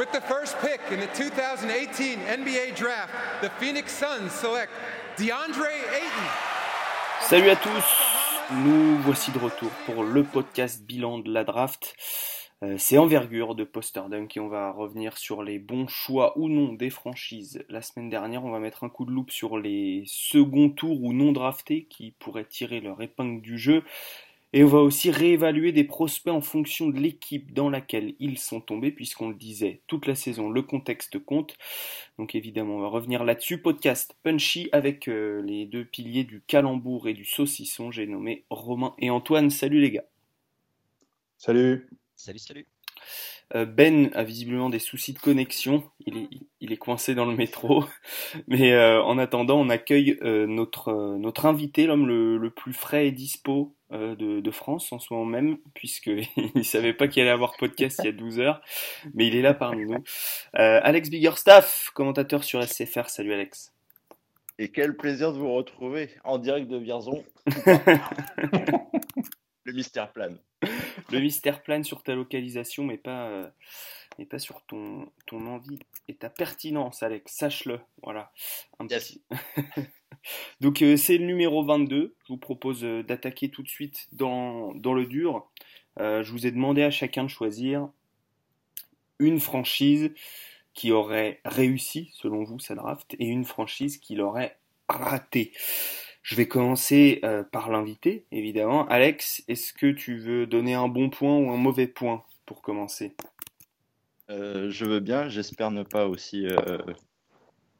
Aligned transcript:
With 0.00 0.12
the 0.12 0.22
first 0.22 0.56
pick 0.62 0.80
in 0.90 0.98
the 0.98 1.08
2018 1.14 2.20
NBA 2.20 2.74
Draft, 2.74 3.12
the 3.42 3.50
Phoenix 3.58 3.92
Suns 3.92 4.32
select 4.32 4.72
DeAndre 5.18 5.66
Ayton. 5.92 6.30
Salut 7.20 7.50
à 7.50 7.56
tous, 7.56 7.84
nous 8.64 8.96
voici 9.02 9.30
de 9.30 9.38
retour 9.38 9.68
pour 9.84 10.02
le 10.02 10.24
podcast 10.24 10.82
bilan 10.86 11.18
de 11.18 11.30
la 11.30 11.44
draft. 11.44 11.94
Euh, 12.62 12.76
c'est 12.78 12.96
envergure 12.96 13.54
de 13.54 13.64
Poster 13.64 14.00
Dunk 14.08 14.38
et 14.38 14.40
on 14.40 14.48
va 14.48 14.70
revenir 14.70 15.18
sur 15.18 15.42
les 15.42 15.58
bons 15.58 15.86
choix 15.86 16.32
ou 16.38 16.48
non 16.48 16.72
des 16.72 16.88
franchises. 16.88 17.62
La 17.68 17.82
semaine 17.82 18.08
dernière, 18.08 18.42
on 18.42 18.50
va 18.50 18.58
mettre 18.58 18.84
un 18.84 18.88
coup 18.88 19.04
de 19.04 19.10
loupe 19.10 19.30
sur 19.30 19.58
les 19.58 20.04
seconds 20.06 20.70
tours 20.70 21.02
ou 21.02 21.12
non 21.12 21.32
draftés 21.32 21.84
qui 21.90 22.12
pourraient 22.12 22.46
tirer 22.46 22.80
leur 22.80 23.02
épingle 23.02 23.42
du 23.42 23.58
jeu. 23.58 23.84
Et 24.52 24.64
on 24.64 24.66
va 24.66 24.78
aussi 24.78 25.10
réévaluer 25.12 25.70
des 25.70 25.84
prospects 25.84 26.32
en 26.32 26.40
fonction 26.40 26.88
de 26.88 26.98
l'équipe 26.98 27.54
dans 27.54 27.70
laquelle 27.70 28.14
ils 28.18 28.38
sont 28.38 28.60
tombés, 28.60 28.90
puisqu'on 28.90 29.28
le 29.28 29.36
disait 29.36 29.82
toute 29.86 30.06
la 30.06 30.16
saison, 30.16 30.50
le 30.50 30.62
contexte 30.62 31.18
compte. 31.24 31.56
Donc 32.18 32.34
évidemment, 32.34 32.76
on 32.76 32.80
va 32.80 32.88
revenir 32.88 33.22
là-dessus. 33.22 33.58
Podcast 33.58 34.16
punchy 34.24 34.68
avec 34.72 35.08
euh, 35.08 35.40
les 35.42 35.66
deux 35.66 35.84
piliers 35.84 36.24
du 36.24 36.42
calembour 36.42 37.06
et 37.06 37.14
du 37.14 37.24
saucisson. 37.24 37.92
J'ai 37.92 38.06
nommé 38.06 38.44
Romain 38.50 38.94
et 38.98 39.10
Antoine. 39.10 39.50
Salut 39.50 39.80
les 39.80 39.92
gars. 39.92 40.04
Salut. 41.38 41.88
Salut, 42.16 42.38
salut. 42.38 42.66
Euh, 43.56 43.64
ben 43.64 44.10
a 44.14 44.22
visiblement 44.22 44.70
des 44.70 44.78
soucis 44.78 45.12
de 45.12 45.18
connexion, 45.18 45.82
il 46.06 46.16
est, 46.18 46.28
il 46.60 46.72
est 46.72 46.76
coincé 46.76 47.16
dans 47.16 47.24
le 47.24 47.34
métro. 47.34 47.84
Mais 48.48 48.72
euh, 48.72 49.02
en 49.02 49.18
attendant, 49.18 49.58
on 49.58 49.68
accueille 49.70 50.18
euh, 50.22 50.46
notre, 50.46 51.16
notre 51.18 51.46
invité, 51.46 51.86
l'homme 51.86 52.06
le, 52.06 52.38
le, 52.38 52.50
plus 52.50 52.72
frais 52.72 53.08
et 53.08 53.12
dispo 53.12 53.74
de, 53.90 54.14
de, 54.38 54.50
France 54.52 54.92
en 54.92 55.00
ce 55.00 55.12
moment 55.12 55.26
même, 55.26 55.58
puisqu'il 55.74 56.28
ne 56.54 56.62
savait 56.62 56.92
pas 56.92 57.08
qu'il 57.08 57.22
allait 57.22 57.32
avoir 57.32 57.56
podcast 57.56 58.00
il 58.04 58.06
y 58.06 58.08
a 58.08 58.12
12 58.12 58.38
heures, 58.38 58.60
mais 59.14 59.26
il 59.26 59.34
est 59.34 59.42
là 59.42 59.52
parmi 59.52 59.84
nous. 59.84 60.04
Alex 60.52 61.10
Biggerstaff, 61.10 61.90
commentateur 61.92 62.44
sur 62.44 62.62
SCFR, 62.62 63.08
salut 63.08 63.32
Alex. 63.32 63.74
Et 64.60 64.70
quel 64.70 64.96
plaisir 64.96 65.32
de 65.32 65.38
vous 65.38 65.52
retrouver 65.52 66.10
en 66.22 66.38
direct 66.38 66.68
de 66.68 66.76
Vierzon. 66.76 67.24
le 69.64 69.72
mystère 69.72 70.12
plane. 70.12 70.38
Le 71.10 71.20
mystère 71.20 71.62
plane 71.62 71.84
sur 71.84 72.02
ta 72.02 72.14
localisation, 72.14 72.84
mais 72.84 72.98
pas, 72.98 73.28
euh, 73.28 73.48
mais 74.18 74.26
pas 74.26 74.38
sur 74.38 74.62
ton, 74.66 75.10
ton 75.26 75.46
envie 75.46 75.78
et 76.08 76.14
ta 76.14 76.28
pertinence, 76.28 77.02
Alex. 77.02 77.32
Sache-le. 77.32 77.80
Voilà. 78.02 78.32
Un. 78.78 78.86
Donc, 80.60 80.82
euh, 80.82 80.96
c'est 80.96 81.18
le 81.18 81.26
numéro 81.26 81.64
22. 81.64 82.14
Je 82.24 82.32
vous 82.32 82.38
propose 82.38 82.84
euh, 82.84 83.02
d'attaquer 83.02 83.50
tout 83.50 83.62
de 83.62 83.68
suite 83.68 84.08
dans, 84.12 84.74
dans 84.74 84.92
le 84.92 85.06
dur. 85.06 85.48
Euh, 85.98 86.22
je 86.22 86.32
vous 86.32 86.46
ai 86.46 86.50
demandé 86.50 86.82
à 86.82 86.90
chacun 86.90 87.24
de 87.24 87.28
choisir 87.28 87.88
une 89.18 89.40
franchise 89.40 90.12
qui 90.72 90.92
aurait 90.92 91.40
réussi, 91.44 92.10
selon 92.14 92.44
vous, 92.44 92.58
sa 92.58 92.74
draft, 92.74 93.14
et 93.18 93.26
une 93.26 93.44
franchise 93.44 93.98
qui 93.98 94.14
l'aurait 94.14 94.58
raté. 94.88 95.52
Je 96.22 96.34
vais 96.34 96.46
commencer 96.46 97.20
euh, 97.24 97.42
par 97.42 97.70
l'invité, 97.70 98.26
évidemment. 98.30 98.86
Alex, 98.88 99.42
est-ce 99.48 99.72
que 99.72 99.90
tu 99.90 100.18
veux 100.18 100.46
donner 100.46 100.74
un 100.74 100.88
bon 100.88 101.08
point 101.08 101.36
ou 101.36 101.50
un 101.50 101.56
mauvais 101.56 101.86
point 101.86 102.24
pour 102.46 102.60
commencer? 102.60 103.14
Euh, 104.28 104.70
Je 104.70 104.84
veux 104.84 105.00
bien, 105.00 105.28
j'espère 105.28 105.70
ne 105.70 105.82
pas 105.82 106.06
aussi 106.06 106.46
euh, 106.46 106.78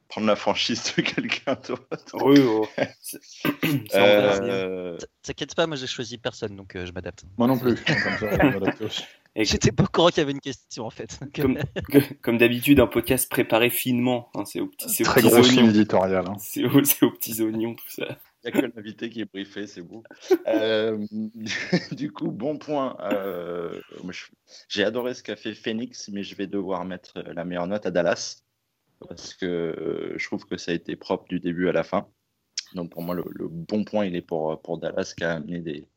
prendre 0.09 0.27
la 0.27 0.35
franchise 0.35 0.93
de 0.97 1.01
quelqu'un 1.03 1.55
d'autre. 1.67 1.85
Oui, 2.15 2.39
oh. 2.39 2.67
euh... 3.93 4.97
T'inquiète 5.21 5.55
pas, 5.55 5.67
moi 5.67 5.77
j'ai 5.77 5.87
choisi 5.87 6.17
personne, 6.17 6.55
donc 6.55 6.75
je 6.75 6.91
m'adapte. 6.91 7.23
Moi 7.37 7.47
non 7.47 7.59
plus. 7.59 7.75
J'étais 9.35 9.71
pas 9.71 9.83
au 9.83 9.87
courant 9.87 10.09
qu'il 10.09 10.17
y 10.17 10.21
avait 10.21 10.33
une 10.33 10.41
question 10.41 10.85
en 10.85 10.89
fait. 10.89 11.19
Comme, 11.33 11.59
comme 12.21 12.37
d'habitude, 12.37 12.81
un 12.81 12.87
podcast 12.87 13.29
préparé 13.29 13.69
finement. 13.69 14.29
Hein, 14.33 14.43
c'est 14.45 14.59
au 14.59 14.67
petit, 14.67 15.03
Très 15.03 15.21
gros 15.21 15.37
ligne 15.37 15.69
éditoriale. 15.69 16.25
Hein. 16.27 16.35
C'est 16.39 16.65
aux, 16.65 16.81
aux 17.05 17.11
petits 17.11 17.41
oignons, 17.41 17.75
tout 17.75 17.87
ça. 17.87 18.17
Il 18.43 18.51
n'y 18.51 18.57
a 18.57 18.61
que 18.61 18.75
l'invité 18.75 19.09
qui 19.09 19.21
est 19.21 19.31
briefé, 19.31 19.67
c'est 19.67 19.83
beau. 19.83 20.03
Euh, 20.47 20.97
du 21.91 22.11
coup, 22.11 22.31
bon 22.31 22.57
point. 22.57 22.97
Euh, 23.01 23.79
J'ai 24.67 24.83
adoré 24.83 25.13
ce 25.13 25.21
qu'a 25.21 25.35
fait 25.35 25.53
Phoenix, 25.53 26.09
mais 26.09 26.23
je 26.23 26.35
vais 26.35 26.47
devoir 26.47 26.83
mettre 26.85 27.19
la 27.21 27.45
meilleure 27.45 27.67
note 27.67 27.85
à 27.85 27.91
Dallas 27.91 28.43
parce 29.07 29.33
que 29.33 30.13
je 30.15 30.25
trouve 30.25 30.45
que 30.45 30.57
ça 30.57 30.71
a 30.71 30.75
été 30.75 30.95
propre 30.95 31.25
du 31.27 31.39
début 31.39 31.67
à 31.69 31.71
la 31.71 31.83
fin. 31.83 32.07
Donc 32.73 32.91
pour 32.91 33.01
moi, 33.03 33.15
le, 33.15 33.47
bon 33.47 33.83
point, 33.83 34.05
il 34.05 34.15
est 34.15 34.21
pour, 34.21 34.61
pour 34.61 34.77
Dallas 34.77 35.13
qui 35.15 35.23
a 35.23 35.33
amené 35.33 35.59
des, 35.59 35.87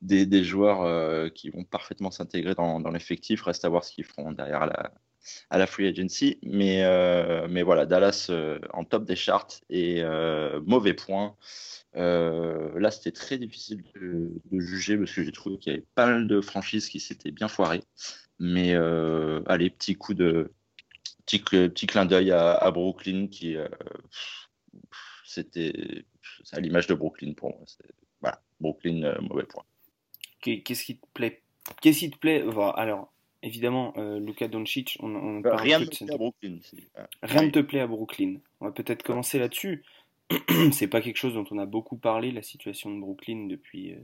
des, 0.00 0.26
des 0.26 0.44
joueurs 0.44 0.82
euh, 0.82 1.28
qui 1.28 1.50
vont 1.50 1.64
parfaitement 1.64 2.10
s'intégrer 2.10 2.54
dans, 2.54 2.80
dans 2.80 2.90
l'effectif. 2.90 3.42
Reste 3.42 3.64
à 3.64 3.68
voir 3.68 3.84
ce 3.84 3.92
qu'ils 3.92 4.04
feront 4.04 4.32
derrière 4.32 4.66
la, 4.66 4.92
à 5.50 5.58
la 5.58 5.66
free 5.66 5.86
agency. 5.86 6.38
Mais, 6.42 6.82
euh, 6.84 7.46
mais 7.48 7.62
voilà, 7.62 7.86
Dallas 7.86 8.28
euh, 8.30 8.58
en 8.72 8.84
top 8.84 9.04
des 9.04 9.16
charts 9.16 9.60
et 9.70 10.02
euh, 10.02 10.60
mauvais 10.66 10.94
point. 10.94 11.36
Là, 11.94 12.90
c'était 12.90 13.12
très 13.12 13.38
difficile 13.38 13.82
de, 13.94 14.30
juger 14.60 14.96
parce 14.96 15.12
que 15.12 15.22
j'ai 15.22 15.32
trouvé 15.32 15.58
qu'il 15.58 15.72
y 15.72 15.76
avait 15.76 15.86
pas 15.94 16.06
mal 16.06 16.26
de 16.26 16.40
franchises 16.40 16.88
qui 16.88 17.00
s'étaient 17.00 17.30
bien 17.30 17.48
foirées. 17.48 17.82
Mais 18.38 18.74
allez, 19.46 19.70
petit 19.70 19.94
coup 19.94 20.14
de 20.14 20.52
petit, 21.26 21.38
petit 21.38 21.86
clin 21.86 22.06
d'œil 22.06 22.32
à, 22.32 22.70
Brooklyn 22.70 23.28
qui 23.28 23.56
c'était 25.24 26.04
à 26.52 26.60
l'image 26.60 26.86
de 26.86 26.94
Brooklyn 26.94 27.34
pour 27.34 27.50
moi. 27.50 27.64
Voilà, 28.20 28.40
Brooklyn 28.60 29.14
mauvais 29.20 29.44
point. 29.44 29.64
Qu'est-ce 30.40 30.84
qui 30.84 30.98
te 30.98 31.06
plaît? 31.12 31.42
Qu'est-ce 31.80 32.00
qui 32.00 32.10
te 32.10 32.18
plaît? 32.18 32.44
Alors, 32.74 33.11
évidemment, 33.42 33.92
euh, 33.96 34.18
Luka 34.18 34.48
Doncic, 34.48 34.96
on, 35.00 35.14
on 35.14 35.40
bah, 35.40 35.56
rien 35.56 35.78
ne 35.78 35.84
te 35.84 36.04
plaît 36.04 36.14
à 36.14 36.16
Brooklyn. 36.16 36.58
Rien 37.22 37.42
ne 37.42 37.50
te 37.50 37.60
plaît 37.60 37.80
à 37.80 37.86
Brooklyn. 37.86 38.36
On 38.60 38.66
va 38.66 38.72
peut-être 38.72 39.02
commencer 39.02 39.38
là-dessus. 39.38 39.84
c'est 40.72 40.88
pas 40.88 41.00
quelque 41.00 41.16
chose 41.16 41.34
dont 41.34 41.44
on 41.50 41.58
a 41.58 41.66
beaucoup 41.66 41.96
parlé, 41.96 42.32
la 42.32 42.42
situation 42.42 42.94
de 42.94 43.00
Brooklyn 43.00 43.46
depuis 43.46 43.94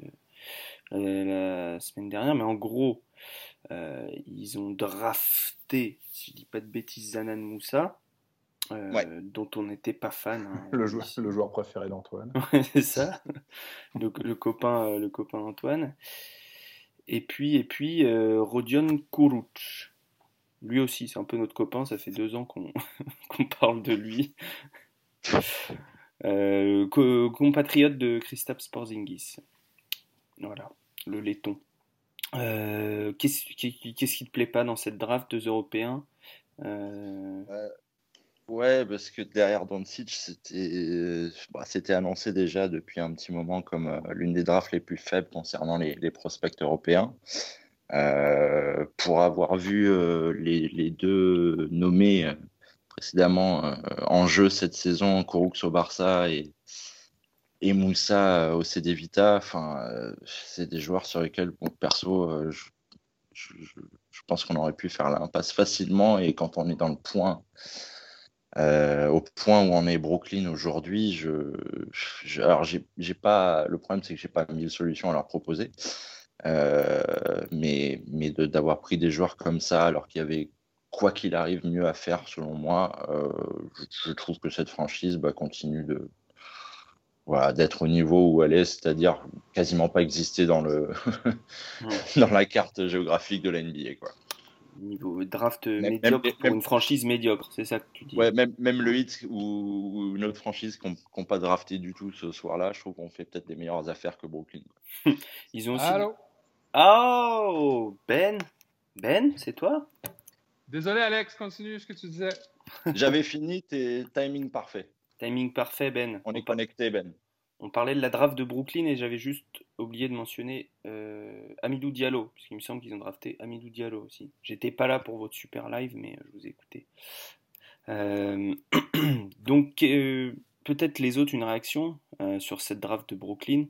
euh, 0.93 1.73
la 1.73 1.81
semaine 1.81 2.09
dernière, 2.09 2.35
mais 2.35 2.45
en 2.45 2.55
gros, 2.55 3.03
euh, 3.71 4.09
ils 4.27 4.59
ont 4.59 4.71
drafté, 4.71 5.99
si 6.13 6.33
je 6.33 6.37
dis 6.37 6.45
pas 6.47 6.61
de 6.61 6.67
bêtises, 6.67 7.13
Zanan 7.13 7.41
Moussa. 7.41 8.01
Euh, 8.71 8.93
ouais. 8.93 9.07
dont 9.23 9.49
on 9.57 9.63
n'était 9.63 9.95
pas 9.95 10.11
fan. 10.11 10.47
Hein, 10.47 10.69
le, 10.73 10.87
joueur, 10.87 11.07
le, 11.17 11.31
joueur, 11.31 11.51
préféré 11.51 11.89
d'Antoine. 11.89 12.31
c'est 12.73 12.83
ça, 12.83 13.23
le, 13.95 14.13
le, 14.23 14.35
copain, 14.35 14.99
le 14.99 15.09
copain 15.09 15.39
Antoine. 15.39 15.95
Et 17.09 17.23
puis, 17.23 17.57
et 17.57 17.65
puis 17.65 18.05
euh, 18.05 18.43
Rodion 18.43 18.99
Kuruc. 19.11 19.93
Lui 20.61 20.81
aussi, 20.81 21.09
c'est 21.09 21.19
un 21.19 21.25
peu 21.25 21.37
notre 21.37 21.55
copain, 21.55 21.85
ça 21.85 21.99
fait 21.99 22.11
deux 22.11 22.35
ans 22.35 22.45
qu'on 22.45 22.73
qu 23.31 23.49
parle 23.61 23.83
de 23.83 23.95
lui. 23.95 24.35
Euh, 26.25 26.89
co 26.89 27.31
compatriote 27.31 27.97
de 27.97 28.19
Christophe 28.19 28.59
Sporzingis. 28.59 29.37
Voilà, 30.41 30.69
le 31.07 31.21
laiton. 31.21 31.61
Euh, 32.35 33.13
Qu'est-ce 33.13 33.45
qui, 33.45 33.55
qu 33.79 33.93
qui, 33.95 34.25
te 34.25 34.31
plaît 34.33 34.49
pas 34.49 34.65
dans 34.65 34.75
cette 34.75 34.99
draft 34.99 35.31
deux 35.31 35.47
Européens? 35.47 36.05
Euh... 36.65 37.45
Ouais, 38.49 38.87
parce 38.87 39.11
que 39.11 39.21
derrière 39.21 39.67
Doncic, 39.67 40.11
c'était 40.11 41.29
bah, 41.51 41.65
annoncé 41.91 42.33
déjà 42.33 42.67
depuis 42.69 42.99
un 42.99 43.13
petit 43.13 43.31
moment 43.31 43.61
comme 43.61 43.89
euh, 43.89 44.01
l'une 44.15 44.33
des 44.33 44.43
drafts 44.43 44.73
les 44.73 44.81
plus 44.81 44.97
faibles 44.97 45.29
concernant 45.29 45.77
les, 45.77 45.95
les 45.97 46.11
prospects 46.11 46.63
européens. 46.63 47.15
Euh, 47.93 48.87
pour 48.97 49.23
avoir 49.23 49.57
vu 49.57 49.91
euh, 49.91 50.33
les, 50.33 50.69
les, 50.69 50.91
deux 50.91 51.69
nommés 51.71 52.35
précédemment 52.89 53.77
en 54.07 54.27
jeu 54.27 54.49
cette 54.49 54.75
saison, 54.75 55.25
Kouroux 55.25 55.53
au 55.63 55.71
Barça 55.71 56.31
et, 56.31 56.53
et 57.61 57.73
Moussa 57.75 58.57
au 58.57 58.63
CD 58.63 58.95
Vita, 58.95 59.37
enfin, 59.37 60.15
c'est 60.27 60.69
des 60.69 60.81
joueurs 60.81 61.07
sur 61.07 61.21
lesquels, 61.23 61.51
bon, 61.51 61.69
perso, 61.69 62.51
je, 62.51 62.65
je, 63.33 63.55
je 64.11 64.21
pense 64.27 64.45
qu'on 64.45 64.57
aurait 64.57 64.73
pu 64.73 64.89
faire 64.89 65.11
l'impasse 65.11 65.53
facilement 65.53 66.19
et 66.19 66.35
quand 66.35 66.59
on 66.59 66.69
est 66.71 66.77
dans 66.77 66.89
le 66.89 66.97
point 66.97 67.43
euh, 68.57 69.09
au 69.09 69.21
point 69.21 69.63
où 69.63 69.73
on 69.73 69.87
est 69.87 69.99
Brooklyn 69.99 70.47
aujourd'hui, 70.51 71.13
je, 71.13 71.53
je, 71.93 72.41
alors 72.41 72.65
j'ai 72.65 73.15
pas, 73.15 73.67
le 73.69 73.79
problème 73.79 74.03
c'est 74.03 74.15
que 74.15 74.21
j'ai 74.21 74.29
pas 74.29 74.47
mille 74.51 74.71
solutions 74.71 75.11
à 75.11 75.13
leur 75.13 75.27
proposer, 75.27 75.71
euh, 76.47 77.03
mais, 77.53 78.03
mais 78.07 78.31
d'avoir 78.31 78.81
pris 78.81 78.97
des 78.97 79.11
joueurs 79.11 79.37
comme 79.37 79.61
ça 79.61 79.85
alors 79.87 80.09
qu'il 80.09 80.21
y 80.21 80.23
avait 80.23 80.51
quoi 80.91 81.13
qu'il 81.13 81.35
arrive 81.35 81.67
mieux 81.67 81.87
à 81.87 81.93
faire 81.93 82.27
selon 82.27 82.55
moi, 82.55 83.07
euh, 83.11 83.31
je, 83.79 84.09
je, 84.11 84.13
trouve 84.13 84.39
que 84.39 84.49
cette 84.49 84.71
franchise 84.71 85.19
bah, 85.19 85.33
continue 85.33 85.85
de 85.85 86.09
voilà, 87.27 87.53
d'être 87.53 87.83
au 87.83 87.89
niveau 87.89 88.33
où 88.33 88.43
elle 88.43 88.55
est, 88.55 88.65
c'est-à-dire 88.65 89.23
quasiment 89.53 89.91
pas 89.91 90.01
exister 90.01 90.47
dans 90.47 90.63
le 90.63 90.91
dans 92.17 92.31
la 92.31 92.47
carte 92.47 92.87
géographique 92.89 93.43
de 93.43 93.51
la 93.51 93.63
NBA 93.63 93.97
quoi 94.01 94.13
niveau 94.81 95.25
draft 95.25 95.67
même, 95.67 96.01
médiocre 96.01 96.25
même, 96.25 96.35
pour 96.35 96.45
même, 96.45 96.55
une 96.55 96.63
franchise 96.63 97.05
médiocre, 97.05 97.51
c'est 97.53 97.65
ça 97.65 97.81
que 97.81 97.87
tu 97.93 98.05
dis. 98.05 98.17
Ouais, 98.17 98.33
même, 98.33 98.55
même 98.59 98.81
le 98.81 98.97
hit 98.97 99.27
ou, 99.29 99.93
ou 99.95 100.17
une 100.17 100.25
autre 100.25 100.39
franchise 100.39 100.77
qui 100.77 100.89
n'ont 100.89 101.25
pas 101.25 101.39
drafté 101.39 101.79
du 101.79 101.95
tout 101.95 102.13
ce 102.13 102.33
soir-là, 102.33 102.73
je 102.73 102.81
trouve 102.81 102.95
qu'on 102.95 103.11
fait 103.11 103.25
peut-être 103.25 103.47
des 103.47 103.57
meilleures 103.57 103.89
affaires 103.89 104.19
que 104.19 104.27
Brooklyn. 104.27 104.63
Ils 105.53 105.71
ont 105.71 105.75
aussi. 105.75 105.85
Allô 105.85 106.15
Oh 106.75 107.97
Ben 108.07 108.39
Ben, 108.97 109.33
c'est 109.37 109.55
toi? 109.55 109.89
Désolé, 110.69 111.01
Alex, 111.01 111.35
continue 111.35 111.79
ce 111.81 111.87
que 111.87 111.95
tu 111.95 112.09
disais. 112.09 112.29
J'avais 112.95 113.23
fini, 113.23 113.63
tes 113.63 114.05
timing 114.13 114.51
parfait. 114.51 114.89
Timing 115.19 115.53
parfait, 115.53 115.91
Ben. 115.91 116.21
On 116.25 116.35
est 116.35 116.45
connecté, 116.45 116.91
Ben. 116.91 117.13
On 117.61 117.71
parlait 117.71 117.95
de 117.95 118.01
la 118.01 118.11
draft 118.11 118.37
de 118.37 118.45
Brooklyn 118.45 118.87
et 118.87 118.97
j'avais 118.97 119.19
juste 119.19 119.45
oublié 119.79 120.09
de 120.09 120.15
mentionner 120.15 120.69
euh, 120.87 121.49
Amidou 121.63 121.91
Diallo, 121.91 122.31
puisqu'il 122.35 122.57
me 122.57 122.61
semble 122.61 122.83
qu'ils 122.83 122.95
ont 122.95 122.99
drafté 122.99 123.37
Amidou 123.39 123.71
Diallo 123.71 124.03
aussi. 124.05 124.31
J'étais 124.43 124.71
pas 124.71 124.87
là 124.87 124.99
pour 124.99 125.19
votre 125.19 125.35
super 125.35 125.69
live, 125.69 125.93
mais 125.97 126.17
je 126.25 126.39
vous 126.39 126.47
ai 126.47 126.51
écouté. 126.51 126.87
Euh, 127.89 128.55
donc, 129.41 129.83
euh, 129.83 130.33
peut-être 130.65 130.99
les 130.99 131.19
autres, 131.19 131.35
une 131.35 131.45
réaction 131.45 131.99
sur 132.41 132.61
cette 132.61 132.81
draft 132.81 133.09
de 133.11 133.15
Brooklyn. 133.15 133.67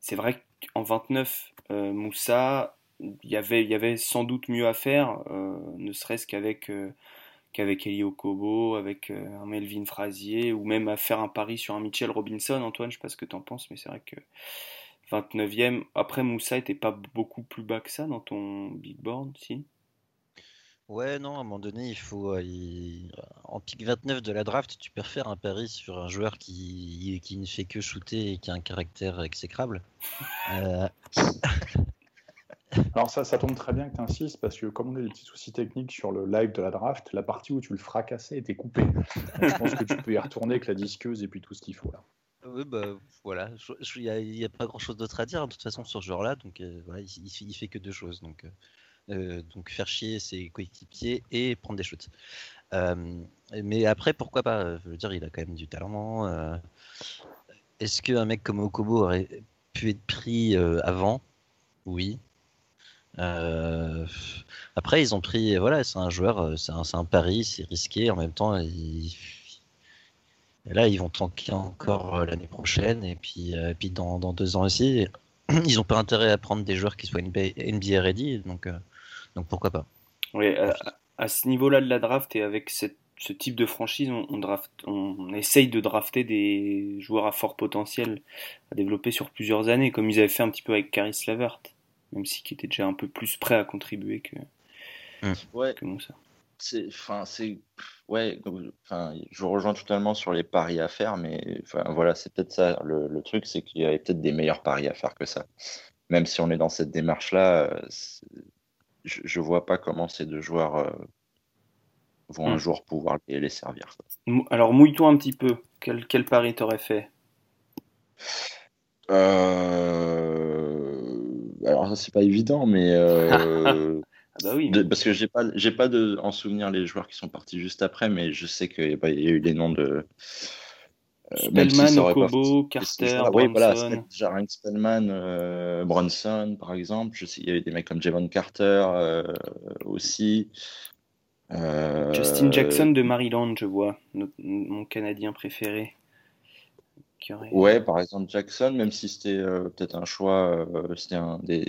C'est 0.00 0.16
vrai 0.16 0.42
qu'en 0.74 0.82
29, 0.82 1.52
Moussa, 1.70 2.76
il 3.00 3.30
y 3.30 3.36
avait 3.36 3.96
sans 3.96 4.24
doute 4.24 4.48
mieux 4.48 4.66
à 4.66 4.74
faire, 4.74 5.22
ne 5.76 5.92
serait-ce 5.92 6.26
qu'avec 6.26 6.70
qu'avec 7.52 7.86
Eli 7.86 8.02
Okobo, 8.02 8.76
avec 8.76 9.10
un 9.10 9.44
Melvin 9.44 9.84
Frazier, 9.84 10.54
ou 10.54 10.64
même 10.64 10.88
à 10.88 10.96
faire 10.96 11.20
un 11.20 11.28
pari 11.28 11.58
sur 11.58 11.74
un 11.74 11.80
Mitchell 11.80 12.10
Robinson. 12.10 12.62
Antoine, 12.62 12.90
je 12.90 12.96
sais 12.96 13.02
pas 13.02 13.10
ce 13.10 13.16
que 13.18 13.26
tu 13.26 13.36
en 13.36 13.42
penses, 13.42 13.70
mais 13.70 13.76
c'est 13.76 13.90
vrai 13.90 14.00
que 14.04 14.16
29e. 15.12 15.84
Après, 15.94 16.22
Moussa 16.22 16.56
était 16.56 16.74
pas 16.74 16.98
beaucoup 17.14 17.42
plus 17.42 17.62
bas 17.62 17.80
que 17.80 17.90
ça 17.90 18.06
dans 18.06 18.20
ton 18.20 18.70
big 18.70 18.98
board, 18.98 19.36
si? 19.38 19.64
Ouais, 20.88 21.18
non, 21.18 21.36
à 21.36 21.40
un 21.40 21.44
moment 21.44 21.58
donné, 21.58 21.88
il 21.88 21.98
faut. 21.98 22.34
Euh, 22.34 22.42
en 23.44 23.60
pick 23.60 23.82
29 23.82 24.20
de 24.20 24.32
la 24.32 24.44
draft, 24.44 24.76
tu 24.78 24.90
peux 24.90 25.02
faire 25.02 25.28
un 25.28 25.36
pari 25.36 25.68
sur 25.68 25.98
un 25.98 26.08
joueur 26.08 26.38
qui, 26.38 27.20
qui 27.22 27.38
ne 27.38 27.46
fait 27.46 27.64
que 27.64 27.80
shooter 27.80 28.32
et 28.32 28.38
qui 28.38 28.50
a 28.50 28.54
un 28.54 28.60
caractère 28.60 29.22
exécrable. 29.22 29.82
euh... 30.52 30.88
Alors 32.94 33.10
ça, 33.10 33.24
ça 33.24 33.38
tombe 33.38 33.54
très 33.54 33.72
bien 33.72 33.88
que 33.88 33.96
tu 33.96 34.00
insistes 34.00 34.40
parce 34.40 34.58
que 34.58 34.66
comme 34.66 34.88
on 34.88 34.96
a 34.96 35.02
des 35.02 35.08
petits 35.08 35.24
soucis 35.24 35.52
techniques 35.52 35.92
sur 35.92 36.10
le 36.10 36.26
live 36.26 36.52
de 36.52 36.62
la 36.62 36.70
draft, 36.70 37.08
la 37.12 37.22
partie 37.22 37.52
où 37.52 37.60
tu 37.60 37.72
le 37.72 37.78
fracassais 37.78 38.38
était 38.38 38.54
coupée. 38.54 38.86
je 39.42 39.56
pense 39.56 39.74
que 39.74 39.84
tu 39.84 39.96
peux 39.96 40.12
y 40.12 40.18
retourner 40.18 40.54
avec 40.54 40.66
la 40.66 40.74
disqueuse 40.74 41.22
et 41.22 41.28
puis 41.28 41.40
tout 41.40 41.54
ce 41.54 41.60
qu'il 41.60 41.74
faut 41.74 41.90
là. 41.90 42.02
Oui, 42.54 42.64
bah 42.64 42.98
voilà, 43.24 43.50
il 43.96 44.02
n'y 44.02 44.44
a, 44.44 44.48
pas 44.48 44.66
grand 44.66 44.78
chose 44.78 44.96
d'autre 44.96 45.20
à 45.20 45.26
dire 45.26 45.42
hein, 45.42 45.46
de 45.46 45.52
toute 45.52 45.62
façon 45.62 45.84
sur 45.84 46.02
ce 46.02 46.06
genre-là, 46.06 46.36
donc 46.36 46.60
euh, 46.60 46.82
voilà, 46.84 47.00
il, 47.00 47.26
il, 47.26 47.54
fait 47.54 47.68
que 47.68 47.78
deux 47.78 47.92
choses. 47.92 48.20
Donc, 48.20 48.44
euh, 48.44 48.50
euh, 49.10 49.42
donc 49.54 49.70
faire 49.70 49.86
chier 49.86 50.18
ses 50.18 50.50
coéquipiers 50.50 51.22
et 51.30 51.56
prendre 51.56 51.78
des 51.78 51.82
shoots. 51.82 52.08
mais 53.62 53.86
après, 53.86 54.12
pourquoi 54.12 54.42
pas 54.42 54.78
Je 54.78 54.90
veux 54.90 54.96
dire, 54.96 55.12
il 55.14 55.24
a 55.24 55.30
quand 55.30 55.42
même 55.46 55.54
du 55.54 55.66
talent. 55.68 56.60
Est-ce 57.80 58.02
qu'un 58.02 58.24
mec 58.26 58.42
comme 58.42 58.60
Okobo 58.60 59.04
aurait 59.04 59.28
pu 59.72 59.90
être 59.90 60.02
pris 60.06 60.56
avant? 60.56 61.22
Oui. 61.86 62.18
Après, 63.16 65.02
ils 65.02 65.14
ont 65.14 65.20
pris, 65.20 65.56
voilà, 65.56 65.84
c'est 65.84 65.98
un 65.98 66.10
joueur, 66.10 66.58
c'est 66.58 66.72
un, 66.72 66.82
un, 66.92 67.04
pari, 67.04 67.44
c'est 67.44 67.64
risqué. 67.64 68.10
En 68.10 68.16
même 68.16 68.32
temps, 68.32 68.58
et 70.68 70.74
là, 70.74 70.86
ils 70.88 70.98
vont 70.98 71.08
tanker 71.08 71.52
encore 71.52 72.16
euh, 72.16 72.24
l'année 72.24 72.46
prochaine 72.46 73.04
et 73.04 73.16
puis, 73.16 73.54
puis 73.78 73.90
dans, 73.90 74.18
dans, 74.18 74.32
deux 74.32 74.56
ans 74.56 74.62
aussi. 74.62 75.06
Ils 75.66 75.76
n'ont 75.76 75.84
pas 75.84 75.98
intérêt 75.98 76.30
à 76.30 76.38
prendre 76.38 76.64
des 76.64 76.76
joueurs 76.76 76.96
qui 76.96 77.06
soient 77.06 77.20
NBA, 77.20 78.00
ready, 78.00 78.38
donc, 78.38 78.68
donc 79.34 79.46
pourquoi 79.46 79.70
pas. 79.70 79.86
Oui, 80.34 80.54
à, 81.18 81.28
ce 81.28 81.48
niveau-là 81.48 81.80
de 81.80 81.88
la 81.88 81.98
draft 81.98 82.34
et 82.36 82.42
avec 82.42 82.70
cette, 82.70 82.96
ce 83.18 83.32
type 83.32 83.54
de 83.56 83.66
franchise, 83.66 84.10
on, 84.10 84.38
draft, 84.38 84.70
on, 84.86 85.34
essaye 85.34 85.68
de 85.68 85.80
drafter 85.80 86.24
des 86.24 86.96
joueurs 87.00 87.26
à 87.26 87.32
fort 87.32 87.56
potentiel 87.56 88.22
à 88.70 88.76
développer 88.76 89.10
sur 89.10 89.30
plusieurs 89.30 89.68
années, 89.68 89.90
comme 89.90 90.08
ils 90.08 90.18
avaient 90.20 90.28
fait 90.28 90.42
un 90.42 90.50
petit 90.50 90.62
peu 90.62 90.72
avec 90.72 90.90
Caris 90.90 91.18
Lavert 91.26 91.60
même 92.12 92.26
si 92.26 92.42
qui 92.42 92.54
était 92.54 92.66
déjà 92.66 92.86
un 92.86 92.92
peu 92.92 93.08
plus 93.08 93.36
prêt 93.36 93.56
à 93.56 93.64
contribuer 93.64 94.20
que, 94.20 94.36
mmh. 95.22 95.32
ouais. 95.54 95.74
Moussa. 95.82 96.14
C'est, 96.64 96.86
enfin, 96.86 97.24
c'est, 97.24 97.60
ouais, 98.06 98.40
enfin, 98.84 99.14
je 99.32 99.44
rejoins 99.44 99.74
totalement 99.74 100.14
sur 100.14 100.32
les 100.32 100.44
paris 100.44 100.78
à 100.78 100.86
faire, 100.86 101.16
mais 101.16 101.60
enfin, 101.64 101.82
voilà, 101.90 102.14
c'est 102.14 102.32
peut-être 102.32 102.52
ça 102.52 102.80
le, 102.84 103.20
truc, 103.22 103.46
c'est 103.46 103.62
qu'il 103.62 103.82
y 103.82 103.84
avait 103.84 103.98
peut-être 103.98 104.20
des 104.20 104.30
meilleurs 104.30 104.62
paris 104.62 104.86
à 104.86 104.94
faire 104.94 105.16
que 105.16 105.24
ça. 105.24 105.46
Même 106.08 106.24
si 106.24 106.40
on 106.40 106.52
est 106.52 106.58
dans 106.58 106.68
cette 106.68 106.92
démarche-là, 106.92 107.64
euh, 107.64 107.80
je, 109.02 109.40
ne 109.40 109.44
vois 109.44 109.66
pas 109.66 109.76
comment 109.76 110.06
ces 110.06 110.24
deux 110.24 110.40
joueurs 110.40 110.76
euh, 110.76 110.90
vont 112.28 112.46
un 112.46 112.54
mmh. 112.54 112.58
jour 112.58 112.84
pouvoir 112.84 113.18
les, 113.26 113.48
servir. 113.48 113.96
Alors 114.48 114.72
mouille-toi 114.72 115.08
un 115.08 115.16
petit 115.16 115.32
peu. 115.32 115.56
Quel, 115.80 116.06
quel 116.06 116.24
pari 116.24 116.54
t'aurais 116.54 116.78
fait? 116.78 117.10
Euh 119.10 120.62
alors 121.66 121.88
ça 121.88 121.96
c'est 121.96 122.14
pas 122.14 122.22
évident, 122.22 122.66
mais 122.66 122.92
euh, 122.92 124.00
ah 124.34 124.38
bah 124.44 124.52
oui. 124.56 124.70
parce 124.88 125.02
que 125.02 125.12
j'ai 125.12 125.28
pas 125.28 125.44
j'ai 125.54 125.70
pas 125.70 125.88
de 125.88 126.18
en 126.22 126.32
souvenir 126.32 126.70
les 126.70 126.86
joueurs 126.86 127.06
qui 127.06 127.16
sont 127.16 127.28
partis 127.28 127.60
juste 127.60 127.82
après, 127.82 128.08
mais 128.08 128.32
je 128.32 128.46
sais 128.46 128.68
qu'il 128.68 128.98
y, 129.02 129.26
a 129.28 129.30
eu 129.30 129.40
des 129.40 129.54
noms 129.54 129.70
de 129.70 130.06
euh, 131.32 131.36
Spellman, 131.36 131.98
Okobo, 131.98 132.64
Carter, 132.64 133.22
oui, 133.34 133.48
voilà, 133.48 133.74
Jaren 134.10 134.48
Spellman, 134.48 135.08
euh, 135.10 135.84
Bronson 135.84 136.56
par 136.58 136.72
exemple. 136.72 137.14
Je 137.14 137.26
sais 137.26 137.40
il 137.42 137.48
y 137.48 137.50
avait 137.50 137.60
des 137.60 137.72
mecs 137.72 137.86
comme 137.86 138.00
Javon 138.00 138.28
Carter 138.28 138.84
euh, 138.94 139.34
aussi. 139.84 140.50
Justin 142.14 142.50
Jackson 142.50 142.92
de 142.92 143.02
Maryland, 143.02 143.54
je 143.58 143.66
vois, 143.66 143.98
mon 144.14 144.86
Canadien 144.86 145.34
préféré. 145.34 145.94
Ouais, 147.52 147.80
par 147.80 148.00
exemple 148.00 148.30
Jackson, 148.30 148.72
même 148.72 148.90
si 148.90 149.08
c'était 149.08 149.36
euh, 149.36 149.68
peut-être 149.68 149.96
un 149.96 150.04
choix, 150.04 150.66
euh, 150.74 150.94
c'était 150.96 151.16
un 151.16 151.38
des, 151.42 151.64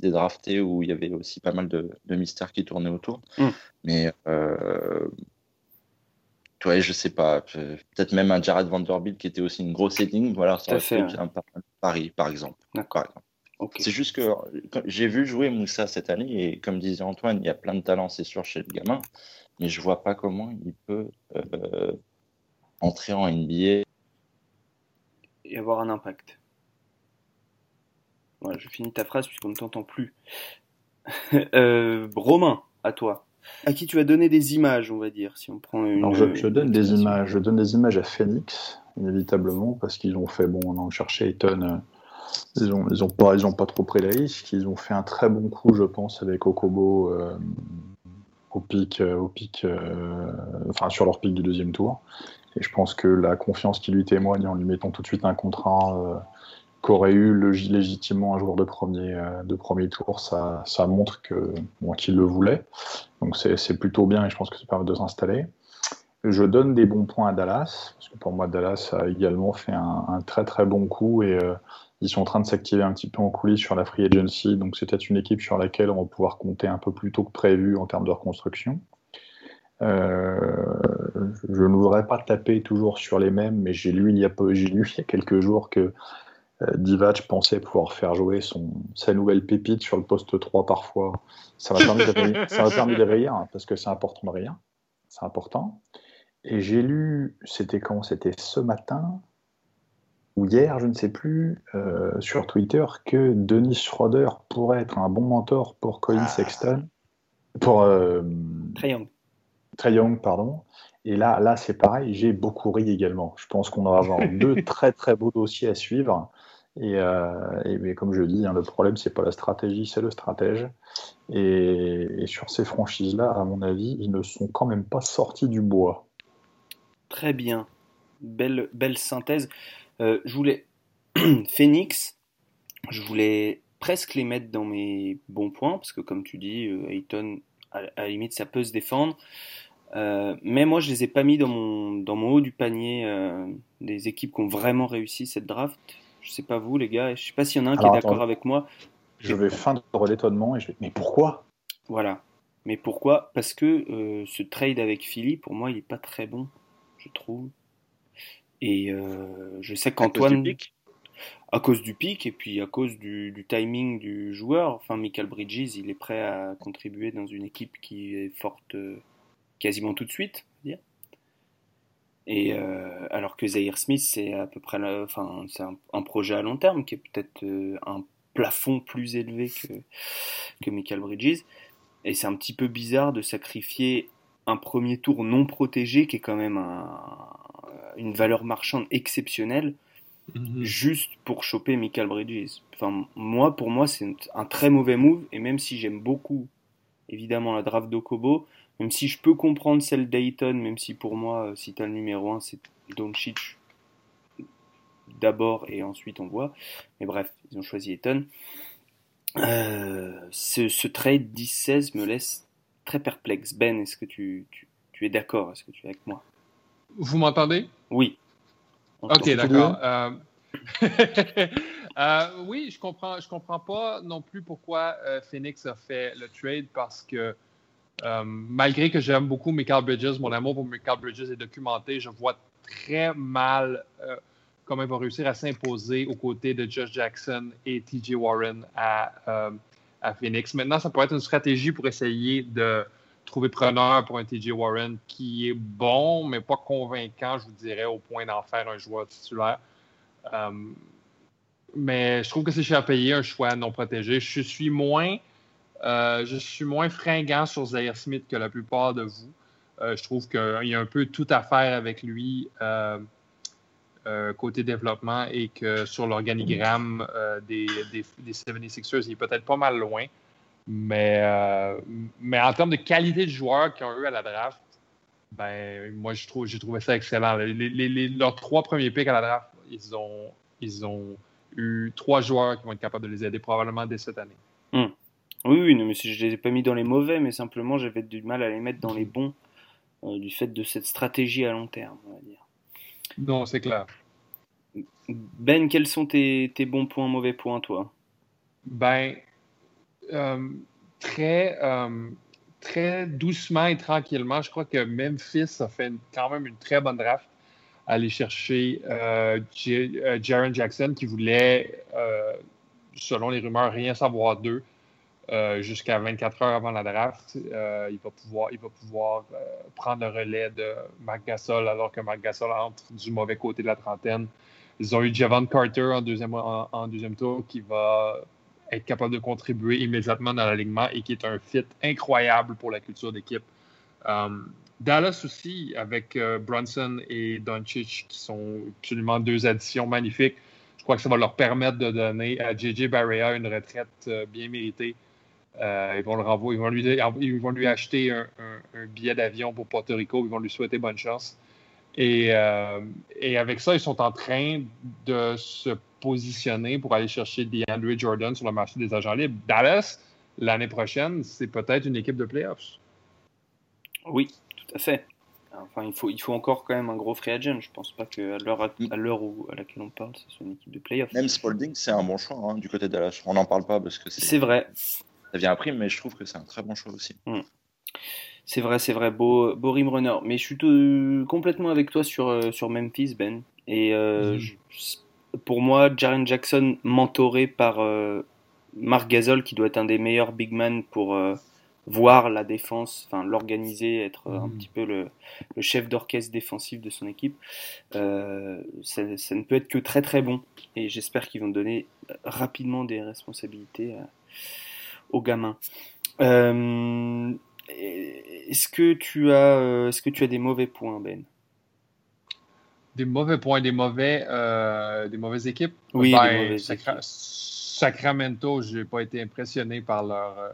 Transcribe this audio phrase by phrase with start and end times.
[0.00, 3.20] des, draftés où il y avait aussi pas mal de, de mystères qui tournaient autour.
[3.38, 3.50] Hmm.
[3.84, 5.08] Mais euh,
[6.64, 10.32] ouais, je sais pas, peut-être même un Jared Vanderbilt qui était aussi une grosse énigme.
[10.34, 11.30] Voilà, ça fait un,
[11.80, 12.58] pari, par exemple.
[12.74, 13.06] D'accord.
[13.78, 14.28] C'est juste que
[14.84, 17.80] j'ai vu jouer Moussa cette année et comme disait Antoine, il y a plein de
[17.80, 19.00] talents, c'est sûr, chez le gamin,
[19.60, 21.92] mais je vois pas comment il peut euh,
[22.80, 23.86] entrer en NBA
[25.48, 26.38] et avoir un impact.
[28.46, 30.14] Voilà, je finis ta phrase puisqu'on ne t'entend plus.
[31.54, 33.26] euh, Romain, à toi.
[33.64, 36.14] À qui tu as donné des images, on va dire, si on prend une.
[36.14, 37.30] je, donne des images.
[37.30, 41.28] Je donne des images à Phoenix, inévitablement, parce qu'ils ont fait bon, on a cherché
[41.28, 41.60] Eton.
[41.60, 41.76] Euh,
[42.54, 44.52] ils ont, ils ont pas, ils ont pas trop pris les risques.
[44.52, 47.36] Ils ont fait un très bon coup, je pense, avec Okobo euh,
[48.52, 49.66] au pic, au pic,
[50.68, 52.00] enfin sur leur pic du deuxième tour.
[52.56, 55.24] Et je pense que la confiance qu'il lui témoigne en lui mettant tout de suite
[55.24, 56.24] un contrat
[56.86, 61.52] qu'aurait eu légitimement un joueur de premier, euh, de premier tour, ça, ça montre que
[61.98, 62.64] qu'il le voulait.
[63.20, 65.46] Donc c'est plutôt bien et je pense que ça permet de s'installer.
[66.22, 69.72] Je donne des bons points à Dallas, parce que pour moi, Dallas a également fait
[69.72, 71.54] un, très très bon coup et euh,
[72.00, 74.56] ils sont en train de s'activer un petit peu en coulisses sur la free agency.
[74.56, 77.24] Donc c'est peut-être une équipe sur laquelle on va pouvoir compter un peu plus tôt
[77.24, 78.80] que prévu en termes de reconstruction.
[79.82, 80.46] Euh,
[81.48, 84.24] je ne voudrais pas taper toujours sur les mêmes, mais j'ai lu lu il y
[84.24, 85.92] a quelques jours que
[86.74, 91.12] Divac pensait pouvoir faire jouer son, sa nouvelle pépite sur le poste 3 parfois.
[91.58, 92.32] Ça m'a permis
[92.74, 94.56] permis de rire, hein, parce que c'est important de rire.
[95.08, 95.82] C'est important.
[96.44, 98.02] Et j'ai lu, c'était quand?
[98.02, 99.20] C'était ce matin
[100.36, 105.08] ou hier, je ne sais plus, euh, sur Twitter, que Denis Schroeder pourrait être un
[105.08, 106.28] bon mentor pour Colin ah.
[106.28, 106.86] Sexton.
[107.60, 107.82] Pour.
[107.82, 108.22] Euh,
[109.78, 110.62] Très Young, pardon.
[111.04, 113.34] Et là, là c'est pareil, j'ai beaucoup ri également.
[113.38, 116.30] Je pense qu'on va avoir deux très très beaux dossiers à suivre.
[116.80, 120.68] Et, mais comme je dis, hein, le problème, c'est pas la stratégie, c'est le stratège.
[121.32, 125.60] Et, sur ces franchises-là, à mon avis, ils ne sont quand même pas sortis du
[125.60, 126.06] bois.
[127.08, 127.66] Très bien.
[128.20, 129.48] Belle, belle synthèse.
[130.00, 130.66] je voulais.
[131.48, 132.18] Phoenix,
[132.90, 137.40] je voulais presque les mettre dans mes bons points, parce que comme tu dis, Ayton,
[137.72, 139.16] à, la limite, ça peut se défendre.
[139.94, 143.04] Euh, mais moi, je les ai pas mis dans mon, dans mon haut du panier
[143.06, 143.46] euh,
[143.80, 145.78] des équipes qui ont vraiment réussi cette draft.
[146.26, 147.14] Je sais pas vous, les gars.
[147.14, 148.66] Je sais pas s'il y en a un qui est d'accord avec moi.
[149.20, 150.76] Je vais feindre l'étonnement et je vais.
[150.80, 151.44] Mais pourquoi?
[151.88, 152.20] Voilà.
[152.64, 153.30] Mais pourquoi?
[153.32, 156.48] Parce que euh, ce trade avec Philly, pour moi, il est pas très bon,
[156.98, 157.48] je trouve.
[158.60, 158.92] Et
[159.60, 160.44] je sais qu'Antoine.
[161.52, 164.74] À cause du pic et puis à cause du, du, timing du joueur.
[164.74, 168.76] Enfin, Michael Bridges, il est prêt à contribuer dans une équipe qui est forte
[169.60, 170.44] quasiment tout de suite.
[172.26, 176.42] Et euh, alors que Zaire Smith, c'est à peu près, enfin, c'est un, projet à
[176.42, 178.04] long terme qui est peut-être euh, un
[178.34, 179.74] plafond plus élevé que,
[180.62, 181.44] que Michael Bridges.
[182.04, 184.08] Et c'est un petit peu bizarre de sacrifier
[184.46, 186.58] un premier tour non protégé qui est quand même
[187.96, 189.74] une valeur marchande exceptionnelle
[190.34, 190.62] mm-hmm.
[190.62, 192.60] juste pour choper Michael Bridges.
[192.74, 195.24] Enfin, moi, pour moi, c'est un très mauvais move.
[195.32, 196.46] Et même si j'aime beaucoup,
[197.08, 198.46] évidemment, la draft d'Okobo,
[198.78, 201.86] même si je peux comprendre celle d'Ayton, même si pour moi, euh, si tu as
[201.86, 202.58] le numéro 1, c'est
[202.96, 203.56] Doncic
[205.20, 206.52] d'abord et ensuite on voit.
[207.00, 208.26] Mais bref, ils ont choisi Ayton.
[209.36, 212.46] Euh, ce, trade 10-16 me laisse
[212.84, 213.54] très perplexe.
[213.54, 214.46] Ben, est-ce que tu,
[215.00, 215.52] es d'accord?
[215.52, 216.22] Est-ce que tu es avec moi?
[216.96, 218.18] Vous m'entendez Oui.
[219.02, 219.78] ok, d'accord.
[221.98, 224.98] Euh, oui, je comprends, je comprends pas non plus pourquoi
[225.30, 227.34] Phoenix a fait le trade parce que
[228.04, 232.10] euh, malgré que j'aime beaucoup Michael Bridges, mon amour pour Michael Bridges est documenté, je
[232.10, 234.16] vois très mal euh,
[234.66, 239.12] comment il va réussir à s'imposer aux côtés de Josh Jackson et TJ Warren à,
[239.28, 239.50] euh,
[240.02, 240.52] à, Phoenix.
[240.52, 242.84] Maintenant, ça pourrait être une stratégie pour essayer de
[243.24, 247.86] trouver preneur pour un TJ Warren qui est bon, mais pas convaincant, je vous dirais,
[247.86, 249.58] au point d'en faire un joueur titulaire.
[251.74, 254.20] mais je trouve que c'est cher à payer un choix non protégé.
[254.20, 255.16] Je suis moins
[255.84, 259.32] euh, je suis moins fringant sur Zaire Smith que la plupart de vous.
[259.80, 262.98] Euh, je trouve qu'il y a un peu tout à faire avec lui euh,
[264.38, 267.06] côté développement et que sur l'organigramme
[267.48, 270.06] des, des, des 76ers, il est peut-être pas mal loin.
[270.68, 271.22] Mais,
[272.20, 274.60] mais en termes de qualité de joueurs qu'ils ont eu à la draft,
[275.32, 277.36] ben, moi, j'ai trouvé ça excellent.
[277.36, 280.30] leurs trois premiers picks à la draft, ils ont,
[280.60, 281.16] ils ont
[281.56, 284.36] eu trois joueurs qui vont être capables de les aider probablement dès cette année.
[284.72, 284.86] Hmm.
[285.44, 288.02] Oui, oui, mais je ne les ai pas mis dans les mauvais, mais simplement j'avais
[288.02, 289.32] du mal à les mettre dans les bons
[290.04, 292.46] euh, du fait de cette stratégie à long terme, on va dire.
[293.18, 293.86] Non, c'est clair.
[295.08, 297.92] Ben, quels sont tes, bons points, mauvais points, toi?
[298.64, 299.14] Ben,
[300.12, 300.48] euh,
[300.98, 302.10] très, euh,
[302.60, 306.96] très doucement et tranquillement, je crois que Memphis a fait quand même une très bonne
[306.96, 307.26] draft.
[307.86, 308.82] Aller chercher
[310.20, 311.84] Jaron Jackson qui voulait,
[312.96, 314.64] selon les rumeurs, rien savoir d'eux.
[315.32, 317.36] Euh, jusqu'à 24 heures avant la draft.
[317.52, 319.38] Euh, il va pouvoir, il va pouvoir euh,
[319.74, 323.66] prendre le relais de Marc Gasol alors que Marc Gasol entre du mauvais côté de
[323.66, 324.28] la trentaine.
[324.78, 328.20] Ils ont eu Javon Carter en deuxième, en, deuxième tour qui va
[328.70, 332.78] être capable de contribuer immédiatement dans l'alignement et qui est un fit incroyable pour la
[332.78, 333.42] culture d'équipe.
[334.78, 340.36] Dallas aussi, avec Brunson et Doncic, qui sont absolument deux additions magnifiques.
[340.76, 344.50] Je crois que ça va leur permettre de donner à JJ Barrea une retraite bien
[344.50, 344.94] méritée.
[345.60, 346.84] Euh, ils vont le renvoyer, ils vont lui,
[347.20, 348.26] ils vont lui acheter un,
[348.88, 351.38] billet d'avion pour Porto Rico, ils vont lui souhaiter bonne chance.
[351.96, 352.80] Et, euh,
[353.18, 354.62] et, avec ça, ils sont en train
[355.06, 355.70] de se
[356.00, 359.38] positionner pour aller chercher DeAndre Jordan sur le marché des agents libres.
[359.48, 359.98] Dallas,
[360.38, 362.78] l'année prochaine, c'est peut-être une équipe de playoffs.
[364.04, 365.06] Oui, tout à fait.
[365.58, 367.60] Enfin, il faut, il faut encore quand même un gros free agent.
[367.60, 369.20] Je pense pas qu'à l'heure à, à l'heure
[369.50, 371.14] à laquelle on parle, ce soit une équipe de playoffs.
[371.14, 373.22] Même Spalding, c'est un bon choix hein, du côté de Dallas.
[373.24, 374.66] On n'en parle pas parce que c'est vrai
[375.32, 377.16] ça vient après, mais je trouve que c'est un très bon choix aussi.
[377.26, 377.40] Hmm.
[378.46, 380.14] C'est vrai, c'est vrai, beau, beau rim runner.
[380.22, 383.42] Mais je suis complètement avec toi sur, euh, sur Memphis, Ben.
[383.66, 385.40] Et euh, mhm.
[385.44, 388.22] pour moi, Jaren Jackson, mentoré par euh,
[388.76, 391.18] Marc Gasol, qui doit être un des meilleurs big men pour
[391.88, 394.56] voir la défense, enfin l'organiser, être un mhm.
[394.56, 395.08] petit peu le,
[395.56, 397.36] le chef d'orchestre défensif de son équipe,
[397.92, 400.40] ça, ça, ne peut être que très très bon.
[400.76, 401.86] Et j'espère qu'ils vont donner
[402.22, 404.08] rapidement des responsabilités à
[405.10, 405.56] aux gamins.
[406.20, 407.32] Euh,
[407.68, 411.22] est-ce que tu as, euh, est-ce que tu as des mauvais points, Ben?
[412.94, 415.74] Des mauvais points, des mauvais, euh, des mauvaises équipes?
[415.92, 417.02] Oui, Ben, des mauvaises Sacra- équipes.
[417.02, 420.48] Sacramento, j'ai pas été impressionné par leur, euh,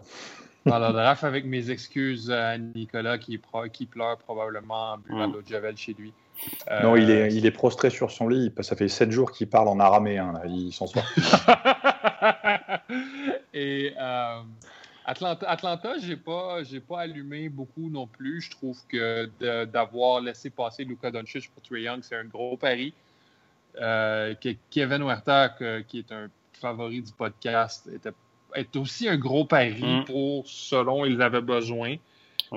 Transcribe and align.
par 0.65 0.81
leur 0.81 0.93
draft 0.93 1.23
avec 1.23 1.45
mes 1.45 1.71
excuses 1.71 2.33
à 2.33 2.59
Nicolas 2.59 3.19
qui, 3.19 3.39
pro- 3.39 3.69
qui 3.73 3.87
pleure 3.87 4.19
probablement 4.19 4.95
en 4.95 4.99
buvant 4.99 5.29
Mm. 5.29 5.31
de 5.31 5.37
l'eau 5.37 5.43
de 5.43 5.47
Javel 5.47 5.77
chez 5.77 5.95
lui. 5.97 6.13
Non, 6.83 6.97
il 6.97 7.11
est, 7.11 7.33
il 7.33 7.47
est 7.47 7.51
prostré 7.53 7.91
sur 7.91 8.11
son 8.11 8.27
lit. 8.27 8.53
Ça 8.63 8.75
fait 8.75 8.89
7 8.89 9.13
jours 9.13 9.31
qu'il 9.31 9.49
parle 9.49 9.69
en 9.69 9.79
araméen. 9.79 10.33
là. 10.33 10.43
Il 10.47 10.73
s'en 10.73 10.89
sort. 10.89 11.05
Et 13.55 13.93
euh, 13.99 14.41
Atlanta, 15.05 15.49
Atlanta 15.49 15.99
j'ai 15.99 16.17
pas, 16.17 16.63
j'ai 16.63 16.81
pas 16.81 17.01
allumé 17.01 17.49
beaucoup 17.49 17.91
non 17.91 18.07
plus. 18.07 18.41
Je 18.43 18.51
trouve 18.51 18.79
que 18.89 19.65
d'avoir 19.65 20.21
laissé 20.21 20.51
passer 20.51 20.85
Luka 20.85 21.11
Doncic 21.11 21.51
pour 21.51 21.63
Trae 21.63 21.81
Young, 21.81 22.01
c'est 22.03 22.17
un 22.17 22.25
gros 22.25 22.57
pari. 22.57 22.93
Euh, 23.81 24.35
que 24.35 24.51
Kevin 24.71 25.03
Huerta, 25.03 25.49
qui 25.89 25.99
est 26.01 26.13
un 26.13 26.29
favori 26.61 27.03
du 27.03 27.13
podcast, 27.13 27.89
était, 27.93 28.11
est 28.55 28.77
aussi 28.77 29.09
un 29.09 29.17
gros 29.17 29.45
pari 29.45 29.83
Mm. 29.83 30.05
pour 30.05 30.47
selon 30.47 31.05
ils 31.05 31.21
avaient 31.23 31.41
besoin. 31.41 31.97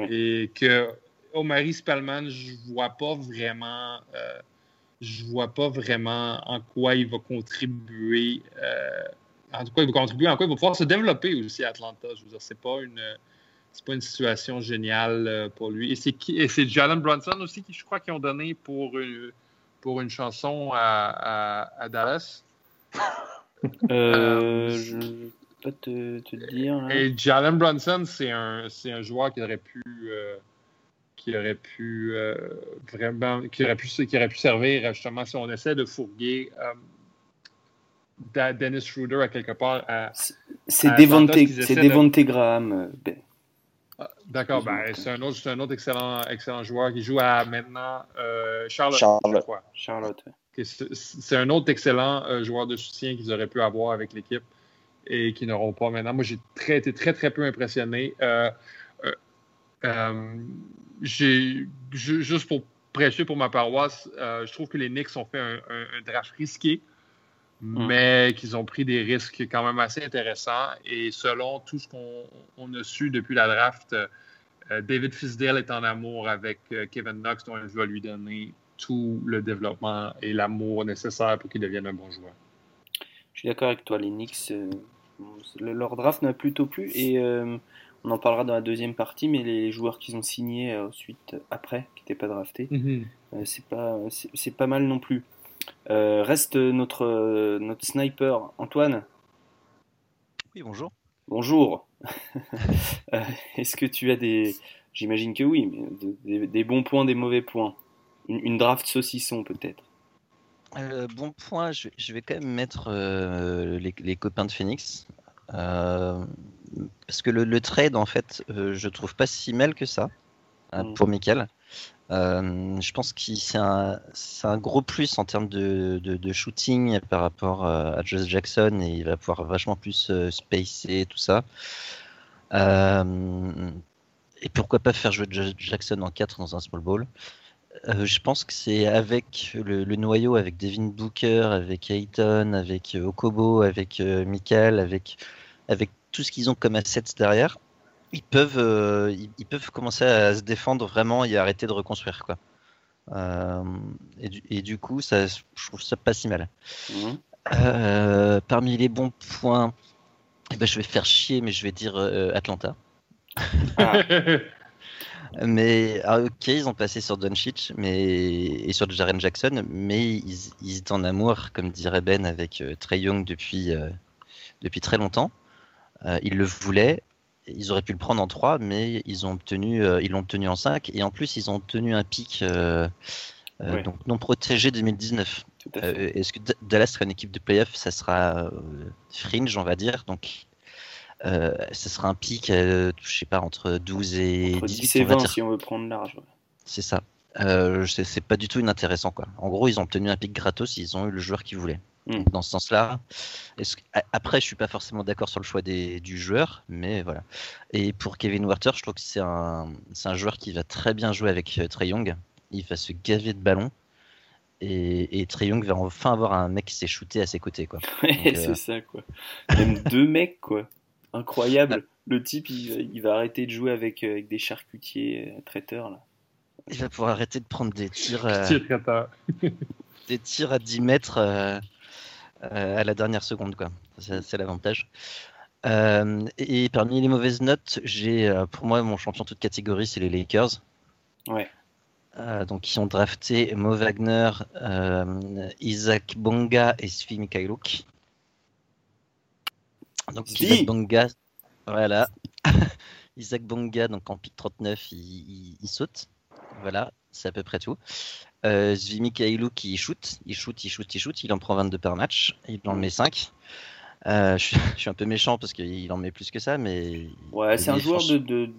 Et 0.10 0.52
que 0.54 0.90
Omari 1.34 1.74
Spellman, 1.74 2.30
je 2.30 2.54
vois 2.68 2.90
pas 2.90 3.16
vraiment. 3.16 4.00
euh, 4.14 4.40
je 5.02 5.26
vois 5.26 5.54
pas 5.54 5.68
vraiment 5.70 6.40
en 6.46 6.62
quoi 6.62 6.96
il 6.96 7.08
va 7.08 7.18
contribuer. 7.20 8.42
euh, 8.62 9.04
en 9.60 9.66
tout 9.66 9.74
cas, 9.74 9.82
il 9.84 9.88
va 9.88 9.92
contribuer 10.00 10.28
en 10.28 10.38
quoi 10.38 10.46
il 10.46 10.50
va 10.50 10.56
pouvoir 10.56 10.76
se 10.76 10.84
développer 10.84 11.34
aussi 11.44 11.64
à 11.64 11.70
Atlanta. 11.70 12.08
Je 12.16 12.24
veux 12.24 12.30
dire, 12.30 12.42
c'est 12.42 12.60
pas 12.60 12.82
une. 12.82 13.02
C'est 13.72 13.84
pas 13.84 13.94
une 13.94 14.00
situation 14.02 14.62
géniale 14.62 15.28
euh, 15.28 15.50
pour 15.54 15.70
lui. 15.70 15.92
Et 15.92 15.96
c'est 15.98 16.14
qui 16.14 16.38
Et 16.40 16.48
c'est 16.48 16.66
Jalen 16.66 17.02
Brunson 17.02 17.38
aussi 17.42 17.62
qui, 17.62 17.74
je 17.74 17.84
crois, 17.84 18.00
qui 18.00 18.10
ont 18.10 18.20
donné 18.20 18.54
pour 18.54 18.98
une, 18.98 19.32
pour 19.82 20.00
une 20.00 20.10
chanson 20.10 20.72
à, 20.74 20.80
à- 21.68 21.84
à 21.84 21.90
Dallas. 21.90 22.44
Euh, 23.92 24.70
je 24.70 24.98
vais 24.98 25.30
pas 25.64 25.72
te, 25.72 26.20
te 26.20 26.36
le 26.36 26.48
dire. 26.48 26.76
là. 26.82 26.96
Et 26.96 27.14
Jalen 27.18 27.58
Brunson, 27.58 28.04
c'est 28.06 28.30
un, 28.32 28.68
c'est 28.70 28.92
un 28.92 29.02
joueur 29.02 29.34
qui 29.34 29.42
aurait 29.42 29.58
pu, 29.58 29.82
euh, 30.06 30.36
qui 31.16 31.36
aurait 31.36 31.56
pu 31.56 32.12
euh, 32.14 32.36
vraiment, 32.94 33.42
qui 33.48 33.64
aurait 33.64 33.76
pu, 33.76 33.88
qui 33.88 34.16
aurait 34.16 34.30
pu 34.30 34.38
servir 34.38 34.94
justement 34.94 35.26
si 35.26 35.36
on 35.36 35.50
essaie 35.50 35.74
de 35.74 35.84
fourguer 35.86 36.52
euh, 36.62 36.74
Dennis 38.34 38.82
Schroeder 38.86 39.22
à 39.22 39.28
quelque 39.28 39.52
part. 39.52 39.84
à- 39.88 40.12
C'est 40.68 40.88
Devonte, 40.96 42.20
Graham. 42.20 42.72
euh, 42.72 42.88
ben, 43.04 43.16
Ah, 43.98 44.10
D'accord, 44.26 44.62
ben, 44.64 44.94
c'est 44.94 45.10
un 45.12 45.22
autre, 45.22 45.38
c'est 45.38 45.50
un 45.50 45.60
autre 45.60 45.72
excellent, 45.74 46.22
excellent 46.24 46.64
joueur 46.64 46.92
qui 46.92 47.02
joue 47.02 47.20
à 47.20 47.46
maintenant 47.46 48.04
euh, 48.18 48.66
Charlotte. 48.68 49.00
Charlotte. 49.74 50.24
c'est 50.64 51.36
un 51.38 51.50
autre 51.50 51.70
excellent 51.70 52.26
euh, 52.26 52.44
joueur 52.44 52.68
de 52.68 52.76
soutien 52.76 53.16
qu'ils 53.16 53.32
auraient 53.32 53.48
pu 53.48 53.62
avoir 53.62 53.94
avec 53.94 54.12
l'équipe 54.14 54.44
et 55.08 55.34
qui 55.34 55.46
n'auront 55.48 55.72
pas 55.74 55.90
maintenant. 55.92 56.14
Moi, 56.14 56.24
j'ai 56.26 56.40
très, 56.56 56.78
été 56.78 56.92
très, 56.94 57.14
très 57.14 57.30
peu 57.32 57.44
impressionné. 57.46 58.14
Euh, 58.22 58.50
euh, 59.06 59.12
euh, 59.86 60.36
j'ai, 61.02 61.68
juste 61.92 62.48
pour 62.48 62.64
prêcher 62.92 63.24
pour 63.26 63.38
ma 63.38 63.50
paroisse, 63.50 64.10
euh, 64.18 64.46
je 64.46 64.52
trouve 64.54 64.68
que 64.68 64.78
les 64.78 64.90
Knicks 64.90 65.16
ont 65.16 65.26
fait 65.26 65.40
un, 65.40 65.56
un- 65.70 65.88
un 65.98 66.02
draft 66.06 66.32
risqué, 66.38 66.82
mais 67.62 68.34
qu'ils 68.36 68.56
ont 68.58 68.66
pris 68.66 68.86
des 68.86 69.02
risques 69.04 69.42
quand 69.42 69.64
même 69.64 69.80
assez 69.80 70.04
intéressants. 70.04 70.70
Et 70.86 71.12
selon 71.12 71.60
tout 71.62 71.80
ce 71.80 71.88
qu'on 71.88 72.24
on 72.58 72.74
a 72.74 72.84
su 72.84 73.10
depuis 73.10 73.36
la 73.36 73.48
draft, 73.48 73.94
euh, 73.94 74.82
David 74.82 75.14
Fisdale 75.14 75.58
est 75.58 75.72
en 75.72 75.84
amour 75.84 76.28
avec 76.28 76.60
euh, 76.72 76.86
Kevin 76.90 77.22
Knox, 77.22 77.44
dont 77.46 77.58
il 77.58 77.68
va 77.68 77.86
lui 77.86 78.02
donner 78.02 78.54
tout 78.78 79.22
le 79.26 79.42
développement 79.42 80.14
et 80.22 80.34
l'amour 80.34 80.84
nécessaire 80.86 81.38
pour 81.40 81.50
qu'il 81.50 81.62
devienne 81.62 81.88
un 81.88 81.94
bon 81.94 82.12
joueur. 82.12 82.34
Je 83.34 83.40
suis 83.40 83.48
d'accord 83.48 83.70
avec 83.70 83.86
toi, 83.86 83.98
les 83.98 84.10
Knicks, 84.10 84.52
euh, 84.52 84.70
le- 85.60 85.74
leur 85.74 85.96
draft 85.96 86.22
m'a 86.22 86.34
plutôt 86.34 86.66
plu 86.66 86.92
et 86.94 87.20
euh, 87.20 87.58
on 88.04 88.12
en 88.12 88.18
parlera 88.18 88.44
dans 88.44 88.54
la 88.54 88.62
deuxième 88.62 88.94
partie, 88.94 89.28
mais 89.28 89.44
les 89.44 89.72
joueurs 89.72 90.00
qu'ils 90.00 90.16
ont 90.16 90.22
signés 90.22 90.74
euh, 90.74 90.88
ensuite, 90.88 91.36
après, 91.52 91.88
qui 91.96 92.04
n'étaient 92.04 92.16
pas 92.16 92.28
draftés, 92.28 92.72
euh, 93.34 93.46
c'est 93.46 93.66
pas, 93.66 93.98
c'est 94.10 94.30
c'est 94.34 94.52
pas 94.56 94.68
mal 94.68 94.84
non 94.84 95.00
plus. 95.00 95.24
Euh, 95.90 96.24
reste 96.24 96.56
notre, 96.56 97.06
euh, 97.06 97.60
notre 97.60 97.86
sniper, 97.86 98.52
Antoine. 98.58 99.04
Oui, 100.56 100.62
bonjour. 100.64 100.92
Bonjour. 101.28 101.88
Euh, 103.14 103.22
Est-ce 103.58 103.76
que 103.78 103.86
tu 103.86 104.12
as 104.12 104.16
des. 104.16 104.56
J'imagine 104.94 105.34
que 105.34 105.44
oui, 105.44 105.68
mais 105.68 105.88
de- 106.02 106.16
des, 106.24 106.48
des 106.48 106.64
bons 106.64 106.84
points, 106.84 107.06
des 107.06 107.16
mauvais 107.16 107.42
points 107.42 107.76
une, 108.28 108.40
une 108.40 108.58
draft 108.58 108.86
saucisson 108.88 109.44
peut-être. 109.44 109.84
Euh, 110.78 111.08
bon 111.16 111.32
point, 111.32 111.72
je, 111.72 111.90
je 111.98 112.14
vais 112.14 112.22
quand 112.22 112.34
même 112.36 112.50
mettre 112.52 112.92
les, 112.92 113.94
les 113.98 114.16
copains 114.16 114.46
de 114.46 114.52
Phoenix. 114.52 115.08
Parce 115.48 117.22
que 117.24 117.30
le, 117.30 117.44
le 117.44 117.62
trade, 117.62 117.96
en 117.96 118.06
fait, 118.06 118.44
je 118.50 118.90
trouve 118.90 119.16
pas 119.16 119.28
si 119.28 119.54
mal 119.54 119.76
que 119.76 119.86
ça 119.86 120.10
euh, 120.76 120.84
Mm. 120.84 120.94
pour 120.94 121.08
Michael. 121.08 121.48
Euh, 122.12 122.80
je 122.82 122.92
pense 122.92 123.14
que 123.14 123.22
c'est 123.36 123.58
un, 123.58 124.58
gros 124.58 124.82
plus 124.82 125.18
en 125.18 125.26
termes 125.26 125.48
de, 125.50 126.00
de, 126.04 126.18
de 126.18 126.34
shooting 126.34 127.00
par 127.02 127.22
rapport 127.22 127.66
euh, 127.66 127.94
à 127.94 128.04
Josh 128.04 128.28
Jackson 128.28 128.80
et 128.82 128.90
il 128.90 129.04
va 129.06 129.18
pouvoir 129.18 129.44
vachement 129.46 129.76
plus 129.76 130.12
spacer 130.30 131.06
tout 131.10 131.18
ça. 131.18 131.44
Euh, 132.54 133.72
et 134.42 134.50
pourquoi 134.50 134.80
pas 134.80 134.94
faire 134.94 135.12
jouer 135.12 135.26
Josh 135.30 135.54
Jackson 135.58 136.02
en 136.02 136.12
4 136.12 136.40
dans 136.40 136.56
un 136.56 136.60
small 136.60 136.82
ball? 136.82 137.08
Euh, 137.90 138.06
je 138.06 138.20
pense 138.22 138.44
que 138.44 138.54
c'est 138.54 138.88
avec 138.88 139.52
le, 139.56 139.84
le 139.84 139.96
noyau, 139.96 140.36
avec 140.36 140.58
Devin 140.58 140.84
Booker, 140.86 141.42
avec 141.52 141.90
Ayton, 141.92 142.54
avec 142.54 142.98
Okobo, 143.02 143.64
avec 143.64 144.00
Michael, 144.00 144.80
avec, 144.80 145.18
avec 145.68 145.90
tout 146.12 146.24
ce 146.24 146.32
qu'ils 146.32 146.50
ont 146.50 146.56
comme 146.56 146.76
assets 146.76 147.16
derrière, 147.18 147.58
ils 148.16 148.24
peuvent, 148.24 148.58
euh, 148.58 149.12
ils, 149.12 149.30
ils 149.38 149.46
peuvent 149.46 149.70
commencer 149.72 150.06
à 150.06 150.34
se 150.36 150.42
défendre 150.42 150.88
vraiment 150.88 151.26
et 151.26 151.38
arrêter 151.38 151.68
de 151.68 151.74
reconstruire. 151.74 152.24
Quoi. 152.26 152.38
Euh, 153.12 153.64
et, 154.20 154.30
du, 154.30 154.44
et 154.50 154.62
du 154.62 154.78
coup, 154.78 155.02
ça, 155.02 155.28
je 155.28 155.68
trouve 155.68 155.82
ça 155.82 155.98
pas 155.98 156.14
si 156.14 156.28
mal. 156.28 156.48
Mhm. 156.90 157.18
Euh, 157.54 158.42
parmi 158.48 158.78
les 158.78 158.90
bons 158.90 159.12
points, 159.40 159.74
eh 160.52 160.58
ben, 160.58 160.66
je 160.66 160.78
vais 160.78 160.84
faire 160.84 161.06
chier, 161.06 161.42
mais 161.42 161.52
je 161.52 161.64
vais 161.64 161.72
dire 161.72 161.96
Atlanta. 162.34 162.76
Ah, 163.78 164.00
Mais 165.42 166.02
ah, 166.06 166.22
ok, 166.22 166.48
ils 166.48 166.70
ont 166.70 166.74
passé 166.74 167.02
sur 167.02 167.18
Doncic 167.18 167.74
mais 167.76 168.04
et 168.06 168.72
sur 168.72 168.90
Jaren 168.90 169.20
Jackson, 169.20 169.66
mais 169.68 170.08
ils, 170.08 170.54
ils 170.62 170.78
étaient 170.78 170.94
en 170.94 171.04
amour, 171.04 171.52
comme 171.52 171.72
dirait 171.72 172.00
Ben, 172.00 172.26
avec 172.26 172.64
Trey 172.80 173.00
Young 173.00 173.26
depuis 173.26 173.74
depuis 174.62 174.80
très 174.80 174.98
longtemps. 174.98 175.32
Euh, 176.06 176.20
ils 176.24 176.38
le 176.38 176.46
voulaient. 176.46 177.02
Ils 177.48 177.72
auraient 177.72 177.82
pu 177.84 177.92
le 177.92 177.98
prendre 177.98 178.22
en 178.22 178.28
3, 178.28 178.58
mais 178.58 179.02
ils 179.06 179.26
ont 179.26 179.32
obtenu, 179.34 179.84
euh, 179.84 180.02
ils 180.02 180.10
l'ont 180.12 180.20
obtenu 180.20 180.48
en 180.48 180.56
5. 180.56 180.90
Et 180.94 181.04
en 181.04 181.12
plus, 181.12 181.36
ils 181.38 181.50
ont 181.52 181.56
obtenu 181.56 181.94
un 181.96 182.04
pic 182.04 182.40
euh, 182.42 182.88
euh, 183.62 183.74
Ouais. 183.76 183.84
donc 183.84 183.96
non 184.08 184.18
protégé 184.18 184.72
2019. 184.72 185.46
tout 185.60 185.70
à 185.76 185.82
fait. 185.82 185.88
Euh, 185.88 186.12
Est-ce 186.20 186.34
que 186.34 186.40
Dallas 186.64 186.88
sera 186.88 187.06
une 187.06 187.12
équipe 187.12 187.32
de 187.32 187.40
playoff? 187.40 187.76
Ça 187.76 187.92
sera 187.92 188.50
fringe, 189.12 189.56
on 189.58 189.64
va 189.64 189.76
dire. 189.76 190.04
Donc, 190.08 190.48
ce 191.24 191.90
sera 191.90 192.08
un 192.10 192.16
pic, 192.16 192.48
je 192.48 192.92
sais 193.02 193.26
pas, 193.26 193.40
entre 193.42 193.78
12 193.78 194.16
et 194.16 194.56
Entre 194.56 194.66
18, 194.66 194.82
10 194.82 194.96
et 194.96 195.02
on 195.02 195.06
va 195.06 195.14
20 195.16 195.20
dire. 195.20 195.30
si 195.32 195.42
on 195.42 195.50
veut 195.50 195.58
prendre 195.58 195.88
large. 195.88 196.16
ouais. 196.16 196.24
C'est 196.66 196.82
ça. 196.82 197.02
C'est 197.38 198.04
c'est 198.06 198.22
pas 198.22 198.38
du 198.38 198.48
tout 198.48 198.60
inintéressant 198.60 199.12
quoi. 199.12 199.28
En 199.38 199.50
gros, 199.50 199.68
ils 199.68 199.80
ont 199.80 199.84
obtenu 199.84 200.10
un 200.10 200.18
pic 200.18 200.34
gratos, 200.34 200.78
ils 200.78 200.96
ont 200.98 201.08
eu 201.08 201.12
le 201.12 201.20
joueur 201.20 201.44
qu'ils 201.44 201.58
voulaient. 201.58 201.80
Mm. 202.08 202.14
Donc, 202.14 202.30
dans 202.32 202.42
ce 202.42 202.50
sens-là, 202.52 203.00
après, 204.14 204.40
je 204.42 204.46
suis 204.46 204.56
pas 204.56 204.68
forcément 204.68 205.04
d'accord 205.04 205.30
sur 205.30 205.40
le 205.40 205.46
choix 205.46 205.62
des, 205.62 206.00
du 206.00 206.18
joueur, 206.18 206.64
mais 206.70 207.02
voilà. 207.02 207.24
Et 207.74 207.94
pour 207.94 208.18
Kevin 208.18 208.46
Werther, 208.46 208.72
je 208.76 208.82
trouve 208.82 208.94
que 208.94 209.02
c'est 209.02 209.20
un, 209.22 209.74
c'est 209.94 210.10
un 210.10 210.16
joueur 210.16 210.38
qui 210.38 210.52
va 210.52 210.64
très 210.64 210.94
bien 210.94 211.12
jouer 211.14 211.30
avec 211.30 211.58
euh, 211.58 211.68
Trae 211.68 211.86
Young. 211.88 212.16
Il 212.52 212.64
va 212.66 212.76
se 212.76 212.94
gaver 212.94 213.34
de 213.34 213.40
ballons. 213.40 213.72
Et, 214.62 215.20
et 215.20 215.26
Trae 215.26 215.48
Young 215.48 215.66
va 215.66 215.76
enfin 215.76 216.14
avoir 216.14 216.34
un 216.34 216.48
mec 216.48 216.66
qui 216.66 216.76
s'est 216.76 216.88
shooté 216.88 217.22
à 217.22 217.26
ses 217.26 217.40
côtés. 217.40 217.68
Quoi. 217.68 217.80
Ouais, 218.04 218.18
euh, 218.28 218.32
c'est 218.36 218.56
ça 218.56 218.82
quoi. 218.82 219.02
Même 219.58 219.80
deux 219.90 220.08
mecs 220.08 220.40
quoi. 220.40 220.70
Incroyable. 221.12 221.86
Le 222.08 222.24
type 222.24 222.50
il, 222.50 222.70
va- 222.70 222.82
il 222.82 223.02
va 223.02 223.16
arrêter 223.16 223.46
de 223.48 223.52
jouer 223.52 223.72
avec, 223.72 224.04
euh, 224.04 224.12
avec 224.12 224.28
des 224.30 224.38
charcutiers 224.40 225.34
euh, 225.36 225.42
traiteurs 225.46 225.90
là. 225.90 226.04
Il 226.72 226.78
va 226.78 226.88
pouvoir 226.90 227.12
arrêter 227.12 227.40
de 227.40 227.46
prendre 227.46 227.74
des 227.74 227.90
tirs, 227.90 228.26
euh, 228.26 228.48
des 230.08 230.20
tirs 230.20 230.52
à 230.54 230.60
10 230.60 230.82
mètres 230.82 231.18
euh, 231.18 231.60
à 232.42 232.84
la 232.84 232.94
dernière 232.94 233.24
seconde. 233.24 233.56
quoi. 233.56 233.70
C'est 233.98 234.38
l'avantage. 234.38 234.90
Euh, 235.66 236.26
et 236.38 236.70
parmi 236.70 237.02
les 237.02 237.08
mauvaises 237.08 237.42
notes, 237.42 237.80
j'ai 237.84 238.28
euh, 238.30 238.46
pour 238.46 238.66
moi 238.68 238.84
mon 238.84 238.98
champion 238.98 239.24
toute 239.24 239.40
catégorie, 239.40 239.88
c'est 239.88 240.00
les 240.00 240.10
Lakers. 240.10 240.62
Ouais. 241.28 241.50
Euh, 242.18 242.46
donc 242.46 242.72
ils 242.72 242.80
ont 242.80 242.86
drafté 242.86 243.54
Mo 243.56 243.74
Wagner, 243.76 244.30
euh, 244.62 245.50
Isaac 245.60 246.14
Bonga 246.18 246.76
et 246.80 246.88
Svi 246.88 247.18
Mikhailuk. 247.20 247.84
Donc 250.14 250.30
Isaac 250.40 250.66
Bonga, 250.66 251.08
voilà. 251.66 252.10
Isaac 253.18 253.42
Bonga, 253.42 253.88
donc 253.88 254.08
en 254.10 254.18
pick 254.18 254.36
39, 254.36 254.92
il, 254.92 254.98
il- 255.00 255.58
il 255.62 255.68
saute. 255.68 256.08
Voilà. 256.62 256.92
c'est 257.12 257.28
à 257.28 257.32
peu 257.32 257.44
près 257.44 257.60
tout. 257.60 257.78
Euh, 258.46 258.76
Zvi 258.76 259.12
qui 259.12 259.78
shoot, 259.78 260.20
il 260.26 260.36
shoot, 260.36 260.64
il 260.64 260.70
shoot, 260.70 260.94
il 260.94 261.00
shoot, 261.00 261.24
il 261.24 261.34
en 261.34 261.40
prend 261.40 261.56
22 261.56 261.78
par 261.78 261.96
match, 261.96 262.38
il 262.48 262.62
en 262.66 262.76
met 262.76 262.90
5. 262.90 263.32
Euh, 264.06 264.38
je, 264.38 264.56
suis, 264.78 264.90
un 264.90 264.94
peu 264.94 265.06
méchant 265.06 265.38
parce 265.38 265.52
qu'il 265.54 265.92
en 265.92 265.98
met 265.98 266.12
plus 266.12 266.30
que 266.30 266.40
ça, 266.40 266.58
mais. 266.58 267.08
Ouais, 267.32 267.58
c'est 267.58 267.72
un 267.72 267.80
joueur 267.80 268.02
de, 268.06 268.52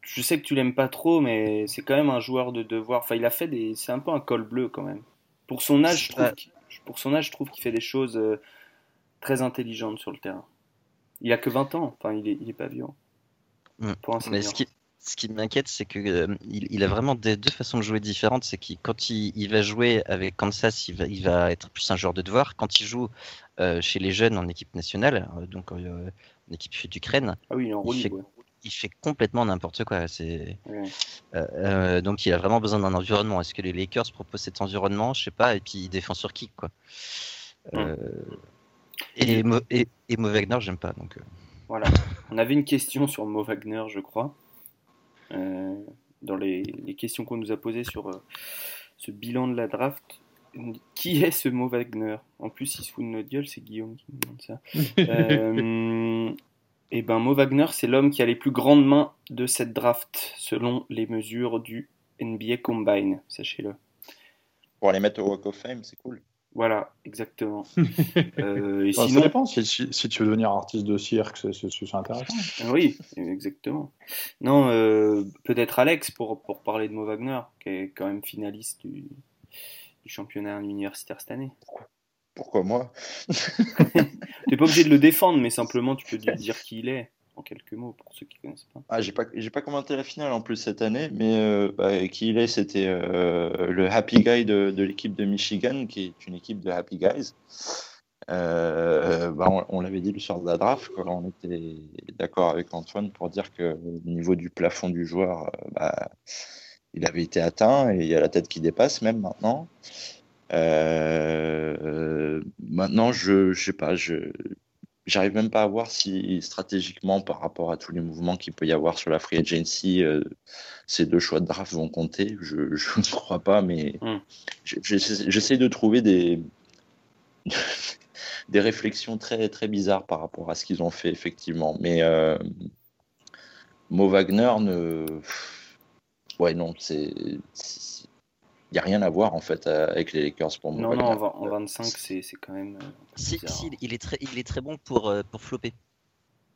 Je 0.00 0.22
sais 0.22 0.40
que 0.40 0.44
tu 0.44 0.54
l'aimes 0.54 0.74
pas 0.74 0.88
trop, 0.88 1.20
mais 1.20 1.66
c'est 1.66 1.82
quand 1.82 1.96
même 1.96 2.10
un 2.10 2.20
joueur 2.20 2.52
de 2.52 2.62
devoir. 2.62 3.02
Enfin, 3.02 3.14
il 3.14 3.24
a 3.26 3.30
fait 3.30 3.48
des. 3.48 3.74
C'est 3.74 3.92
un 3.92 3.98
peu 3.98 4.10
un 4.10 4.20
col 4.20 4.42
bleu 4.42 4.68
quand 4.68 4.82
même. 4.82 5.02
Pour 5.46 5.60
son 5.60 5.84
âge, 5.84 6.06
je 6.06 6.12
trouve 6.12 6.32
pour 6.86 6.98
son 6.98 7.14
âge, 7.14 7.26
je 7.26 7.32
trouve 7.32 7.50
qu'il 7.50 7.62
fait 7.62 7.72
des 7.72 7.82
choses 7.82 8.16
euh, 8.16 8.40
très 9.20 9.42
intelligentes 9.42 9.98
sur 9.98 10.10
le 10.10 10.18
terrain. 10.18 10.44
Il 11.20 11.32
a 11.32 11.38
que 11.38 11.50
20 11.50 11.74
ans, 11.74 11.94
enfin, 11.98 12.14
il 12.14 12.26
est, 12.26 12.38
il 12.40 12.48
est 12.48 12.54
pas 12.54 12.66
vieux. 12.66 12.86
Mm. 13.78 13.92
Pour 14.02 14.16
un 14.16 14.18
mais 14.30 14.42
ce 14.42 14.54
qui, 14.54 14.66
ce 15.04 15.16
qui 15.16 15.28
m'inquiète, 15.28 15.68
c'est 15.68 15.84
que 15.84 15.98
euh, 15.98 16.36
il, 16.48 16.84
a 16.84 16.86
vraiment 16.86 17.14
des, 17.14 17.36
deux 17.36 17.50
façons 17.50 17.78
de 17.78 17.82
jouer 17.82 18.00
différentes. 18.00 18.44
C'est 18.44 18.56
que 18.56 18.74
quand 18.80 19.10
il, 19.10 19.48
va 19.48 19.60
jouer 19.62 20.02
avec 20.06 20.36
Kansas, 20.36 20.88
il 20.88 20.94
va, 20.94 21.06
il 21.06 21.22
va, 21.22 21.50
être 21.50 21.70
plus 21.70 21.90
un 21.90 21.96
joueur 21.96 22.14
de 22.14 22.22
devoir. 22.22 22.54
Quand 22.56 22.80
il 22.80 22.86
joue 22.86 23.08
euh, 23.60 23.80
chez 23.80 23.98
les 23.98 24.12
jeunes 24.12 24.38
en 24.38 24.46
équipe 24.48 24.74
nationale, 24.74 25.28
donc 25.50 25.72
en 25.72 25.78
équipe 26.50 26.88
d'Ukraine, 26.88 27.36
ah 27.50 27.56
oui, 27.56 27.72
il, 27.86 28.02
fait, 28.02 28.12
il 28.62 28.70
fait 28.70 28.90
complètement 29.00 29.44
n'importe 29.44 29.82
quoi. 29.84 30.06
C'est 30.06 30.58
donc 32.02 32.24
il 32.24 32.32
a 32.32 32.38
vraiment 32.38 32.60
besoin 32.60 32.78
d'un 32.78 32.94
environnement. 32.94 33.40
Est-ce 33.40 33.54
que 33.54 33.62
les 33.62 33.72
Lakers 33.72 34.12
proposent 34.12 34.42
cet 34.42 34.60
environnement? 34.60 35.14
Je 35.14 35.24
sais 35.24 35.30
pas. 35.32 35.56
Et 35.56 35.60
puis 35.60 35.78
il 35.78 35.88
défend 35.88 36.14
sur 36.14 36.32
qui 36.32 36.48
quoi. 36.48 36.70
Et, 39.16 39.42
Mo, 39.42 39.58
et, 39.70 39.86
Wagner, 40.16 40.60
j'aime 40.60 40.76
pas. 40.76 40.92
Donc, 40.92 41.16
euh. 41.16 41.20
Voilà. 41.68 41.88
On 42.30 42.38
avait 42.38 42.54
une 42.54 42.64
question 42.64 43.06
sur 43.06 43.26
Mo 43.26 43.42
Wagner, 43.42 43.84
je 43.88 44.00
crois. 44.00 44.34
Euh, 45.32 45.74
dans 46.22 46.36
les, 46.36 46.62
questions 46.96 47.24
qu'on 47.24 47.36
nous 47.36 47.52
a 47.52 47.56
posées 47.56 47.84
sur 47.84 48.08
euh, 48.08 48.22
ce 48.96 49.10
bilan 49.10 49.48
de 49.48 49.56
la 49.56 49.66
draft. 49.66 50.20
Qui 50.94 51.22
est 51.22 51.30
ce 51.30 51.48
Mo 51.48 51.66
Wagner? 51.68 52.16
En 52.38 52.50
plus, 52.50 52.78
il 52.78 52.84
se 52.84 52.92
fout 52.92 53.02
de 53.02 53.08
notre 53.08 53.28
gueule, 53.28 53.48
c'est 53.48 53.62
Guillaume 53.62 53.96
qui 53.96 54.04
nous 54.12 54.18
demande 54.18 54.42
ça. 54.42 54.60
et 56.90 57.02
ben, 57.06 57.18
Mo 57.18 57.34
Wagner, 57.34 57.66
c'est 57.70 57.86
l'homme 57.86 58.10
qui 58.10 58.20
a 58.20 58.26
les 58.26 58.36
plus 58.36 58.50
grandes 58.50 58.86
mains 58.86 59.12
de 59.30 59.46
cette 59.46 59.72
draft, 59.72 60.34
selon 60.36 60.84
les 60.90 61.06
mesures 61.06 61.58
du 61.58 61.88
NBA 62.20 62.58
Combine, 62.58 63.22
sachez-le. 63.28 63.74
Pour 64.78 64.92
les 64.92 65.00
mettre 65.00 65.22
au 65.22 65.28
Walk 65.28 65.46
of 65.46 65.56
Fame, 65.56 65.84
c'est 65.84 65.96
cool. 65.96 66.20
Voilà, 66.54 66.92
exactement. 67.06 67.64
euh, 68.38 68.86
et 68.86 68.92
Ça 68.92 69.06
dépend, 69.06 69.46
si, 69.46 69.64
si, 69.64 70.08
tu 70.08 70.22
veux 70.22 70.26
devenir 70.26 70.50
artiste 70.50 70.84
de 70.84 70.98
cirque, 70.98 71.38
c'est 71.38 71.94
intéressant. 71.94 72.36
Ah 72.62 72.70
oui, 72.72 72.98
exactement. 73.16 73.90
Non, 74.40 74.68
euh, 74.68 75.24
peut-être 75.44 75.78
Alex 75.78 76.10
pour, 76.10 76.42
pour 76.42 76.62
parler 76.62 76.88
de 76.88 76.92
Mo 76.92 77.06
Wagner, 77.06 77.40
qui 77.60 77.70
est 77.70 77.92
quand 77.96 78.06
même 78.06 78.22
finaliste 78.22 78.86
du, 78.86 79.04
du 80.04 80.12
championnat 80.12 80.60
universitaire 80.60 81.20
cette 81.20 81.30
année. 81.30 81.52
Pourquoi 82.34 82.62
moi? 82.62 82.92
T'es 84.48 84.56
pas 84.56 84.64
obligé 84.64 84.84
de 84.84 84.90
le 84.90 84.98
défendre, 84.98 85.38
mais 85.38 85.50
simplement 85.50 85.96
tu 85.96 86.06
peux 86.06 86.18
dire 86.18 86.62
qui 86.62 86.80
il 86.80 86.88
est 86.88 87.10
en 87.36 87.42
quelques 87.42 87.72
mots 87.72 87.92
pour 87.92 88.12
ceux 88.14 88.26
qui 88.26 88.38
connaissent 88.38 88.66
pas. 88.72 88.82
Ah, 88.88 89.00
j'ai 89.00 89.12
pas, 89.12 89.24
j'ai 89.34 89.50
pas 89.50 89.62
commenté 89.62 89.96
la 89.96 90.04
finale 90.04 90.32
en 90.32 90.40
plus 90.40 90.56
cette 90.56 90.82
année, 90.82 91.08
mais 91.12 91.38
euh, 91.38 91.72
bah, 91.76 92.06
qui 92.08 92.28
il 92.28 92.38
est, 92.38 92.46
c'était 92.46 92.86
euh, 92.86 93.68
le 93.68 93.90
Happy 93.90 94.22
Guy 94.22 94.44
de, 94.44 94.70
de 94.70 94.82
l'équipe 94.82 95.14
de 95.14 95.24
Michigan, 95.24 95.86
qui 95.86 96.06
est 96.06 96.26
une 96.26 96.34
équipe 96.34 96.60
de 96.60 96.70
Happy 96.70 96.98
Guys. 96.98 97.34
Euh, 98.30 99.30
bah, 99.32 99.48
on, 99.68 99.80
l'avait 99.80 100.00
dit 100.00 100.12
le 100.12 100.20
soir 100.20 100.40
de 100.40 100.46
la 100.46 100.56
draft, 100.56 100.88
quoi, 100.92 101.04
on 101.08 101.28
était 101.28 101.76
d'accord 102.18 102.50
avec 102.50 102.72
Antoine 102.72 103.10
pour 103.10 103.28
dire 103.30 103.52
que 103.52 103.72
au 103.72 104.00
niveau 104.08 104.36
du 104.36 104.48
plafond 104.48 104.90
du 104.90 105.04
joueur, 105.06 105.50
bah, 105.72 106.10
il 106.94 107.06
avait 107.06 107.22
été 107.22 107.40
atteint 107.40 107.92
et 107.92 107.98
il 107.98 108.06
y 108.06 108.14
a 108.14 108.20
la 108.20 108.28
tête 108.28 108.48
qui 108.48 108.60
dépasse 108.60 109.02
même 109.02 109.20
maintenant. 109.20 109.66
maintenant, 112.60 113.12
je, 113.12 113.52
je 113.52 113.64
sais 113.64 113.72
pas, 113.72 113.96
je, 113.96 114.32
j'arrive 115.06 115.34
même 115.34 115.50
pas 115.50 115.62
à 115.62 115.66
voir 115.66 115.90
si 115.90 116.40
stratégiquement, 116.42 117.20
par 117.20 117.40
rapport 117.40 117.72
à 117.72 117.76
tous 117.76 117.92
les 117.92 118.00
mouvements 118.00 118.36
qu'il 118.36 118.52
peut 118.52 118.66
y 118.66 118.72
avoir 118.72 118.98
sur 118.98 119.10
la 119.10 119.18
free 119.18 119.38
agency, 119.38 120.02
euh, 120.02 120.22
ces 120.86 121.06
deux 121.06 121.18
choix 121.18 121.40
de 121.40 121.46
draft 121.46 121.72
vont 121.72 121.88
compter. 121.88 122.36
Je, 122.40 122.56
ne 122.96 123.10
crois 123.10 123.40
pas, 123.40 123.62
mais 123.62 123.98
hmm. 124.00 124.18
j'essaie 124.64 125.56
de 125.56 125.68
trouver 125.68 126.02
des, 126.02 126.40
des 128.48 128.60
réflexions 128.60 129.18
très, 129.18 129.48
très 129.48 129.68
bizarres 129.68 130.06
par 130.06 130.20
rapport 130.20 130.50
à 130.50 130.54
ce 130.54 130.64
qu'ils 130.64 130.82
ont 130.82 130.90
fait, 130.90 131.10
effectivement. 131.10 131.76
Mais 131.80 132.02
euh, 132.02 132.38
Mo 133.90 134.08
Wagner 134.08 134.52
ne. 134.60 135.06
Ouais, 136.38 136.54
non, 136.54 136.74
c'est 136.78 137.12
n'y 138.72 138.78
a 138.78 138.82
rien 138.82 139.02
à 139.02 139.10
voir 139.10 139.34
en 139.34 139.40
fait 139.40 139.66
euh, 139.66 139.88
avec 139.88 140.12
les 140.12 140.22
Lakers 140.22 140.58
pour 140.60 140.72
moi. 140.72 140.94
Non, 140.94 140.96
non, 140.96 141.22
en, 141.22 141.48
25, 141.48 141.84
c'est 141.84 142.22
quand 142.40 142.52
même. 142.52 142.76
Euh, 142.76 142.86
si, 143.16 143.38
si, 143.46 143.70
il 143.80 143.92
est, 143.92 144.00
très, 144.00 144.16
il 144.20 144.38
est 144.38 144.46
très 144.46 144.60
bon 144.60 144.78
pour, 144.78 145.08
euh, 145.08 145.22
pour 145.30 145.42
flopper. 145.42 145.74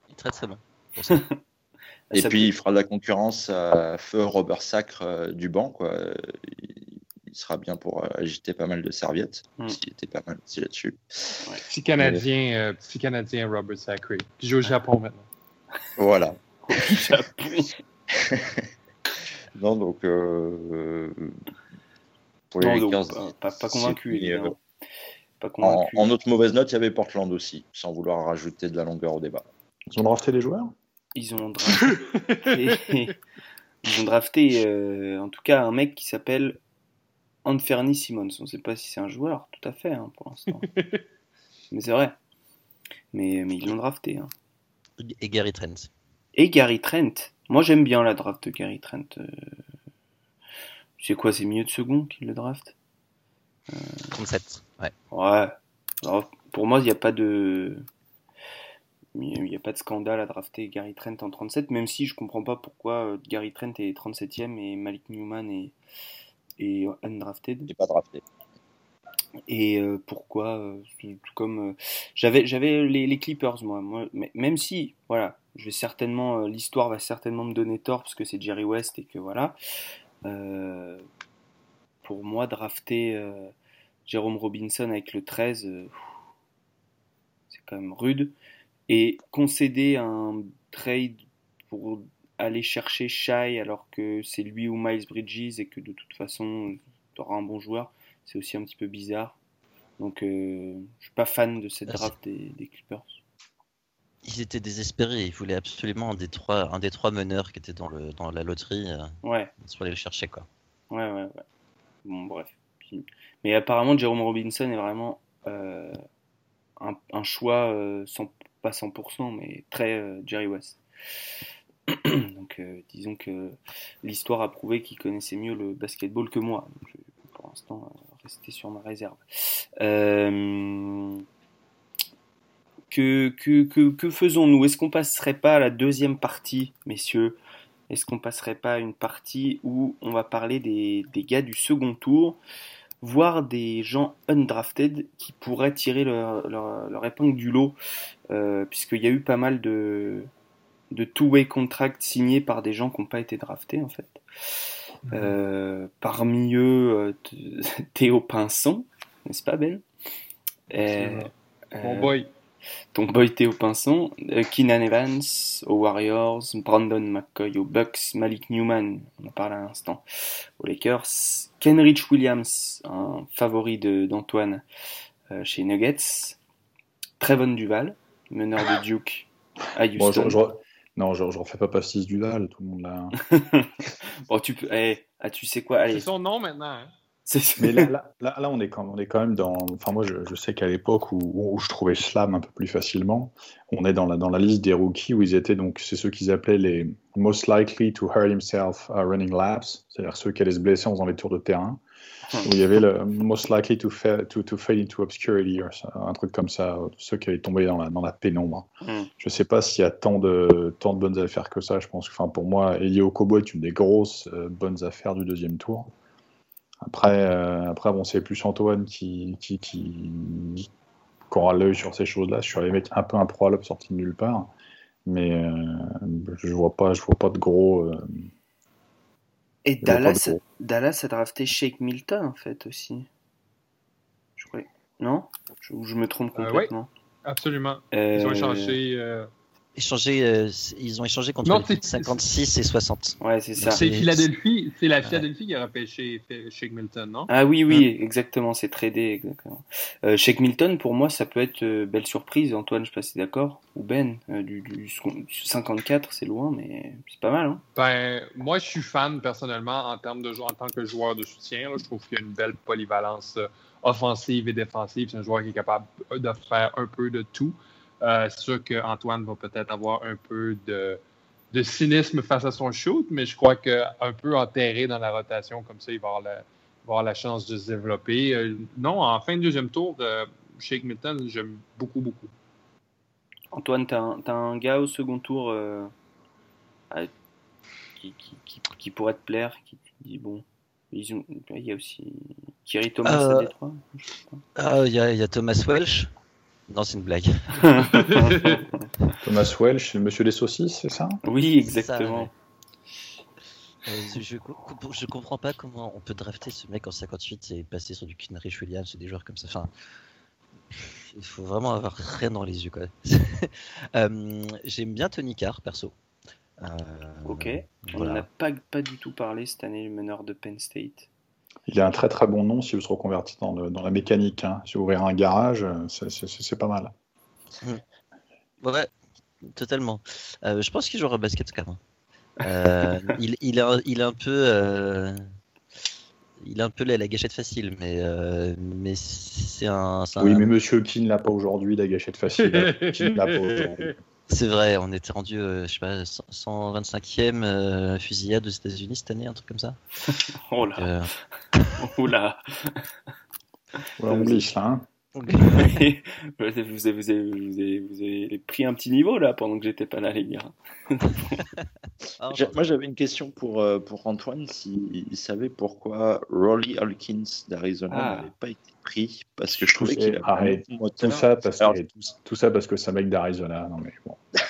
Il 0.09 0.13
est 0.13 0.17
très 0.17 0.31
très 0.31 0.47
bon. 0.47 0.57
Et 2.13 2.23
puis 2.23 2.47
il 2.47 2.53
fera 2.53 2.71
de 2.71 2.77
la 2.77 2.85
concurrence 2.85 3.51
à 3.51 3.99
feu 3.99 4.25
Robert 4.25 4.63
Sacre 4.63 5.33
du 5.33 5.49
banc. 5.49 5.71
Quoi. 5.71 6.15
Il 7.27 7.35
sera 7.35 7.57
bien 7.57 7.77
pour 7.77 8.05
agiter 8.17 8.55
pas 8.55 8.69
mal 8.69 8.81
de 8.81 8.91
serviettes. 8.93 9.43
Hmm. 9.59 9.67
Il 9.67 9.93
était 9.93 10.07
pas 10.07 10.23
mal 10.25 10.39
aussi 10.45 10.61
là-dessus. 10.61 10.97
Petit, 11.09 11.83
Canadien, 11.83 12.75
petit 12.75 13.01
Canadien 13.01 13.49
Robert 13.49 13.77
Sacre. 13.77 14.15
qui 14.39 14.49
joue 14.49 14.59
au 14.59 14.63
Japon 14.63 15.01
maintenant. 15.01 15.23
Voilà. 15.99 16.35
Japon. 16.69 17.51
non, 19.61 19.77
donc 19.77 20.05
pas, 22.51 22.61
convaincu, 23.69 24.33
euh, 24.33 24.51
pas, 25.41 25.51
convaincu. 25.51 25.97
En, 25.97 26.11
autre 26.11 26.29
mauvaise 26.29 26.53
note, 26.53 26.71
il 26.71 26.75
y 26.75 26.77
avait 26.77 26.91
Portland 26.91 27.31
aussi, 27.33 27.65
sans 27.73 27.93
vouloir 27.93 28.27
rajouter 28.27 28.69
de 28.69 28.77
la 28.77 28.85
longueur 28.85 29.15
au 29.15 29.21
débat. 29.21 29.45
Ils 29.91 30.01
ont 30.01 30.05
drafté 30.05 30.33
les 30.33 30.41
joueurs? 30.41 30.67
Ils 31.15 31.35
ont 31.35 31.51
drafté, 31.51 32.69
ils 33.85 34.01
ont 34.01 34.05
drafté 34.05 34.67
euh, 34.67 35.21
en 35.21 35.29
tout 35.29 35.41
cas 35.43 35.63
un 35.63 35.73
mec 35.73 35.95
qui 35.95 36.07
s'appelle 36.07 36.59
Anferny 37.45 37.95
Simmons. 37.95 38.29
On 38.41 38.43
ne 38.43 38.49
sait 38.49 38.59
pas 38.59 38.77
si 38.77 38.91
c'est 38.91 39.01
un 39.01 39.09
joueur, 39.09 39.49
tout 39.53 39.67
à 39.69 39.73
fait, 39.73 39.93
hein, 39.93 40.13
pour 40.17 40.31
l'instant. 40.31 40.61
mais 41.73 41.81
c'est 41.81 41.93
vrai. 41.93 42.13
Mais, 43.13 43.45
mais 43.47 43.57
ils 43.57 43.67
l'ont 43.67 43.77
drafté. 43.77 44.19
Hein. 44.19 44.29
Et 45.21 45.29
Gary 45.29 45.53
Trent. 45.53 45.91
Et 46.35 46.51
Gary 46.51 46.81
Trent. 46.81 47.33
Moi, 47.49 47.63
j'aime 47.63 47.85
bien 47.85 48.03
la 48.03 48.15
draft 48.15 48.45
de 48.45 48.51
Gary 48.51 48.81
Trent. 48.81 49.07
Euh, 49.19 49.27
c'est 51.07 51.15
quoi, 51.15 51.33
c'est 51.33 51.45
milieu 51.45 51.63
de 51.63 51.71
second 51.71 52.05
qui 52.05 52.25
le 52.25 52.35
draft? 52.35 52.75
37, 54.11 54.65
ouais. 54.81 54.91
Ouais. 55.13 55.47
pour 56.51 56.67
moi, 56.67 56.81
il 56.81 56.85
n'y 56.85 56.91
a 56.91 56.97
pas 56.97 57.13
de. 57.13 57.77
Il 59.15 59.45
n'y 59.45 59.57
a 59.57 59.61
pas 59.61 59.73
de 59.73 59.79
scandale 59.79 60.21
à 60.21 60.27
drafter 60.27 60.69
Gary 60.69 60.95
Trent 60.95 61.17
en 61.23 61.31
37, 61.31 61.71
même 61.71 61.87
si 61.87 62.07
je 62.07 62.15
comprends 62.15 62.43
pas 62.43 62.57
pourquoi 62.57 63.07
euh, 63.07 63.19
Gary 63.29 63.53
Trent 63.53 63.73
est 63.79 63.97
37ème 63.97 64.59
et 64.59 64.77
Malik 64.77 65.09
Newman 65.09 65.49
est, 65.51 65.71
est 66.59 66.87
undrafted. 67.03 67.65
Il 67.67 67.75
pas 67.77 67.87
drafté. 67.87 68.23
Et 69.49 69.81
euh, 69.81 70.03
pourquoi, 70.07 70.59
euh, 70.59 70.83
comme 71.35 71.77
j'avais 72.15 72.47
j'avais 72.47 72.85
les, 72.85 73.19
Clippers 73.19 73.63
moi, 73.63 73.81
moi 73.81 74.07
mais, 74.13 74.31
même 74.35 74.57
si 74.57 74.95
voilà, 75.09 75.39
je 75.55 75.67
vais 75.67 75.71
certainement 75.71 76.47
l'histoire 76.47 76.89
va 76.89 76.99
certainement 76.99 77.45
me 77.45 77.55
donner 77.55 77.79
tort 77.79 78.03
parce 78.03 78.15
que 78.15 78.25
c'est 78.25 78.41
Jerry 78.41 78.65
West 78.65 78.99
et 78.99 79.05
que 79.05 79.19
voilà, 79.19 79.55
euh, 79.55 80.06
pour 80.23 82.25
moi, 82.25 82.47
drafter 82.47 83.17
euh, 83.17 83.49
Jérôme 84.07 84.37
Robinson 84.37 84.91
avec 84.91 85.13
le 85.13 85.25
13, 85.25 85.67
euh, 85.67 85.89
c'est 87.49 87.61
quand 87.67 87.77
même 87.77 87.93
rude. 87.93 88.33
Et 88.89 89.19
concéder 89.33 89.97
un 89.97 90.45
trade 90.71 91.17
pour 91.69 92.01
aller 92.39 92.63
chercher 92.63 93.09
Shai 93.09 93.59
alors 93.59 93.89
que 93.91 94.23
c'est 94.23 94.45
lui 94.45 94.69
ou 94.69 94.77
Miles 94.77 95.07
Bridges 95.09 95.59
et 95.59 95.67
que 95.67 95.81
de 95.81 95.93
toute 95.93 96.15
façon 96.15 96.77
tu 97.15 97.21
auras 97.21 97.37
un 97.37 97.43
bon 97.43 97.59
joueur, 97.59 97.93
c'est 98.25 98.39
aussi 98.39 98.57
un 98.57 98.63
petit 98.63 98.77
peu 98.77 98.87
bizarre. 98.87 99.37
Donc 99.99 100.19
je 100.21 100.79
suis 101.01 101.11
pas 101.17 101.25
fan 101.25 101.61
de 101.61 101.69
cette 101.69 101.89
ah, 101.89 101.95
draft 101.95 102.29
des 102.29 102.69
Clippers 102.69 103.16
ils 104.27 104.41
étaient 104.41 104.61
désespérés. 104.61 105.25
Ils 105.25 105.33
voulaient 105.33 105.55
absolument 105.55 106.11
un 106.11 106.15
des 106.15 106.29
trois, 106.29 106.75
un 106.75 106.79
des 106.79 106.91
trois 106.91 107.11
meneurs 107.11 107.53
qui 107.53 107.59
étaient 107.59 107.73
dans, 107.73 107.89
le, 107.89 108.13
dans 108.13 108.31
la 108.31 108.43
loterie. 108.43 108.91
Euh, 108.91 109.07
ouais. 109.23 109.49
Pour 109.73 109.83
aller 109.83 109.91
le 109.91 109.97
chercher, 109.97 110.29
quoi. 110.29 110.47
Ouais, 110.91 111.11
ouais, 111.11 111.23
ouais. 111.23 111.43
Bon, 112.05 112.25
bref. 112.25 112.49
Mais 113.43 113.55
apparemment, 113.55 113.99
Jerome 113.99 114.23
Robinson 114.23 114.71
est 114.71 114.77
vraiment 114.77 115.21
euh, 115.47 115.93
un, 116.81 117.23
choix, 117.25 117.73
euh, 117.73 118.05
pas 118.63 118.71
100%, 118.71 119.37
mais 119.37 119.65
très 119.71 120.21
Jerry 120.25 120.47
West. 120.47 120.79
Donc, 122.05 122.61
disons 122.91 123.17
que 123.17 123.51
l'histoire 124.03 124.41
a 124.41 124.51
prouvé 124.51 124.83
qu'il 124.83 124.99
connaissait 124.99 125.37
mieux 125.37 125.55
le 125.55 125.73
basketball 125.73 126.31
que 126.31 126.39
moi. 126.39 126.69
Donc, 126.75 126.91
je 126.93 126.99
vais 126.99 127.05
pour 127.33 127.49
l'instant 127.49 127.93
rester 128.23 128.51
sur 128.51 128.71
ma 128.71 128.81
réserve. 128.81 129.17
Euh, 129.81 131.17
que, 132.91 133.29
que, 133.29 133.91
que, 133.91 134.11
faisons-nous? 134.11 134.65
Est-ce 134.65 134.77
qu'on 134.77 134.91
passerait 134.91 135.35
pas 135.35 135.57
à 135.57 135.59
la 135.59 135.71
deuxième 135.71 136.19
partie, 136.19 136.73
messieurs, 136.87 137.37
est-ce 137.91 138.05
qu'on 138.05 138.19
passerait 138.19 138.55
pas 138.55 138.75
à 138.75 138.79
une 138.79 138.95
partie 138.95 139.61
où 139.63 139.97
on 140.01 140.11
va 140.11 140.25
parler 140.25 140.61
des, 140.61 141.05
des 141.13 141.23
gars 141.23 141.43
du 141.43 141.55
second 141.55 141.95
tour, 141.95 142.37
voire 143.03 143.43
des 143.43 143.83
gens 143.83 144.15
undrafted 144.29 145.07
qui 145.19 145.33
pourraient 145.33 145.75
tirer 145.75 146.05
leur, 146.05 146.49
leur, 146.49 146.91
leur 146.91 147.05
épingle 147.05 147.37
du 147.37 147.51
lot, 147.51 147.75
euh, 148.31 148.65
puisqu'il 148.65 149.03
y 149.03 149.07
a 149.07 149.11
eu 149.11 149.21
pas 149.21 149.37
mal 149.37 149.61
de, 149.61 150.25
de 150.91 151.05
two-way 151.05 151.47
contracts 151.47 152.03
signés 152.03 152.41
par 152.41 152.63
des 152.63 152.73
gens 152.73 152.91
qui 152.91 153.01
n'ont 153.01 153.07
pas 153.07 153.21
été 153.21 153.37
draftés 153.37 153.81
en 153.81 153.89
fait. 153.89 154.09
Euh, 155.13 155.87
parmi 156.01 156.55
eux, 156.55 157.15
euh, 157.27 157.61
Théo 157.95 158.21
Pinson, 158.21 158.85
n'est-ce 159.25 159.43
pas 159.43 159.57
Ben? 159.57 159.81
C'est 160.71 161.13
Euh, 161.75 161.83
Bon 161.83 162.01
boy. 162.01 162.27
Ton 162.93 163.05
boy 163.05 163.35
Théo 163.35 163.53
Pinson, 163.53 164.11
euh, 164.31 164.43
Keenan 164.43 164.81
Evans 164.83 165.21
aux 165.67 165.75
Warriors, 165.77 166.43
Brandon 166.55 167.01
McCoy 167.01 167.57
aux 167.59 167.65
Bucks, 167.65 168.15
Malik 168.15 168.49
Newman, 168.51 169.01
on 169.23 169.29
en 169.29 169.31
parle 169.31 169.53
à 169.55 169.61
l'instant, 169.63 170.03
aux 170.59 170.67
Lakers, 170.67 171.07
Kenrich 171.61 172.11
Williams, 172.11 172.81
un 172.85 173.27
favori 173.33 173.79
de- 173.79 174.07
d'Antoine 174.07 174.63
euh, 175.33 175.43
chez 175.45 175.65
Nuggets, 175.65 176.37
Trevon 177.19 177.55
Duval, 177.55 177.95
meneur 178.31 178.61
de 178.61 178.83
Duke 178.83 179.27
à 179.77 179.87
Bon, 179.89 180.07
Houston. 180.09 180.29
je, 180.31 180.39
je- 180.39 180.45
non, 180.97 181.13
je, 181.15 181.31
je 181.31 181.39
refais 181.39 181.59
pas 181.59 181.69
pastis 181.69 182.07
du 182.07 182.19
Val, 182.19 182.49
tout 182.49 182.63
le 182.63 182.69
monde 182.69 182.83
là. 182.83 183.09
Bon, 184.29 184.39
tu 184.39 184.55
peux, 184.55 184.69
eh, 184.73 185.05
ah, 185.21 185.29
tu 185.31 185.45
sais 185.47 185.63
quoi, 185.63 185.79
allez, 185.81 185.95
C'est 185.95 186.01
son 186.07 186.19
nom 186.19 186.39
maintenant. 186.41 186.67
hein. 186.71 186.89
Mais 187.61 187.73
là, 187.73 187.87
là, 187.87 188.15
là, 188.21 188.37
là, 188.39 188.51
on, 188.51 188.61
est 188.61 188.69
quand, 188.69 188.89
on 188.89 188.99
est 188.99 189.07
quand 189.07 189.19
même 189.21 189.35
dans. 189.35 189.57
Enfin, 189.73 189.91
moi, 189.93 190.05
je, 190.05 190.15
je 190.29 190.35
sais 190.37 190.55
qu'à 190.55 190.67
l'époque 190.67 191.11
où, 191.11 191.19
où 191.35 191.59
je 191.59 191.69
trouvais 191.69 191.97
Slam 191.97 192.35
un 192.37 192.41
peu 192.41 192.51
plus 192.55 192.69
facilement, 192.69 193.33
on 193.73 193.85
est 193.85 193.93
dans 193.93 194.07
la, 194.07 194.17
dans 194.17 194.29
la 194.29 194.39
liste 194.39 194.63
des 194.63 194.73
rookies 194.73 195.13
où 195.13 195.23
ils 195.23 195.35
étaient 195.35 195.57
donc, 195.57 195.81
c'est 195.81 195.97
ceux 195.97 196.11
qu'ils 196.11 196.31
appelaient 196.31 196.59
les 196.59 196.95
most 197.17 197.49
likely 197.49 197.93
to 197.93 198.07
hurt 198.07 198.31
himself 198.31 198.89
uh, 198.91 199.01
running 199.01 199.35
laps, 199.35 199.87
c'est-à-dire 199.89 200.17
ceux 200.17 200.31
qui 200.31 200.43
allaient 200.43 200.53
se 200.53 200.61
blesser 200.61 200.87
en 200.87 200.93
faisant 200.93 201.07
les 201.07 201.17
tours 201.17 201.31
de 201.31 201.39
terrain. 201.39 201.81
Où 202.35 202.51
il 202.53 202.59
y 202.59 202.65
avait 202.65 202.81
le 202.81 203.05
most 203.05 203.51
likely 203.51 203.79
to, 203.79 203.89
fa- 203.89 204.25
to, 204.25 204.43
to 204.43 204.57
fade 204.57 204.79
into 204.79 205.01
obscurity, 205.01 205.61
un 205.95 206.13
truc 206.13 206.33
comme 206.33 206.49
ça, 206.49 206.77
ceux 206.97 207.17
qui 207.19 207.31
allaient 207.31 207.39
tomber 207.39 207.67
dans 207.67 207.79
la, 207.79 207.89
dans 207.89 208.01
la 208.01 208.13
pénombre. 208.13 208.67
Hmm. 208.81 209.05
Je 209.17 209.29
sais 209.29 209.45
pas 209.45 209.63
s'il 209.63 209.83
y 209.83 209.87
a 209.87 209.93
tant 209.93 210.19
de, 210.19 210.75
tant 210.81 210.93
de 210.95 210.99
bonnes 210.99 211.19
affaires 211.19 211.49
que 211.49 211.61
ça. 211.61 211.79
Je 211.79 211.87
pense 211.87 212.09
que, 212.09 212.15
enfin, 212.15 212.29
pour 212.29 212.45
moi, 212.45 212.79
Elio 212.79 213.13
Kobo 213.13 213.39
est 213.39 213.55
une 213.55 213.61
des 213.61 213.71
grosses 213.71 214.29
euh, 214.33 214.49
bonnes 214.49 214.83
affaires 214.83 215.15
du 215.15 215.25
deuxième 215.25 215.57
tour. 215.57 215.87
Après, 216.87 217.21
euh, 217.21 217.71
après 217.71 217.93
bon, 217.93 218.05
c'est 218.05 218.21
plus 218.23 218.45
Antoine 218.45 218.85
qui, 218.85 219.37
qui, 219.41 219.59
qui, 219.59 220.11
qui 220.55 220.71
aura 221.33 221.53
l'œil 221.53 221.75
sur 221.75 221.95
ces 221.95 222.07
choses-là, 222.07 222.43
sur 222.43 222.61
les 222.61 222.71
mecs 222.71 222.89
un 222.93 223.03
peu 223.03 223.17
improbables 223.17 223.65
sortis 223.65 223.89
de 223.93 223.95
nulle 223.95 224.15
part. 224.15 224.47
Mais 225.07 225.33
euh, 225.33 225.53
je 226.39 226.53
vois 226.53 226.75
pas, 226.75 226.93
je 226.95 227.03
vois 227.03 227.17
pas 227.17 227.31
de 227.31 227.39
gros. 227.39 227.83
euh, 227.83 228.07
Et 229.65 229.77
Dallas, 229.77 230.29
gros. 230.29 230.41
Dallas 230.61 231.01
a 231.05 231.09
drafté 231.09 231.47
Shake 231.47 231.81
Milton 231.81 232.25
en 232.25 232.35
fait 232.35 232.67
aussi. 232.67 233.07
Je 234.37 234.47
crois. 234.47 234.61
Non? 235.01 235.25
Je, 235.61 235.75
ou 235.75 235.85
je 235.85 235.95
me 235.95 236.07
trompe 236.07 236.39
Euh, 236.39 236.47
complètement. 236.47 236.89
Absolument. 237.25 237.79
Ils 237.93 238.25
ont 238.27 238.31
Euh, 238.97 239.27
échangé. 239.77 240.23
euh, 240.25 240.49
ils 240.79 241.01
ont 241.01 241.05
échangé 241.05 241.33
contre 241.33 241.49
Non, 241.49 241.59
les 241.69 241.77
c'est- 241.77 241.85
56 241.85 242.59
et 242.59 242.63
60. 242.63 243.17
Ouais, 243.21 243.41
c'est 243.41 243.55
ça. 243.55 243.71
C'est 243.71 243.91
Philadelphie. 243.91 244.73
C'est 244.81 244.89
la 244.89 245.03
Philadelphie 245.03 245.47
qui 245.47 245.55
a 245.55 245.63
repêché 245.63 246.23
Shake 246.51 246.73
Milton, 246.73 247.11
non? 247.11 247.27
Ah 247.29 247.45
oui, 247.45 247.65
oui, 247.65 247.97
exactement, 248.01 248.55
c'est 248.55 248.69
tradé, 248.69 249.13
exactement. 249.23 249.63
Euh, 250.05 250.17
Shake 250.17 250.41
Milton, 250.41 250.79
pour 250.79 250.95
moi, 250.95 251.11
ça 251.11 251.27
peut 251.27 251.41
être 251.41 251.63
euh, 251.63 251.87
belle 251.87 252.07
surprise. 252.07 252.55
Antoine, 252.55 252.85
je 252.85 252.91
sais 252.91 252.95
pas 252.95 253.03
si 253.03 253.19
d'accord. 253.19 253.61
Ou 253.77 253.83
Ben, 253.83 254.17
euh, 254.31 254.43
du, 254.43 254.63
du 254.63 254.89
54, 255.45 256.13
c'est 256.13 256.27
loin, 256.27 256.53
mais 256.57 256.93
c'est 257.11 257.21
pas 257.21 257.31
mal. 257.31 257.47
Hein 257.49 257.61
Ben, 257.77 258.23
moi, 258.37 258.59
je 258.59 258.65
suis 258.65 258.83
fan 258.83 259.21
personnellement 259.21 259.91
en 259.91 259.99
termes 259.99 260.23
de 260.23 260.31
en 260.41 260.49
tant 260.49 260.67
que 260.67 260.85
joueur 260.85 261.15
de 261.17 261.23
soutien. 261.25 261.71
là. 261.71 261.77
je 261.79 261.85
trouve 261.85 262.01
qu'il 262.09 262.19
y 262.19 262.21
a 262.21 262.25
une 262.25 262.33
belle 262.33 262.55
polyvalence 262.55 263.35
euh, 263.37 263.47
offensive 263.83 264.49
et 264.49 264.53
défensive. 264.53 265.09
C'est 265.11 265.17
un 265.19 265.23
joueur 265.23 265.43
qui 265.43 265.51
est 265.51 265.53
capable 265.53 265.87
de 266.11 266.31
faire 266.49 266.73
un 266.77 266.87
peu 266.87 267.11
de 267.11 267.23
tout. 267.33 267.53
Euh, 268.03 268.29
c'est 268.29 268.41
sûr 268.41 268.63
qu'Antoine 268.63 269.25
va 269.25 269.35
peut-être 269.35 269.71
avoir 269.71 270.03
un 270.03 270.17
peu 270.17 270.57
de, 270.67 270.99
de 271.53 271.63
cynisme 271.63 272.23
face 272.23 272.45
à 272.45 272.51
son 272.51 272.71
shoot, 272.73 273.07
mais 273.11 273.25
je 273.25 273.37
crois 273.37 273.57
qu'un 273.57 274.13
peu 274.21 274.37
enterré 274.37 274.87
dans 274.87 274.99
la 274.99 275.11
rotation, 275.11 275.63
comme 275.63 275.81
ça, 275.81 275.93
il 275.93 276.01
va 276.01 276.09
avoir 276.09 276.23
la, 276.23 276.35
il 276.35 276.87
va 276.87 276.93
avoir 276.93 277.03
la 277.03 277.15
chance 277.15 277.47
de 277.47 277.57
se 277.57 277.69
développer. 277.69 278.35
Euh, 278.35 278.57
non, 278.77 279.01
en 279.01 279.21
fin 279.21 279.37
de 279.37 279.43
deuxième 279.43 279.71
tour, 279.71 279.97
euh, 280.01 280.27
Shake 280.59 280.85
Milton, 280.85 281.27
j'aime 281.29 281.59
beaucoup, 281.79 282.01
beaucoup. 282.01 282.29
Antoine, 283.51 283.87
t'as 283.87 284.33
un, 284.33 284.59
gars 284.59 284.79
au 284.79 284.87
second 284.87 285.19
tour 285.19 285.51
euh, 285.51 285.87
euh, 286.97 287.07
qui, 287.95 288.13
qui, 288.19 288.37
qui, 288.45 288.61
qui 288.79 288.91
pourrait 288.91 289.15
te 289.15 289.25
plaire, 289.25 289.57
qui 289.65 289.77
te 289.77 289.91
dit 290.03 290.19
bon. 290.19 290.43
Ils 290.93 291.15
ont, 291.15 291.25
il 291.51 291.65
y 291.65 291.73
a 291.73 291.75
aussi 291.75 292.13
Kiri 292.65 292.93
Thomas 292.93 293.21
Euh, 293.21 293.39
à 293.39 293.41
Détroit. 293.41 293.73
sais 293.99 294.27
pas. 294.31 294.37
Ah, 294.57 294.83
il 294.87 294.93
y, 294.93 294.97
y 294.97 295.23
a 295.23 295.29
Thomas 295.29 295.65
Welsh. 295.67 296.09
Non, 296.75 296.83
c'est 296.85 296.99
une 296.99 297.05
blague. 297.05 297.27
Thomas 299.25 299.57
Welsh, 299.61 299.95
le 299.95 300.01
monsieur 300.01 300.25
des 300.25 300.31
saucisses, 300.33 300.81
c'est 300.81 300.89
ça? 300.89 301.09
Oui, 301.25 301.63
ça, 301.63 301.79
exactement. 301.81 302.23
ouais. 302.23 302.31
Euh, 303.89 303.93
je, 304.21 304.37
je 304.93 305.07
comprends 305.07 305.39
pas 305.39 305.53
comment 305.53 305.93
on 305.97 306.01
peut 306.01 306.15
drafter 306.15 306.51
ce 306.51 306.67
mec 306.69 306.89
en 306.89 306.91
58 306.91 307.53
et 307.53 307.63
passer 307.63 307.95
sur 307.95 308.07
du 308.07 308.17
Kinrich 308.17 308.61
Williams 308.61 308.93
et 308.95 308.99
des 308.99 309.07
joueurs 309.07 309.25
comme 309.25 309.37
ça. 309.37 309.47
Enfin, 309.47 309.69
il 311.17 311.25
faut 311.25 311.45
vraiment 311.45 311.73
avoir 311.73 311.95
rien 311.95 312.33
dans 312.33 312.43
les 312.43 312.65
yeux. 312.65 312.71
quoi. 312.71 312.87
Euh, 313.95 314.45
J'aime 314.65 314.93
bien 314.95 315.09
Tony 315.09 315.37
Carr, 315.37 315.61
perso. 315.61 315.93
Euh, 316.63 316.67
Ok. 317.27 317.49
On 317.95 317.99
voilà. 317.99 318.13
n'en 318.15 318.21
a 318.21 318.23
pas, 318.25 318.51
pas 318.71 318.83
du 318.83 318.97
tout 318.99 319.13
parlé 319.13 319.47
cette 319.47 319.63
année, 319.63 319.85
le 319.89 319.95
meneur 319.95 320.25
de 320.25 320.33
Penn 320.33 320.59
State. 320.59 321.09
Il 321.69 321.81
a 321.81 321.87
un 321.87 321.91
très 321.91 322.09
très 322.09 322.27
bon 322.27 322.45
nom 322.45 322.63
si 322.63 322.77
vous 322.77 322.83
se 322.83 322.89
reconvertissez 322.89 323.39
dans, 323.41 323.53
dans 323.55 323.83
la 323.83 323.91
mécanique. 323.91 324.45
Hein. 324.45 324.63
Si 324.65 324.75
vous 324.75 324.83
ouvrez 324.85 324.97
un 324.97 325.13
garage, 325.15 325.65
euh, 325.65 325.89
c'est- 325.89 326.57
pas 326.57 326.69
mal. 326.69 326.93
Ouais, 328.63 328.87
totalement. 329.55 330.01
Euh, 330.45 330.63
je 330.63 330.71
pense 330.71 330.89
qu'il 330.89 331.01
jouera 331.01 331.17
au 331.17 331.19
basket 331.19 331.51
quand 331.53 331.67
même. 331.67 331.77
Euh, 332.47 333.01
il, 333.19 333.37
il, 333.41 333.59
est, 333.59 333.63
un- 333.63 333.81
il 333.85 334.03
un 334.03 334.13
peu. 334.13 334.31
euh, 334.31 335.15
il 336.45 336.61
a 336.61 336.67
un 336.67 336.71
peu 336.71 336.85
la, 336.85 336.97
la 336.99 337.09
gâchette 337.09 337.33
facile, 337.33 337.77
mais, 337.81 338.01
mais 338.59 338.95
c'est 338.95 339.67
un. 339.67 340.05
c'est 340.07 340.21
Oui, 340.21 340.33
un- 340.33 340.39
mais 340.39 340.47
monsieur 340.47 340.81
qui 340.83 341.01
ne 341.01 341.09
l'a 341.09 341.19
pas 341.19 341.31
aujourd'hui, 341.31 341.75
la 341.77 341.89
gâchette 341.89 342.17
facile. 342.17 342.77
qui 342.93 343.05
ne 343.05 343.09
l'a 343.11 343.27
pas 343.27 343.39
aujourd'hui. 343.41 343.95
C'est 344.29 344.49
vrai, 344.49 344.77
on 344.77 344.93
était 344.93 345.13
rendu, 345.13 345.39
euh, 345.39 345.67
je 345.67 345.73
sais 345.75 345.79
pas, 345.79 346.05
100 346.05 346.25
125e 346.31 347.45
euh, 347.45 347.99
fusillade 347.99 348.47
aux 348.47 348.51
États-Unis 348.51 348.97
cette 348.97 349.11
année, 349.13 349.27
un 349.27 349.33
truc 349.33 349.47
comme 349.47 349.59
ça. 349.59 349.75
Oh 350.51 350.67
là, 350.67 350.77
Euh, 350.81 351.03
oh 351.99 352.07
là. 352.07 352.39
Ouais, 354.01 354.11
on 354.11 354.21
glisse 354.23 354.55
là. 354.55 354.65
hein. 354.65 354.81
Donc, 355.23 355.31
vous, 356.39 356.49
avez, 356.49 356.63
vous, 356.63 356.87
avez, 356.87 356.93
vous, 356.93 357.11
avez, 357.11 357.81
vous 357.81 358.01
avez- 358.03 358.43
pris 358.47 358.65
un 358.65 358.75
petit 358.75 358.91
niveau 358.91 359.19
là 359.19 359.33
pendant 359.35 359.59
que 359.59 359.65
j'étais 359.65 359.87
pas 359.87 360.01
là, 360.01 360.13
les 360.13 360.25
gars. 360.25 360.53
ah, 362.21 362.31
Moi, 362.55 362.63
j'avais 362.63 362.85
une 362.87 362.95
question 362.95 363.31
pour, 363.31 363.61
euh, 363.61 363.79
pour 363.79 364.07
Antoine, 364.07 364.47
s'il 364.47 365.05
savait 365.17 365.49
pourquoi 365.49 366.21
Rolly 366.31 366.79
Hawkins 366.79 367.25
d'Arizona 367.49 367.97
Ah. 367.99 368.17
n'avait 368.17 368.33
pas 368.41 368.49
été 368.51 368.73
pris, 368.85 369.23
parce 369.37 369.57
que 369.57 369.67
je 369.67 369.75
trouvais 369.75 369.97
qu'il 369.97 370.21
avait. 370.25 370.63
Tout 370.99 371.11
ça, 371.11 371.37
parce 371.37 371.61
Alors, 371.61 371.75
que, 371.75 371.81
tout, 371.81 371.99
tout 372.25 372.35
ça 372.37 372.51
parce 372.51 372.67
que 372.67 372.77
c'est 372.77 372.91
un 372.91 372.95
mec 372.95 373.09
d'Arizona. 373.09 373.69
Non, 373.69 373.79
mais 373.79 373.93
bon. 374.05 374.17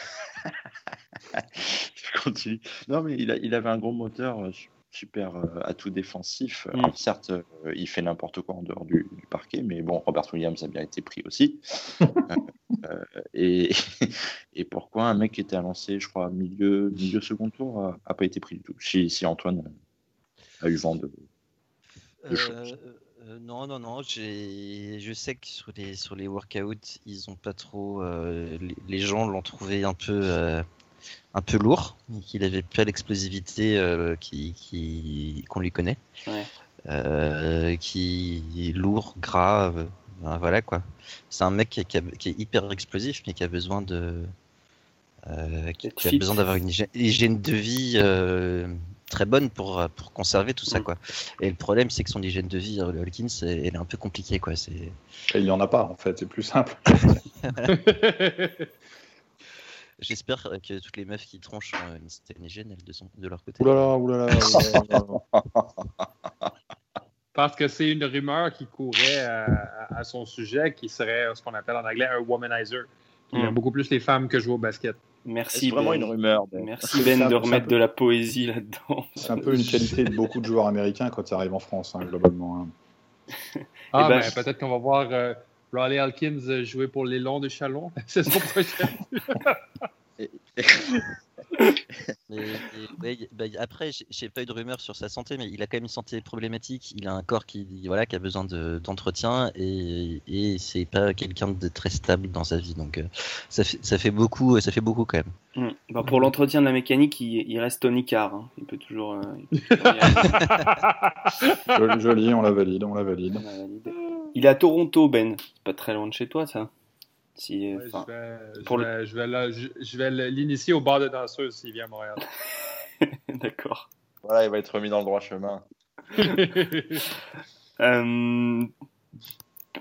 je 1.55 2.23
continue. 2.23 2.61
Non, 2.89 3.03
mais 3.03 3.15
il, 3.19 3.31
a- 3.31 3.37
il 3.37 3.55
avait 3.55 3.69
un 3.71 3.79
gros 3.79 3.93
moteur, 3.93 4.41
euh, 4.45 4.53
su- 4.53 4.69
super 4.91 5.37
euh, 5.37 5.61
atout 5.63 5.91
défensif. 5.91 6.67
Mm. 6.73 6.79
Alors, 6.79 6.99
certes, 6.99 7.31
euh, 7.31 7.43
il 7.75 7.87
fait 7.89 8.03
n'importe 8.03 8.41
quoi 8.41 8.55
en 8.55 8.63
dehors 8.63 8.85
du, 8.85 9.07
du 9.13 9.27
parquet, 9.27 9.63
mais 9.63 9.83
bon, 9.83 9.99
Robert 9.99 10.33
Williams 10.33 10.63
a 10.63 10.69
bien 10.69 10.83
été 10.83 11.03
pris 11.03 11.23
aussi. 11.25 11.61
Euh, 12.85 13.05
et, 13.33 13.71
et 14.53 14.65
pourquoi 14.65 15.05
un 15.05 15.15
mec 15.15 15.33
qui 15.33 15.41
était 15.41 15.57
annoncé, 15.57 15.99
je 15.99 16.09
crois, 16.09 16.29
milieu, 16.31 16.91
milieu 16.91 17.21
second 17.21 17.49
tour, 17.49 17.81
a, 17.83 17.99
a 18.05 18.13
pas 18.13 18.25
été 18.25 18.39
pris 18.39 18.57
du 18.57 18.63
tout 18.63 18.75
Si, 18.79 19.09
si 19.09 19.25
Antoine 19.25 19.63
a 20.61 20.69
eu 20.69 20.77
vent 20.77 20.95
de. 20.97 21.11
de 22.29 22.37
choses. 22.37 22.77
euh, 23.27 23.39
non, 23.41 23.67
non, 23.67 23.79
non, 23.79 24.03
je 24.03 25.13
sais 25.15 25.35
que 25.37 25.47
sur 25.47 25.73
les, 25.77 25.95
sur 25.95 26.17
les 26.17 26.29
workouts, 26.29 26.99
ils 27.07 27.31
ont 27.31 27.37
pas 27.37 27.53
trop. 27.55 28.03
euh, 28.03 28.59
les, 28.61 28.77
les 28.89 28.99
gens 28.99 29.27
l'ont 29.27 29.43
trouvé 29.43 29.85
un 29.85 29.95
peu. 29.95 30.21
euh, 30.23 30.63
un 31.35 31.43
peu 31.43 31.59
lourd, 31.59 31.97
qu'il 32.25 32.45
avait 32.45 32.63
pas 32.63 32.85
l'explosivité 32.85 33.77
euh, 33.79 34.17
qui, 34.17 34.55
qui- 34.55 35.45
qu'on 35.49 35.61
lui 35.61 35.71
connaît, 35.71 35.99
Ouais. 36.27 36.45
Euh, 36.89 37.77
qui 37.77 38.43
est 38.69 38.73
lourd, 38.77 39.15
gras, 39.21 39.73
euh, 39.77 39.85
ben 40.23 40.39
voilà 40.39 40.63
quoi. 40.63 40.83
C'est 41.31 41.43
un 41.45 41.51
mec 41.51 41.69
qui, 41.69 41.85
qui 41.85 41.99
a- 41.99 42.03
qui 42.19 42.29
est 42.31 42.39
hyper 42.39 42.71
explosif, 42.71 43.23
mais 43.27 43.33
qui 43.33 43.43
a 43.43 43.49
besoin 43.49 43.83
de, 43.83 44.25
euh, 45.29 45.73
qui, 45.73 45.89
a 45.89 46.11
besoin 46.19 46.37
d'avoir 46.37 46.55
une 46.57 46.71
hygiène, 46.95 47.41
de 47.43 47.53
vie 47.53 47.95
euh, 47.97 48.69
très 49.11 49.25
bonne 49.25 49.51
pour 49.51 49.85
pour 49.97 50.13
conserver 50.13 50.55
tout 50.55 50.65
ça 50.65 50.79
Mm. 50.79 50.83
quoi. 50.85 50.97
Et 51.41 51.49
le 51.51 51.57
problème, 51.57 51.91
c'est 51.91 52.05
que 52.05 52.11
son 52.11 52.23
hygiène 52.23 52.47
de 52.49 52.59
vie, 52.59 52.77
le 52.77 53.01
Hawkins, 53.03 53.27
elle 53.43 53.67
est 53.67 53.77
un 53.77 53.85
peu 53.85 53.97
compliquée 53.97 54.39
quoi. 54.39 54.55
C'est 54.55 54.71
Et 54.73 54.93
il 55.35 55.43
n'y 55.45 55.51
en 55.51 55.61
a 55.61 55.67
pas, 55.67 55.83
en 55.85 55.97
fait. 55.97 56.17
C'est 56.21 56.27
plus 56.29 56.45
simple. 56.45 56.77
J'espère 59.99 60.43
que 60.67 60.79
toutes 60.79 60.97
les 60.99 61.05
meufs 61.07 61.25
qui 61.25 61.41
tronchent 61.41 61.73
ont 61.75 61.97
une 61.97 62.09
certaine 62.11 62.45
hygiène 62.45 62.71
elles, 62.71 62.85
de, 62.85 62.93
son, 62.93 63.09
de 63.17 63.29
leur 63.29 63.43
côté. 63.43 63.63
Oulala, 63.65 63.97
oulala. 63.97 64.27
Parce 67.33 67.55
que 67.55 67.69
c'est 67.69 67.91
une 67.93 68.05
rumeur 68.05 68.53
qui 68.53 68.67
courait 68.67 69.19
à, 69.21 69.47
à, 69.95 70.05
son 70.05 70.25
sujet, 70.25 70.73
qui 70.75 70.89
serait 70.89 71.27
ce 71.35 71.43
qu'on 71.43 71.53
appelle 71.55 71.77
en 71.77 71.85
anglais 71.85 72.07
un 72.07 72.21
womanizer. 72.21 72.85
Il 73.33 73.41
aime 73.41 73.51
Mm. 73.51 73.55
beaucoup 73.55 73.71
plus 73.71 73.91
les 73.91 74.01
femmes 74.01 74.29
que 74.29 74.39
jouer 74.39 74.55
au 74.55 74.59
basket. 74.59 74.97
Merci 75.25 75.67
C'est 75.67 75.71
vraiment 75.75 75.91
Ben. 75.91 75.97
une 75.97 76.05
rumeur. 76.05 76.47
Ben. 76.47 76.65
Merci 76.65 77.03
Ben 77.03 77.19
ça, 77.19 77.29
de 77.29 77.35
remettre 77.35 77.65
peut- 77.67 77.73
de 77.73 77.77
la 77.77 77.89
poésie 77.89 78.47
là-dedans. 78.47 79.05
C'est 79.17 79.31
un 79.33 79.39
peu 79.39 79.55
une 79.55 79.65
qualité 79.65 80.05
de 80.05 80.15
beaucoup 80.15 80.41
de 80.41 80.47
joueurs 80.47 80.67
américains 80.69 81.11
quand 81.11 81.27
ça 81.27 81.35
arrive 81.37 81.53
en 81.53 81.59
France, 81.59 81.95
hein, 81.97 82.05
globalement. 82.05 82.63
hein. 82.63 82.69
Ah, 83.93 84.05
Eh 84.07 84.09
ben, 84.09 84.21
ben, 84.21 84.33
peut-être 84.33 84.59
qu'on 84.59 84.69
va 84.71 84.79
voir 84.79 85.09
euh, 85.11 85.35
Riley 85.73 85.99
Alkins 85.99 86.41
euh, 86.49 86.65
jouer 86.65 86.89
pour 86.89 87.05
les 87.05 87.19
Longs 87.19 87.41
de 87.41 87.49
Chalon 87.49 87.91
la 87.97 88.03
saison 88.07 88.39
prochaine. 88.41 88.89
Mais, 92.29 92.39
mais, 93.01 93.09
ouais, 93.19 93.29
bah, 93.33 93.45
après, 93.59 93.91
j'ai- 94.11 94.29
pas 94.29 94.43
eu 94.43 94.47
de 94.47 94.53
rumeur 94.53 94.81
sur 94.81 94.97
sa 94.97 95.09
santé, 95.09 95.37
mais 95.39 95.49
il 95.49 95.63
a 95.63 95.67
quand 95.67 95.77
même 95.77 95.85
une 95.85 95.89
santé 95.89 96.21
problématique. 96.21 96.93
Il 96.97 97.07
a 97.07 97.13
un 97.15 97.23
corps 97.23 97.47
qui, 97.47 97.67
voilà, 97.87 98.05
qui 98.05 98.17
a 98.17 98.19
besoin 98.19 98.45
de- 98.45 98.81
d'entretien 98.83 99.51
et, 99.55 100.21
et 100.27 100.59
c'est 100.59 100.85
pas 100.85 101.15
quelqu'un 101.15 101.49
de 101.49 101.69
très 101.69 101.89
stable 101.91 102.31
dans 102.31 102.45
sa 102.45 102.59
vie. 102.59 102.75
Donc 102.75 102.99
euh, 102.99 103.05
ça, 103.49 103.63
fait, 103.65 103.79
ça 103.83 103.97
fait 103.99 104.11
beaucoup, 104.11 104.59
ça 104.61 104.73
fait 104.73 104.81
beaucoup 104.81 105.05
quand 105.05 105.19
même. 105.19 105.69
Mm. 105.71 105.75
Bah, 105.91 106.03
pour 106.05 106.21
l'entretien 106.21 106.61
de 106.61 106.67
la 106.67 106.73
mécanique, 106.73 107.21
il, 107.21 107.49
il 107.49 107.61
reste 107.61 107.81
Tony 107.83 108.05
Carr. 108.05 108.35
hein. 108.35 108.51
Il 108.59 108.65
peut 108.65 108.77
toujours. 108.77 109.13
euh, 109.15 109.21
il 109.53 109.61
peut 109.61 109.77
toujours 109.77 109.95
y 109.95 110.01
aller. 110.01 110.17
Joli, 111.79 112.01
joli, 112.01 112.35
on 112.35 112.43
la 112.43 112.51
valide, 112.51 112.85
on 112.85 112.95
la 112.95 113.03
valide. 113.05 113.37
On 113.43 113.49
a 113.49 113.57
validé. 113.59 113.93
Il 114.35 114.45
est 114.45 114.49
à 114.49 114.55
Toronto, 114.55 115.09
Ben. 115.09 115.37
C'est 115.39 115.63
pas 115.65 115.75
très 115.75 115.95
loin 115.95 116.07
de 116.09 116.13
chez 116.13 116.29
toi, 116.29 116.47
ça. 116.47 116.71
Si, 117.37 117.75
Ouais, 117.77 117.85
enfin, 117.93 118.05
je 118.09 118.13
vais, 118.13 118.39
je 118.65 118.75
le- 118.75 118.85
vais- 118.85 119.07
je 119.07 119.15
vais 119.17 119.27
la- 119.27 119.51
je- 119.51 119.69
je 119.81 119.99
vais 119.99 120.11
l'initier 120.31 120.73
au 120.73 120.81
bar 120.81 121.01
de 121.01 121.09
danseuse 121.09 121.55
s'il 121.57 121.73
vient 121.73 121.85
à 121.85 121.89
Montréal. 121.89 122.17
D'accord. 123.29 123.91
Voilà, 124.23 124.45
il 124.45 124.51
va 124.51 124.59
être 124.59 124.75
remis 124.75 124.89
dans 124.89 124.99
le 124.99 125.05
droit 125.05 125.21
chemin. 125.21 125.63
Euh, 127.79 128.65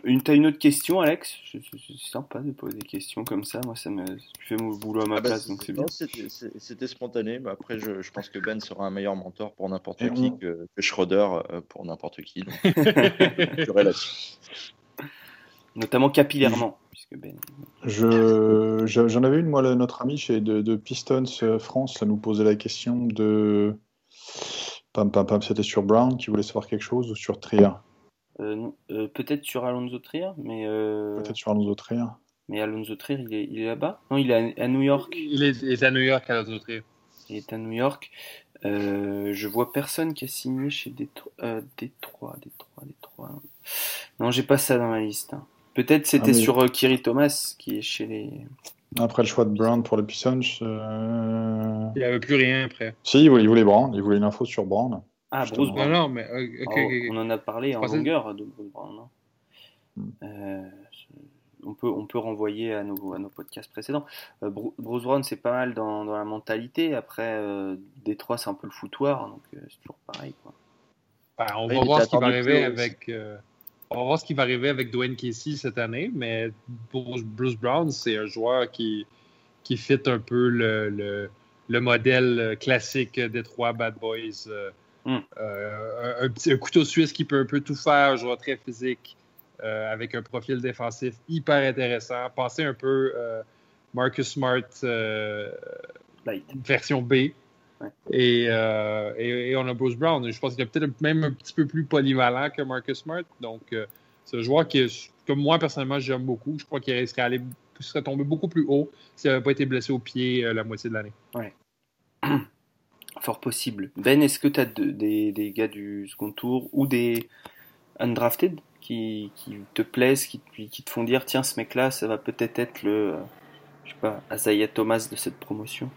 une, 0.03 0.21
t'as 0.21 0.35
une 0.35 0.47
autre 0.47 0.57
question, 0.57 0.99
Alex? 0.99 1.33
Je- 1.45 1.59
C'est 1.77 1.97
sympa 1.97 2.39
de 2.39 2.51
poser 2.51 2.77
des 2.77 2.85
questions 2.85 3.23
comme 3.23 3.45
ça. 3.45 3.61
Moi, 3.65 3.77
ça 3.77 3.89
me, 3.89 4.03
tu 4.05 4.45
fais 4.45 4.57
mon 4.57 4.71
boulot 4.75 5.03
à 5.03 5.05
ma 5.05 5.15
Ah 5.15 5.21
bah, 5.21 5.29
place, 5.29 5.47
donc 5.47 5.63
c'est 5.63 5.71
bien. 5.71 5.83
non, 5.83 6.57
C'était 6.59 6.87
spontané, 6.87 7.39
mais 7.39 7.51
après, 7.51 7.79
je, 7.79 8.01
je 8.01 8.11
pense 8.11 8.27
que 8.27 8.37
Ben 8.39 8.59
sera 8.59 8.85
un 8.85 8.89
meilleur 8.89 9.15
mentor 9.15 9.53
pour 9.53 9.69
n'importe 9.69 10.01
Et 10.01 10.11
qui 10.11 10.37
que, 10.37 10.67
que 10.75 10.81
Schroeder 10.81 11.25
euh, 11.51 11.61
pour 11.69 11.85
n'importe 11.85 12.21
qui. 12.23 12.41
Donc, 12.41 12.53
je 12.65 13.63
serai 13.65 13.83
là-dessus. 13.85 14.35
Notamment 15.77 16.09
capillairement, 16.09 16.77
puisque 17.09 17.21
Ben. 17.21 17.37
Je, 17.83 18.83
je- 18.85 19.07
j'en 19.07 19.23
avais 19.23 19.39
une, 19.39 19.47
moi, 19.47 19.61
le- 19.61 19.75
notre 19.75 20.01
ami 20.01 20.17
chez 20.17 20.41
de, 20.41 20.61
de 20.61 20.75
Pistons 20.75 21.23
euh, 21.43 21.59
France, 21.59 21.95
ça 21.99 22.05
nous 22.05 22.17
posait 22.17 22.43
la 22.43 22.55
question 22.55 23.05
de. 23.05 23.77
Pam, 24.93 25.11
pam, 25.11 25.25
pam, 25.25 25.41
c'était 25.41 25.63
sur 25.63 25.83
Brown 25.83 26.17
qui 26.17 26.29
voulait 26.29 26.43
savoir 26.43 26.67
quelque 26.67 26.81
chose 26.81 27.11
ou 27.11 27.15
sur 27.15 27.39
Trier? 27.39 27.69
Euh, 28.39 28.69
euh, 28.91 29.07
peut-être 29.07 29.43
sur 29.43 29.65
Alonso 29.65 29.99
Trier, 29.99 30.29
mais 30.37 30.65
euh, 30.67 31.17
Peut-être 31.17 31.35
sur 31.35 31.51
Alonso 31.51 31.75
Trier. 31.75 32.03
mais 32.49 32.61
Alonso 32.61 32.95
Trier, 32.95 33.19
il 33.19 33.33
est, 33.33 33.43
il 33.43 33.59
est 33.59 33.65
là-bas? 33.65 34.01
Non, 34.09 34.17
il 34.17 34.31
est 34.31 34.59
à, 34.59 34.63
à 34.63 34.67
New 34.67 34.81
York. 34.81 35.13
il, 35.17 35.43
est, 35.43 35.61
il 35.61 35.71
est 35.71 35.83
à 35.83 35.91
New 35.91 35.99
York 36.01 36.25
la 36.27 36.43
Trier. 36.43 36.83
Il 37.29 37.37
est 37.37 37.53
à 37.53 37.57
New 37.57 37.71
York. 37.71 38.11
Euh, 38.63 39.33
je 39.33 39.47
vois 39.47 39.73
personne 39.73 40.13
qui 40.13 40.25
a 40.25 40.27
signé 40.27 40.69
chez 40.69 40.89
Détro- 40.91 41.31
euh, 41.43 41.61
Détroit, 41.77 42.35
Détroit, 42.41 42.83
Détroit. 42.85 43.31
Non, 44.19 44.31
j'ai 44.31 44.43
pas 44.43 44.57
ça 44.57 44.77
dans 44.77 44.89
ma 44.89 45.01
liste. 45.01 45.33
hein. 45.33 45.45
Peut-être 45.75 46.07
c'était 46.07 46.23
Ah, 46.25 46.27
mais- 46.27 46.33
sur 46.33 46.59
euh, 46.63 46.67
Kiri 46.67 47.01
Thomas 47.01 47.55
qui 47.59 47.77
est 47.77 47.81
chez 47.83 48.05
les. 48.07 48.29
Après 48.99 49.21
le 49.23 49.27
choix 49.27 49.45
de 49.45 49.49
Brown 49.49 49.83
pour 49.83 49.97
les 49.97 50.03
Pistons, 50.03 50.39
euh, 50.61 51.87
Il 51.95 51.99
n'y 51.99 52.03
avait 52.05 52.19
plus 52.19 52.35
rien 52.35 52.65
après. 52.65 52.95
si, 53.03 53.23
il 53.25 53.29
voulait, 53.29 53.43
il 53.43 53.49
voulait 53.49 53.63
Brown, 53.65 53.93
il 53.93 54.01
voulait 54.01 54.17
une 54.17 54.23
info 54.23 54.45
sur 54.45 54.65
Brown. 54.65 55.01
Ah, 55.31 55.41
Justement. 55.41 55.65
Bruce 55.65 55.75
Brown. 55.75 55.91
non, 55.91 56.07
mais 56.09 56.25
euh, 56.31 56.47
Oh. 56.67 57.11
On 57.11 57.17
en 57.17 57.29
a 57.29 57.37
parlé 57.37 57.75
en 57.75 57.81
longueur 57.81 58.33
de 58.33 58.43
Bruce 58.45 58.71
Brown. 58.71 58.95
non 58.95 59.09
Hmm. 59.97 60.09
Euh, 60.23 60.61
on, 61.65 61.73
peut, 61.73 61.87
on 61.87 62.05
peut 62.05 62.17
renvoyer 62.17 62.73
à 62.73 62.83
nos, 62.83 63.13
à 63.13 63.17
nos 63.19 63.29
podcasts 63.29 63.71
précédents. 63.71 64.05
Euh, 64.43 64.49
Bru- 64.49 64.73
Bruce 64.77 65.03
Brown, 65.03 65.23
c'est 65.23 65.37
pas 65.41 65.51
mal 65.51 65.73
dans, 65.73 66.03
dans 66.03 66.17
la 66.17 66.25
mentalité. 66.25 66.93
Après, 66.93 67.23
euh, 67.37 67.77
Détroit, 68.03 68.37
c'est 68.37 68.49
un 68.49 68.53
peu 68.55 68.67
le 68.67 68.71
foutoir. 68.73 69.29
Donc, 69.29 69.39
euh, 69.55 69.59
c'est 69.69 69.77
toujours 69.81 69.95
pareil. 70.05 70.33
Quoi. 70.43 70.53
Ben, 71.37 71.45
on 71.57 71.67
va 71.67 71.81
voir 71.85 72.01
ce 72.01 72.09
qui 72.09 72.17
va 72.17 72.25
arriver 72.27 72.63
avec. 72.65 73.09
On 73.95 73.99
va 73.99 74.03
voir 74.05 74.19
ce 74.19 74.25
qui 74.25 74.33
va 74.33 74.43
arriver 74.43 74.69
avec 74.69 74.91
Dwayne 74.91 75.15
Casey 75.15 75.55
cette 75.55 75.77
année, 75.77 76.11
mais 76.13 76.51
pour 76.91 77.17
Bruce 77.23 77.55
Brown, 77.55 77.89
c'est 77.91 78.17
un 78.17 78.25
joueur 78.25 78.69
qui, 78.69 79.05
qui 79.63 79.77
fit 79.77 79.99
un 80.05 80.19
peu 80.19 80.49
le, 80.49 80.89
le, 80.89 81.29
le 81.69 81.79
modèle 81.81 82.57
classique 82.59 83.19
des 83.19 83.43
trois 83.43 83.73
Bad 83.73 83.95
Boys. 83.99 84.47
euh, 84.47 84.71
Mm. 85.07 85.19
euh, 85.39 86.19
un, 86.19 86.25
un 86.25 86.29
petit 86.29 86.51
un 86.51 86.57
couteau 86.57 86.83
suisse 86.83 87.13
qui 87.13 87.25
peut 87.25 87.39
un 87.39 87.45
peu 87.45 87.61
tout 87.61 87.75
faire, 87.75 88.13
un 88.13 88.15
joueur 88.15 88.39
très 88.39 88.57
physique, 88.57 89.15
euh, 89.63 89.93
avec 89.93 90.15
un 90.15 90.23
profil 90.23 90.59
défensif 90.61 91.13
hyper 91.29 91.57
intéressant. 91.57 92.27
Pensez 92.35 92.63
un 92.63 92.73
peu 92.73 93.13
euh, 93.15 93.43
Marcus 93.93 94.27
Smart 94.29 94.63
Light. 96.25 96.43
version 96.65 97.03
B. 97.03 97.13
Ouais. 97.81 97.89
Et, 98.11 98.45
euh, 98.49 99.13
et, 99.17 99.55
on 99.55 99.67
a 99.67 99.73
Bruce 99.73 99.95
Brown. 99.95 100.29
Je 100.31 100.39
pense 100.39 100.55
qu'il 100.55 100.63
est 100.63 100.67
peut-être 100.67 101.01
même 101.01 101.23
un 101.23 101.31
petit 101.31 101.53
peu 101.53 101.65
plus 101.65 101.83
polyvalent 101.83 102.49
que 102.49 102.61
Marcus 102.61 102.99
Smart. 102.99 103.23
Donc, 103.41 103.61
euh, 103.73 103.85
c'est 104.23 104.37
un 104.37 104.41
joueur 104.41 104.67
que 104.67 105.33
moi, 105.33 105.59
personnellement, 105.59 105.99
j'aime 105.99 106.23
beaucoup. 106.23 106.57
Je 106.57 106.65
crois 106.65 106.79
qu'il 106.79 107.07
serait, 107.07 107.41
tombé 108.03 108.23
beaucoup 108.23 108.47
plus 108.47 108.65
haut 108.67 108.91
s'il 109.15 109.29
n'avait 109.29 109.43
pas 109.43 109.51
été 109.51 109.65
blessé 109.65 109.91
au 109.91 109.99
pied 109.99 110.45
euh, 110.45 110.53
la 110.53 110.63
moitié 110.63 110.89
de 110.89 110.95
l'année. 110.95 111.13
Fort 113.21 113.39
possible. 113.39 113.91
Ben, 113.95 114.21
est-ce 114.21 114.39
que 114.39 114.47
tu 114.47 114.59
as 114.59 114.65
des, 114.65 115.53
gars 115.55 115.67
du 115.67 116.07
second 116.07 116.31
tour 116.31 116.69
ou 116.73 116.85
des 116.87 117.29
undrafted 117.99 118.59
qui, 118.81 119.31
te 119.73 119.81
plaisent, 119.81 120.27
qui, 120.27 120.39
te 120.39 120.89
font 120.89 121.03
dire 121.03 121.25
tiens, 121.25 121.41
ce 121.43 121.59
mec-là, 121.59 121.91
ça 121.91 122.07
va 122.07 122.17
peut-être 122.17 122.59
être 122.59 122.83
le, 122.83 123.15
je 123.83 123.91
sais 123.91 123.97
pas, 123.99 124.21
Azaya 124.29 124.67
Thomas 124.67 125.07
de 125.09 125.15
cette 125.15 125.37
promotion? 125.37 125.89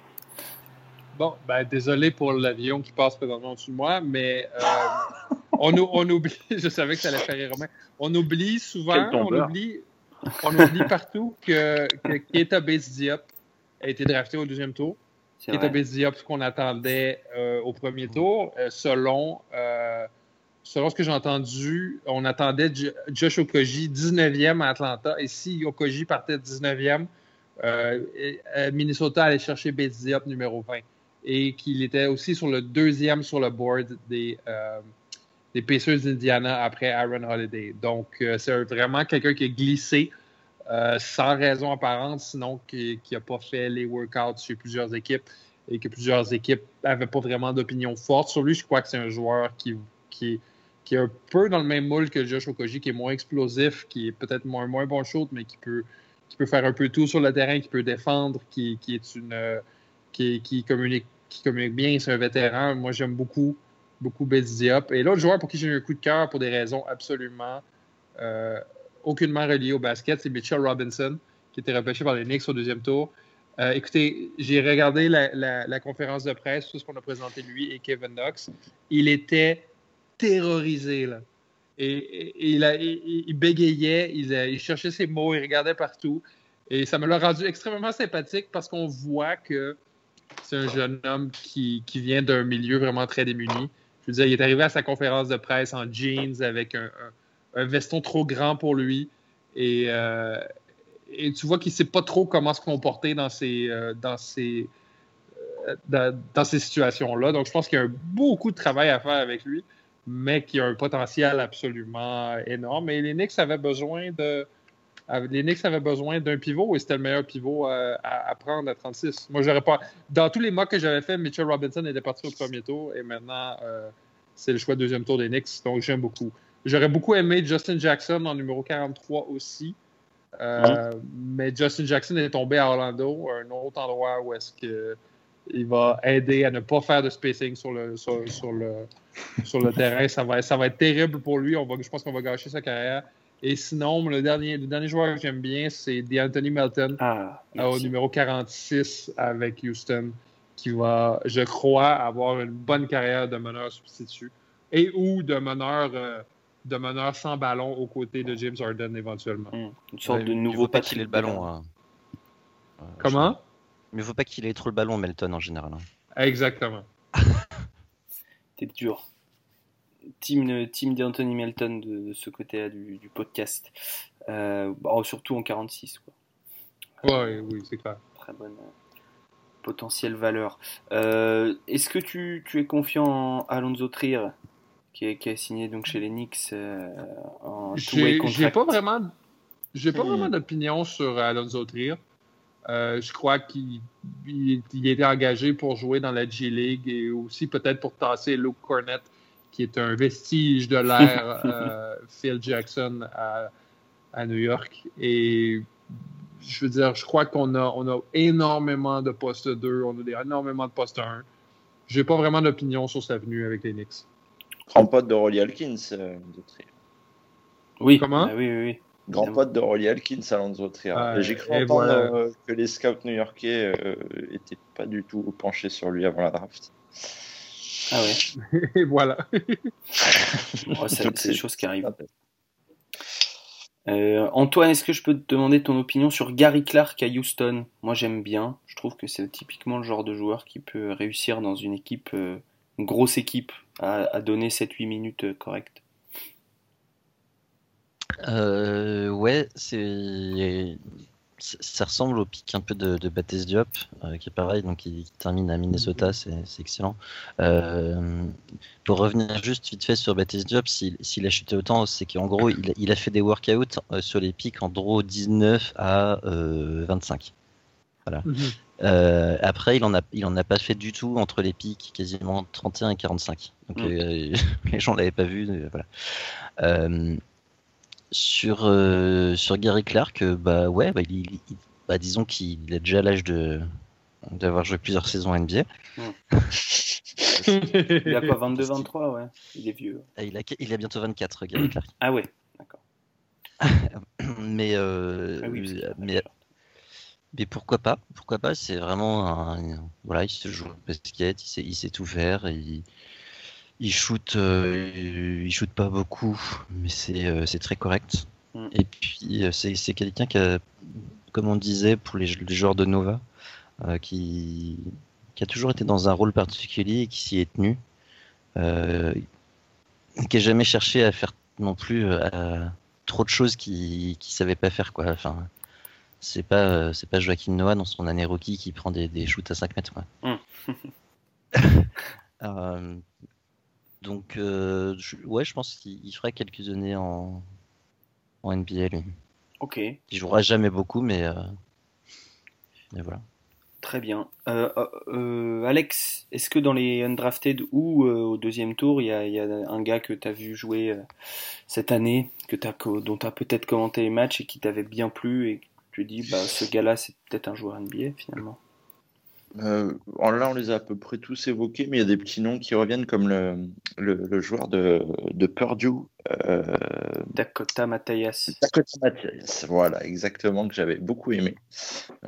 Bon, 1.18 1.34
ben, 1.46 1.64
désolé 1.64 2.10
pour 2.10 2.32
l'avion 2.32 2.80
qui 2.80 2.92
passe 2.92 3.16
présentement 3.16 3.52
au-dessus 3.52 3.70
de 3.72 3.76
moi, 3.76 4.00
mais 4.00 4.48
euh, 4.54 4.64
on, 5.58 5.76
ou- 5.76 5.88
on 5.92 6.08
oublie, 6.10 6.36
je 6.50 6.68
savais 6.68 6.94
que 6.94 7.00
ça 7.02 7.08
allait 7.08 7.18
faire 7.18 7.34
rire 7.34 7.50
Romain, 7.52 7.66
on 7.98 8.14
oublie 8.14 8.58
souvent, 8.60 8.94
on 9.18 9.24
oublie, 9.46 9.80
on 10.44 10.54
oublie 10.58 10.84
partout 10.88 11.34
que, 11.40 11.88
que 12.04 12.16
Keita 12.18 12.60
Diop 12.60 13.22
a 13.82 13.88
été 13.88 14.04
drafté 14.04 14.36
au 14.36 14.46
deuxième 14.46 14.72
tour. 14.72 14.96
Keita 15.52 15.68
Diop, 15.82 16.14
ce 16.14 16.22
qu'on 16.22 16.40
attendait 16.40 17.22
euh, 17.36 17.60
au 17.62 17.72
premier 17.72 18.06
tour, 18.08 18.52
euh, 18.58 18.70
selon, 18.70 19.40
selon 20.62 20.90
ce 20.90 20.94
que 20.94 21.02
j'ai 21.02 21.10
entendu, 21.12 22.00
on 22.06 22.24
attendait 22.24 22.72
Jo- 22.72 22.90
Josh 23.08 23.38
Okoji 23.38 23.88
19e 23.88 24.62
à 24.62 24.68
Atlanta, 24.68 25.16
et 25.18 25.26
si 25.26 25.64
Okoji 25.64 26.04
partait 26.04 26.38
19e, 26.38 27.06
euh, 27.64 28.04
et- 28.16 28.40
euh, 28.56 28.70
Minnesota 28.72 29.24
allait 29.24 29.38
chercher 29.40 29.72
Diop 29.88 30.26
numéro 30.26 30.62
20 30.62 30.78
et 31.30 31.52
qu'il 31.52 31.82
était 31.82 32.06
aussi 32.06 32.34
sur 32.34 32.48
le 32.48 32.62
deuxième 32.62 33.22
sur 33.22 33.38
le 33.38 33.50
board 33.50 33.98
des, 34.08 34.38
euh, 34.48 34.80
des 35.54 35.60
d'Indiana 35.60 36.64
après 36.64 36.90
Aaron 36.90 37.22
Holiday. 37.22 37.74
Donc, 37.80 38.06
euh, 38.22 38.38
c'est 38.38 38.64
vraiment 38.64 39.04
quelqu'un 39.04 39.34
qui 39.34 39.44
est 39.44 39.50
glissé 39.50 40.10
euh, 40.70 40.98
sans 40.98 41.36
raison 41.36 41.70
apparente, 41.70 42.20
sinon 42.20 42.58
qui 42.66 42.98
n'a 43.12 43.20
pas 43.20 43.38
fait 43.38 43.68
les 43.68 43.84
workouts 43.84 44.38
chez 44.38 44.54
plusieurs 44.54 44.94
équipes 44.94 45.22
et 45.70 45.78
que 45.78 45.88
plusieurs 45.88 46.32
équipes 46.32 46.62
n'avaient 46.82 47.06
pas 47.06 47.20
vraiment 47.20 47.52
d'opinion 47.52 47.94
forte 47.94 48.30
sur 48.30 48.42
lui. 48.42 48.54
Je 48.54 48.64
crois 48.64 48.80
que 48.80 48.88
c'est 48.88 48.96
un 48.96 49.10
joueur 49.10 49.54
qui, 49.58 49.76
qui, 50.08 50.40
qui 50.82 50.94
est 50.94 50.98
un 50.98 51.10
peu 51.30 51.50
dans 51.50 51.58
le 51.58 51.64
même 51.64 51.86
moule 51.86 52.08
que 52.08 52.24
Josh 52.24 52.48
Okoji, 52.48 52.80
qui 52.80 52.88
est 52.88 52.92
moins 52.92 53.12
explosif, 53.12 53.86
qui 53.90 54.08
est 54.08 54.12
peut-être 54.12 54.46
moins, 54.46 54.66
moins 54.66 54.86
bon 54.86 55.04
shoot, 55.04 55.28
mais 55.30 55.44
qui 55.44 55.58
peut, 55.58 55.84
qui 56.30 56.38
peut 56.38 56.46
faire 56.46 56.64
un 56.64 56.72
peu 56.72 56.88
tout 56.88 57.06
sur 57.06 57.20
le 57.20 57.30
terrain, 57.34 57.60
qui 57.60 57.68
peut 57.68 57.82
défendre, 57.82 58.40
qui, 58.50 58.78
qui 58.80 58.94
est 58.94 59.14
une 59.14 59.34
euh, 59.34 59.60
qui, 60.12 60.40
qui 60.40 60.64
communique 60.64 61.04
qui 61.28 61.42
communique 61.42 61.74
bien, 61.74 61.98
c'est 61.98 62.12
un 62.12 62.16
vétéran. 62.16 62.74
Moi, 62.74 62.92
j'aime 62.92 63.14
beaucoup, 63.14 63.56
beaucoup 64.00 64.24
Bates 64.24 64.44
Diop. 64.44 64.92
Et 64.92 65.02
l'autre 65.02 65.20
joueur 65.20 65.38
pour 65.38 65.48
qui 65.48 65.58
j'ai 65.58 65.68
eu 65.68 65.76
un 65.76 65.80
coup 65.80 65.94
de 65.94 66.00
cœur 66.00 66.28
pour 66.30 66.40
des 66.40 66.50
raisons 66.50 66.84
absolument 66.86 67.62
euh, 68.20 68.60
aucunement 69.04 69.46
reliées 69.46 69.72
au 69.72 69.78
basket, 69.78 70.20
c'est 70.20 70.30
Mitchell 70.30 70.60
Robinson, 70.60 71.18
qui 71.52 71.60
était 71.60 71.74
repêché 71.74 72.04
par 72.04 72.14
les 72.14 72.24
Knicks 72.24 72.48
au 72.48 72.52
deuxième 72.52 72.80
tour. 72.80 73.12
Euh, 73.58 73.72
écoutez, 73.72 74.30
j'ai 74.38 74.60
regardé 74.60 75.08
la, 75.08 75.80
conférence 75.80 76.24
de 76.24 76.32
presse, 76.32 76.68
tout 76.68 76.78
ce 76.78 76.84
qu'on 76.84 76.96
a 76.96 77.00
présenté 77.00 77.42
lui 77.42 77.72
et 77.72 77.78
Kevin 77.78 78.14
Knox. 78.14 78.50
Il 78.90 79.08
était 79.08 79.64
terrorisé, 80.16 81.06
là. 81.06 81.20
Et, 81.80 82.34
il, 82.36 83.34
bégayait, 83.34 84.10
il, 84.12 84.32
il 84.32 84.58
cherchait 84.58 84.90
ses 84.90 85.06
mots, 85.06 85.34
il 85.34 85.40
regardait 85.40 85.74
partout. 85.74 86.22
Et 86.70 86.86
ça 86.86 86.98
me 86.98 87.06
l'a 87.06 87.18
rendu 87.18 87.44
extrêmement 87.44 87.92
sympathique 87.92 88.48
parce 88.52 88.68
qu'on 88.68 88.86
voit 88.86 89.36
que 89.36 89.76
c'est 90.42 90.56
un 90.56 90.68
jeune 90.68 91.00
homme 91.04 91.30
qui, 91.30 91.82
vient 91.94 92.22
d'un 92.22 92.44
milieu 92.44 92.78
vraiment 92.78 93.06
très 93.06 93.24
démuni. 93.24 93.70
Je 94.02 94.06
veux 94.06 94.12
dire, 94.12 94.26
il 94.26 94.32
est 94.32 94.40
arrivé 94.42 94.62
à 94.62 94.68
sa 94.68 94.82
conférence 94.82 95.28
de 95.28 95.36
presse 95.36 95.74
en 95.74 95.90
jeans 95.90 96.42
avec 96.42 96.74
un, 96.74 96.90
veston 97.54 98.00
trop 98.00 98.24
grand 98.24 98.56
pour 98.56 98.74
lui. 98.74 99.08
Et, 99.56 99.86
euh, 99.88 100.38
et 101.12 101.32
tu 101.32 101.46
vois 101.46 101.58
qu'il 101.58 101.72
ne 101.72 101.76
sait 101.76 101.84
pas 101.84 102.02
trop 102.02 102.24
comment 102.24 102.54
se 102.54 102.60
comporter 102.60 103.14
dans 103.14 103.28
ces, 103.28 103.70
dans 104.00 104.16
ces, 104.16 104.68
dans, 105.88 106.44
ces 106.44 106.58
situations-là. 106.58 107.32
Donc, 107.32 107.46
je 107.46 107.52
pense 107.52 107.68
qu'il 107.68 107.78
y 107.78 107.82
a 107.82 107.88
beaucoup 107.88 108.50
de 108.50 108.56
travail 108.56 108.90
à 108.90 109.00
faire 109.00 109.12
avec 109.12 109.44
lui, 109.44 109.64
mais 110.06 110.42
qu'il 110.42 110.60
a 110.60 110.66
un 110.66 110.74
potentiel 110.74 111.40
absolument 111.40 112.38
énorme. 112.46 112.90
Et 112.90 113.02
les 113.02 113.14
Knicks 113.14 113.38
avaient 113.38 113.58
besoin 113.58 114.10
de. 114.10 114.46
Les 115.30 115.42
Knicks 115.42 115.64
avaient 115.64 115.80
besoin 115.80 116.20
d'un 116.20 116.36
pivot 116.36 116.76
et 116.76 116.78
c'était 116.78 116.96
le 116.96 117.02
meilleur 117.02 117.24
pivot 117.24 117.66
à, 117.66 118.34
prendre 118.38 118.70
à 118.70 118.74
36. 118.74 119.28
Moi, 119.30 119.42
j'aurais 119.42 119.62
pas. 119.62 119.80
Dans 120.10 120.28
tous 120.28 120.40
les 120.40 120.50
mois 120.50 120.66
que 120.66 120.78
j'avais 120.78 121.00
fait, 121.00 121.16
Mitchell 121.16 121.46
Robinson 121.46 121.84
était 121.86 122.00
parti 122.00 122.26
au 122.26 122.30
premier 122.30 122.60
tour 122.60 122.94
et 122.94 123.02
maintenant, 123.02 123.56
c'est 124.34 124.52
le 124.52 124.58
choix 124.58 124.74
de 124.74 124.80
deuxième 124.80 125.04
tour 125.04 125.16
des 125.16 125.28
Knicks. 125.28 125.48
Donc, 125.64 125.80
j'aime 125.80 126.02
beaucoup. 126.02 126.30
J'aurais 126.64 126.88
beaucoup 126.88 127.14
aimé 127.14 127.42
Justin 127.44 127.78
Jackson 127.78 128.24
en 128.26 128.34
numéro 128.34 128.62
43 128.62 129.28
aussi. 129.30 129.74
Euh, 130.40 130.92
mais 131.14 131.54
Justin 131.54 131.86
Jackson 131.86 132.16
est 132.16 132.30
tombé 132.30 132.58
à 132.58 132.68
Orlando, 132.68 133.28
un 133.30 133.50
autre 133.50 133.80
endroit 133.80 134.20
où 134.22 134.34
est-ce 134.34 134.52
que 134.52 134.96
il 135.50 135.66
va 135.66 135.98
aider 136.02 136.44
à 136.44 136.50
ne 136.50 136.60
pas 136.60 136.82
faire 136.82 137.02
de 137.02 137.08
spacing 137.08 137.56
sur 137.56 137.72
le, 137.72 137.96
sur, 137.96 138.20
le, 138.52 138.86
sur 139.44 139.60
le 139.60 139.72
terrain. 139.72 140.06
Ça 140.06 140.22
va, 140.22 140.42
ça 140.42 140.58
va 140.58 140.66
être 140.66 140.76
terrible 140.76 141.20
pour 141.20 141.38
lui. 141.38 141.56
On 141.56 141.64
va, 141.64 141.76
je 141.80 141.88
pense 141.88 142.02
qu'on 142.02 142.12
va 142.12 142.20
gâcher 142.20 142.50
sa 142.50 142.60
carrière. 142.60 143.02
Et 143.42 143.54
sinon, 143.56 144.08
le 144.08 144.20
dernier, 144.20 144.56
le 144.56 144.66
dernier 144.66 144.88
joueur 144.88 145.14
que 145.14 145.20
j'aime 145.20 145.40
bien, 145.40 145.70
c'est 145.70 146.02
D'Anthony 146.02 146.50
Melton 146.50 146.96
ah, 146.98 147.42
au 147.56 147.78
numéro 147.78 148.08
46 148.08 149.12
avec 149.16 149.62
Houston, 149.62 150.10
qui 150.56 150.70
va, 150.70 151.20
je 151.24 151.42
crois, 151.42 151.90
avoir 151.90 152.40
une 152.40 152.50
bonne 152.50 152.88
carrière 152.88 153.28
de 153.28 153.36
meneur 153.36 153.70
substitut 153.72 154.32
et 154.72 154.90
ou 154.94 155.22
de 155.22 155.36
meneur. 155.36 155.90
Euh, 155.94 156.22
de 156.64 156.76
meneur 156.76 157.16
sans 157.16 157.36
ballon 157.36 157.72
aux 157.72 157.86
côtés 157.86 158.24
de 158.24 158.34
James 158.34 158.56
Harden 158.60 158.94
éventuellement. 158.94 159.50
Hmm. 159.52 159.70
Une 159.92 159.98
sorte 159.98 160.24
de 160.24 160.34
nouveau 160.34 160.68
pas 160.68 160.80
qu'il 160.80 160.98
ait 161.00 161.04
le 161.04 161.10
ballon. 161.10 161.46
Hein. 161.46 161.62
Comment? 162.98 163.40
Mais 163.92 163.98
il 163.98 164.02
ne 164.02 164.02
faut 164.02 164.14
pas 164.14 164.24
qu'il 164.24 164.44
ait 164.44 164.52
trop 164.52 164.68
le 164.68 164.74
ballon, 164.74 164.98
Melton, 164.98 165.32
en 165.32 165.40
général. 165.40 165.72
Hein. 165.72 166.22
Exactement. 166.22 166.82
T'es 168.56 168.66
dur. 168.66 169.06
Team, 170.20 170.68
team 170.68 170.94
d'Anthony 170.94 171.34
Melton 171.34 171.78
de, 171.78 172.12
ce 172.12 172.30
côté-là 172.30 172.68
du, 172.68 173.10
podcast. 173.12 173.72
Euh, 174.28 174.72
surtout 175.04 175.36
en 175.36 175.42
46. 175.42 176.00
Quoi. 176.00 176.14
Ouais, 177.10 177.40
oui, 177.40 177.62
c'est 177.68 177.76
clair. 177.76 177.96
Très 178.14 178.32
bonne 178.32 178.52
euh, 178.52 178.98
potentielle 179.62 180.14
valeur. 180.14 180.58
Euh, 180.92 181.54
est-ce 181.66 181.88
que 181.88 181.98
tu, 181.98 182.44
tu, 182.46 182.60
es 182.60 182.66
confiant 182.66 183.04
en 183.04 183.46
Alonso 183.48 183.88
Trier 183.88 184.26
qui, 184.92 185.16
a 185.28 185.36
signé 185.36 185.68
donc 185.68 185.86
chez 185.86 186.00
les 186.00 186.08
Knicks 186.08 186.52
en 187.42 187.76
J'ai 187.76 188.50
pas 188.50 188.64
vraiment, 188.64 189.10
j'ai 189.72 189.92
pas 189.92 190.02
vraiment 190.02 190.28
d'opinion 190.28 190.84
sur 190.84 191.18
Alonso 191.18 191.64
Trier. 191.64 191.94
Euh, 192.68 193.00
je 193.00 193.12
crois 193.12 193.38
qu'il 193.38 193.80
il, 194.26 194.86
était 194.86 195.04
engagé 195.04 195.54
pour 195.54 195.76
jouer 195.76 196.00
dans 196.00 196.12
la 196.12 196.28
G-League 196.28 196.86
et 196.86 197.10
aussi 197.10 197.46
peut-être 197.46 197.80
pour 197.80 197.94
tasser 197.94 198.36
Luke 198.36 198.56
Cornett, 198.60 199.00
qui 199.50 199.62
est 199.62 199.78
un 199.78 199.94
vestige 199.94 200.68
de 200.68 200.78
l'ère 200.78 201.40
euh, 201.44 201.96
Phil 202.08 202.38
Jackson 202.40 203.08
à, 203.12 203.50
à, 204.12 204.26
New 204.26 204.36
York. 204.36 204.84
Et 205.00 205.62
je 206.40 206.64
veux 206.64 206.70
dire, 206.70 206.94
je 206.94 207.04
crois 207.04 207.26
qu'on 207.26 207.54
a, 207.54 207.72
on 207.76 207.88
a 207.88 208.00
énormément 208.14 209.02
de 209.02 209.10
postes 209.10 209.48
2, 209.48 209.82
on 209.82 209.96
a 209.98 210.22
énormément 210.22 210.66
de 210.66 210.72
postes 210.72 210.98
1. 210.98 211.22
J'ai 211.86 212.04
pas 212.04 212.16
vraiment 212.16 212.42
d'opinion 212.42 212.86
sur 212.86 213.02
sa 213.02 213.18
venue 213.18 213.46
avec 213.46 213.64
les 213.64 213.72
Knicks. 213.72 214.04
Grand 214.68 214.86
pote 214.86 215.08
de 215.08 215.14
Rolly 215.14 215.40
Alkins, 215.40 215.76
euh, 215.92 216.16
Oui. 217.80 217.98
Comment? 217.98 218.28
Ah 218.30 218.34
Oui, 218.36 218.48
oui, 218.48 218.64
oui. 218.64 218.78
Grand 219.08 219.32
pote 219.32 219.52
de 219.52 219.60
Rolly 219.60 219.88
Alkins, 219.88 220.20
Alonso 220.30 220.68
Trier. 220.68 220.94
Ah, 220.94 221.20
J'ai 221.22 221.34
cru 221.34 221.62
entendre 221.62 221.90
euh, 221.90 222.30
que 222.46 222.52
les 222.52 222.66
scouts 222.66 222.98
new-yorkais 223.04 223.72
n'étaient 224.30 224.56
euh, 224.56 224.74
pas 224.74 224.84
du 224.84 225.02
tout 225.02 225.34
penchés 225.38 225.70
sur 225.70 225.90
lui 225.90 226.04
avant 226.04 226.22
la 226.22 226.30
draft. 226.30 226.72
Ah 227.92 228.02
ouais. 228.02 228.70
Et 228.74 228.84
voilà. 228.84 229.18
c'est 230.88 231.28
des 231.28 231.34
choses 231.34 231.56
qui 231.56 231.66
arrivent. 231.66 231.88
Antoine, 233.86 234.70
est-ce 234.70 234.84
que 234.84 234.92
je 234.92 235.02
peux 235.02 235.14
te 235.14 235.34
demander 235.34 235.62
ton 235.62 235.78
opinion 235.78 236.10
sur 236.10 236.32
Gary 236.32 236.64
Clark 236.64 237.02
à 237.02 237.06
Houston? 237.06 237.66
Moi 237.82 237.94
j'aime 237.94 238.22
bien. 238.22 238.58
Je 238.66 238.76
trouve 238.76 238.96
que 238.96 239.06
c'est 239.06 239.30
typiquement 239.30 239.78
le 239.78 239.84
genre 239.84 240.04
de 240.04 240.14
joueur 240.14 240.44
qui 240.44 240.58
peut 240.58 240.92
réussir 240.92 241.40
dans 241.40 241.56
une 241.56 241.74
équipe 241.74 242.14
grosse 242.78 243.18
équipe 243.18 243.52
à, 243.80 244.20
donner 244.20 244.48
7-8 244.48 244.86
minutes 244.86 245.24
euh, 245.24 245.34
correctes 245.34 245.82
euh, 248.26 249.08
Ouais, 249.10 249.48
c'est 249.54 250.76
ça 251.38 251.84
ressemble 251.84 252.18
au 252.18 252.24
pic 252.24 252.54
un 252.54 252.60
peu 252.60 252.74
de, 252.74 252.96
de 252.96 253.08
Baptiste 253.08 253.46
Diop, 253.46 253.68
euh, 254.04 254.16
qui 254.18 254.28
est 254.28 254.32
pareil, 254.32 254.62
donc 254.62 254.86
il, 254.86 255.04
termine 255.18 255.50
à 255.50 255.58
Minnesota, 255.58 256.12
c'est 256.12 256.44
excellent. 256.58 256.96
pour 257.36 258.98
revenir 258.98 259.42
juste 259.42 259.68
vite 259.70 259.84
fait 259.84 259.96
sur 259.96 260.14
Baptiste 260.14 260.46
Diop, 260.48 260.68
s'il 260.68 261.26
a 261.26 261.30
chuté 261.30 261.56
autant, 261.56 261.86
c'est 261.86 262.06
qu'en 262.06 262.26
gros, 262.26 262.48
il, 262.48 262.92
a 262.92 262.96
fait 262.96 263.10
des 263.10 263.20
workouts 263.20 263.80
sur 264.00 264.20
les 264.20 264.32
pics 264.32 264.62
en 264.62 264.68
draw 264.68 265.02
19 265.02 265.72
à 265.76 266.20
25. 266.22 267.32
Voilà. 268.06 268.22
Mhm. 268.24 268.36
Euh, 268.82 269.36
après, 269.42 269.76
il 269.76 269.84
en 269.84 269.94
a, 269.94 270.02
il 270.12 270.24
en 270.24 270.36
a 270.36 270.44
pas 270.44 270.58
fait 270.58 270.74
du 270.74 270.92
tout 270.92 271.16
entre 271.18 271.42
les 271.42 271.52
pics, 271.52 271.90
quasiment 271.94 272.46
31 272.52 272.90
et 272.90 272.96
45. 272.96 273.52
Donc 273.68 273.80
euh, 273.80 274.32
les 274.72 274.80
gens 274.80 274.94
l'avaient 274.94 275.10
pas 275.10 275.24
vu. 275.24 275.48
Euh, 275.48 275.68
voilà. 275.70 276.98
Sur 278.10 278.58
sur 279.36 279.58
Gary 279.58 279.84
Clark, 279.84 280.24
bah 280.24 280.68
ouais, 280.68 280.92
bah, 280.92 281.02
il, 281.08 281.38
bah, 281.88 281.98
disons 281.98 282.24
qu'il 282.24 282.72
a 282.74 282.78
déjà 282.78 283.02
l'âge 283.02 283.24
de 283.24 283.60
d'avoir 284.30 284.64
joué 284.64 284.78
plusieurs 284.78 285.08
saisons 285.08 285.38
NBA. 285.38 285.62
Mm. 285.96 286.02
il 287.46 288.14
a 288.14 288.20
pas 288.20 288.48
22-23, 288.48 289.14
ouais. 289.14 289.26
Il 289.54 289.68
est 289.68 289.72
vieux. 289.72 290.02
Ah, 290.16 290.22
il, 290.22 290.36
a, 290.36 290.42
il 290.58 290.72
a 290.74 290.76
bientôt 290.76 291.00
24, 291.00 291.46
Gary 291.46 291.70
Clark. 291.70 291.86
Ah 292.00 292.12
ouais, 292.12 292.24
d'accord. 292.58 292.80
mais, 294.38 294.74
ah 294.74 295.94
mais 295.98 296.22
mais 297.36 297.46
pourquoi 297.46 297.78
pas 297.78 297.98
Pourquoi 298.14 298.38
pas 298.38 298.54
C'est 298.54 298.76
vraiment 298.76 299.26
un, 299.26 299.90
voilà, 300.04 300.24
il 300.24 300.30
se 300.30 300.48
joue 300.48 300.66
au 300.66 300.74
basket, 300.86 301.42
il 301.44 301.48
sait, 301.48 301.62
il 301.62 301.74
sait 301.74 301.90
tout 301.90 302.06
faire, 302.06 302.48
il, 302.48 302.84
il 303.80 303.92
shoot, 303.92 304.36
euh, 304.36 304.90
il 305.44 305.52
shoot 305.52 305.70
pas 305.70 305.88
beaucoup, 305.88 306.40
mais 306.70 306.88
c'est 306.88 307.26
euh, 307.26 307.44
très 307.60 307.76
correct. 307.76 308.26
Mm. 308.54 308.68
Et 308.72 308.84
puis 308.84 309.44
euh, 309.44 309.52
c'est 309.52 309.94
quelqu'un 309.94 310.26
qui 310.26 310.38
a, 310.38 310.58
comme 311.32 311.48
on 311.48 311.56
disait 311.56 311.96
pour 311.96 312.18
les, 312.18 312.26
les 312.26 312.54
joueurs 312.54 312.74
de 312.74 312.84
Nova, 312.84 313.20
qui 314.00 314.78
qui 315.34 315.44
a 315.44 315.46
toujours 315.46 315.70
été 315.70 315.84
dans 315.84 316.08
un 316.08 316.12
rôle 316.12 316.32
particulier 316.32 317.02
et 317.02 317.06
qui 317.06 317.20
s'y 317.20 317.38
est 317.38 317.52
tenu, 317.52 317.78
qui 318.56 320.36
a 320.36 320.40
jamais 320.40 320.64
cherché 320.64 321.04
à 321.04 321.12
faire 321.12 321.32
non 321.60 321.74
plus 321.74 322.04
trop 323.06 323.24
de 323.24 323.28
choses 323.28 323.56
qu'il 323.56 324.16
qui 324.18 324.32
savait 324.32 324.56
pas 324.56 324.70
faire 324.70 324.92
quoi. 324.92 325.06
Enfin, 325.06 325.48
c'est 326.20 326.42
pas 326.42 326.66
euh, 326.66 326.92
c'est 326.92 327.08
pas 327.08 327.20
Joaquin 327.20 327.52
Noah 327.52 327.74
dans 327.74 327.84
son 327.84 328.06
année 328.06 328.24
rookie 328.24 328.58
qui 328.58 328.72
prend 328.72 328.90
des, 328.90 329.08
des 329.08 329.26
shoots 329.26 329.50
à 329.50 329.54
5 329.54 329.76
mètres 329.76 329.92
quoi. 329.92 330.04
Hmm. 330.22 330.36
Euh, 334.02 334.06
donc 334.06 334.36
euh, 334.36 334.94
je, 334.98 335.16
ouais 335.24 335.44
je 335.44 335.54
pense 335.54 335.74
qu'il 335.76 336.14
ferait 336.14 336.32
quelques 336.32 336.68
années 336.68 336.96
en, 336.96 337.42
en 338.42 338.56
NBA 338.56 338.88
lui. 338.88 339.04
Ok. 339.60 339.78
Il 339.78 340.18
jouera 340.18 340.42
jamais 340.42 340.70
beaucoup 340.70 341.00
mais, 341.00 341.24
mais 342.92 343.02
voilà. 343.02 343.20
Très 343.80 344.00
bien. 344.00 344.28
Alex, 344.46 346.26
est-ce 346.32 346.50
que 346.50 346.58
dans 346.58 346.72
les 346.72 347.02
undrafted 347.02 347.62
ou 347.72 348.04
au 348.04 348.36
deuxième 348.36 348.74
tour, 348.74 349.00
il 349.00 349.06
y 349.06 349.12
a, 349.12 349.26
y 349.26 349.38
a, 349.38 349.44
un 349.44 349.82
gars 349.82 350.00
que 350.00 350.12
tu 350.12 350.26
as 350.28 350.32
vu 350.32 350.56
jouer 350.56 350.96
cette 351.66 351.92
année, 351.92 352.30
que 352.48 352.56
as, 352.66 352.74
dont 353.00 353.16
tu 353.16 353.26
as 353.26 353.30
peut-être 353.30 353.66
commenté 353.66 354.02
les 354.02 354.10
matchs 354.10 354.40
et 354.40 354.46
qui 354.46 354.58
t'avait 354.58 354.82
bien 354.82 355.08
plu 355.08 355.50
et 355.50 355.60
tu 355.92 356.04
dis, 356.04 356.28
bah, 356.30 356.38
ce 356.38 356.64
gars-là, 356.70 356.96
c'est 356.96 357.14
peut-être 357.28 357.48
un 357.48 357.54
joueur 357.54 357.80
NBA 357.80 358.12
finalement? 358.16 358.58
Euh, 359.60 359.92
Là, 360.18 360.50
on 360.50 360.54
les 360.54 360.70
a 360.70 360.76
à 360.76 360.80
peu 360.80 360.96
près 360.96 361.18
tous 361.18 361.48
évoqués, 361.48 361.86
mais 361.86 361.98
il 361.98 362.00
y 362.00 362.02
a 362.02 362.06
des 362.06 362.16
petits 362.16 362.40
noms 362.40 362.58
qui 362.58 362.74
reviennent 362.74 363.06
comme 363.06 363.28
le, 363.28 363.68
le, 363.96 364.40
joueur 364.40 364.68
de, 364.68 365.04
de 365.32 365.46
Purdue. 365.46 366.06
Euh, 366.46 366.62
Dakota 367.34 367.86
Mathias. 367.86 368.50
Dakota 368.62 368.92
Mathias, 369.02 369.64
voilà, 369.66 370.04
exactement, 370.04 370.68
que 370.68 370.74
j'avais 370.74 370.96
beaucoup 370.96 371.32
aimé 371.32 371.54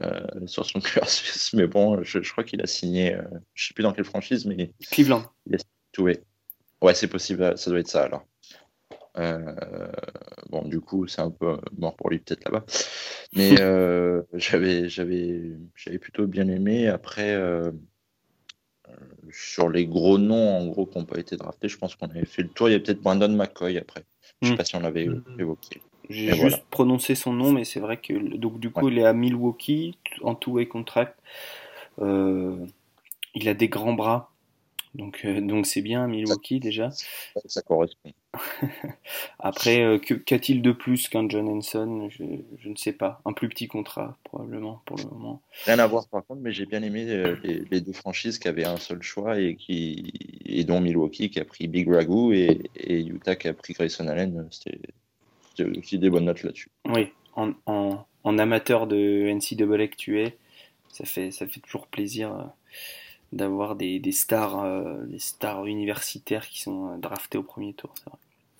euh, 0.03 0.21
sur 0.47 0.65
son 0.65 0.81
cursus. 0.81 1.53
Mais 1.55 1.67
bon, 1.67 2.03
je, 2.03 2.23
je 2.23 2.33
crois 2.33 2.45
qu'il 2.45 2.63
a 2.63 2.67
signé, 2.67 3.17
je 3.55 3.65
ne 3.65 3.67
sais 3.69 3.75
plus 3.75 3.83
dans 3.83 3.93
quelle 3.93 4.05
franchise, 4.05 4.47
mais. 4.47 4.73
Cleveland. 4.91 5.25
Il 5.47 5.57
a 5.57 5.59
tout, 5.93 6.03
ouais. 6.03 6.23
ouais 6.83 6.95
c'est 6.95 7.09
possible, 7.09 7.57
ça 7.57 7.71
doit 7.71 7.81
être 7.81 7.89
ça 7.89 8.05
alors. 8.05 8.25
Euh, 9.19 9.91
bon, 10.51 10.63
du 10.67 10.81
coup, 10.81 11.07
c'est 11.07 11.21
un 11.21 11.31
peu 11.31 11.57
mort 11.77 11.97
pour 11.97 12.11
lui 12.11 12.19
peut-être 12.19 12.45
là-bas. 12.45 12.65
Mais 13.35 13.55
euh, 13.61 14.23
j'avais, 14.35 14.89
j'avais, 14.89 15.57
j'avais 15.75 15.99
plutôt 15.99 16.27
bien 16.27 16.49
aimé. 16.49 16.89
Après, 16.89 17.35
euh, 17.35 17.71
sur 19.31 19.69
les 19.69 19.87
gros 19.87 20.19
noms, 20.19 20.59
en 20.59 20.67
gros, 20.67 20.87
qui 20.87 20.99
n'ont 20.99 21.05
pas 21.05 21.19
été 21.19 21.37
draftés, 21.37 21.69
je 21.69 21.79
pense 21.79 21.95
qu'on 21.95 22.09
avait 22.09 22.25
fait 22.25 22.43
le 22.43 22.49
tour. 22.49 22.69
Il 22.69 22.73
y 22.73 22.75
a 22.75 22.81
peut-être 22.81 23.03
Brandon 23.03 23.29
McCoy 23.29 23.79
après. 23.79 24.05
Je 24.43 24.47
ne 24.47 24.49
sais 24.49 24.55
hmm. 24.55 24.57
pas 24.57 24.65
si 24.65 24.77
on 24.77 24.81
l'avait 24.81 25.07
hmm. 25.07 25.23
évoqué. 25.39 25.81
J'ai 26.11 26.35
juste 26.35 26.65
prononcé 26.71 27.15
son 27.15 27.33
nom, 27.33 27.53
mais 27.53 27.65
c'est 27.65 27.79
vrai 27.79 27.97
que 27.97 28.13
donc 28.37 28.59
du 28.59 28.71
coup 28.71 28.89
il 28.89 28.99
est 28.99 29.05
à 29.05 29.13
Milwaukee 29.13 29.97
en 30.23 30.35
two-way 30.35 30.67
contract. 30.67 31.17
Euh, 32.01 32.67
il 33.35 33.49
a 33.49 33.55
des 33.55 33.69
grands 33.69 33.93
bras, 33.93 34.30
donc 34.95 35.23
euh, 35.25 35.41
donc 35.41 35.67
c'est 35.67 35.83
bien 35.83 36.07
Milwaukee 36.07 36.61
déjà. 36.61 36.91
Ça 37.47 37.63
correspond. 37.63 38.13
Après, 39.39 39.83
euh, 39.83 39.99
qu'a-t-il 39.99 40.63
de 40.63 40.73
plus 40.73 41.09
qu'un 41.09 41.29
John 41.29 41.49
Henson? 41.49 42.09
Je, 42.11 42.25
je, 42.59 42.69
ne 42.69 42.77
sais 42.77 42.93
pas. 42.93 43.21
Un 43.25 43.33
plus 43.33 43.49
petit 43.49 43.67
contrat 43.67 44.17
probablement 44.25 44.83
pour 44.87 44.97
le 44.99 45.05
moment. 45.05 45.43
Rien 45.65 45.79
à 45.79 45.87
voir 45.87 46.07
par 46.09 46.25
contre, 46.25 46.41
mais 46.41 46.53
j'ai 46.53 46.67
bien 46.67 46.83
aimé 46.83 47.05
les, 47.43 47.65
les, 47.71 47.81
deux 47.81 47.93
franchises 47.93 48.39
qui 48.39 48.49
avaient 48.49 48.67
un 48.67 48.77
seul 48.77 49.03
choix 49.03 49.41
et 49.41 49.57
qui 49.57 50.13
et 50.45 50.65
dont 50.65 50.81
Milwaukee 50.81 51.31
qui 51.31 51.41
a 51.41 51.45
pris 51.45 51.67
Big 51.67 51.89
Ragu 51.89 52.35
et, 52.37 52.71
et 52.77 53.01
Utah 53.01 53.37
qui 53.37 53.49
a 53.49 53.55
pris 53.55 53.73
Grayson 53.73 54.07
Allen. 54.09 54.49
C'était 54.51 54.79
aussi 55.65 55.99
des 55.99 56.11
bonnes 56.11 56.25
notes 56.25 56.43
là-dessus. 56.43 56.71
Oui, 56.87 57.13
en, 57.37 57.53
en, 57.67 58.05
en, 58.25 58.39
amateur 58.39 58.87
de 58.87 59.31
NCAA 59.33 59.89
que 59.89 59.97
tu 59.97 60.21
es, 60.21 60.37
ça 60.89 61.05
fait, 61.05 61.31
ça 61.31 61.47
fait 61.47 61.61
toujours 61.61 61.87
plaisir 61.87 62.33
euh, 62.33 62.45
d'avoir 63.33 63.77
des, 63.77 63.99
des, 63.99 64.13
stars, 64.13 64.65
euh, 64.65 65.05
des 65.05 65.19
stars 65.19 65.67
universitaires 65.67 66.47
qui 66.49 66.61
sont 66.61 66.89
euh, 66.89 66.97
draftés 66.97 67.39
au 67.39 67.43
premier 67.43 67.75
tour, 67.75 67.93
c'est 67.97 68.09
vrai. 68.09 68.19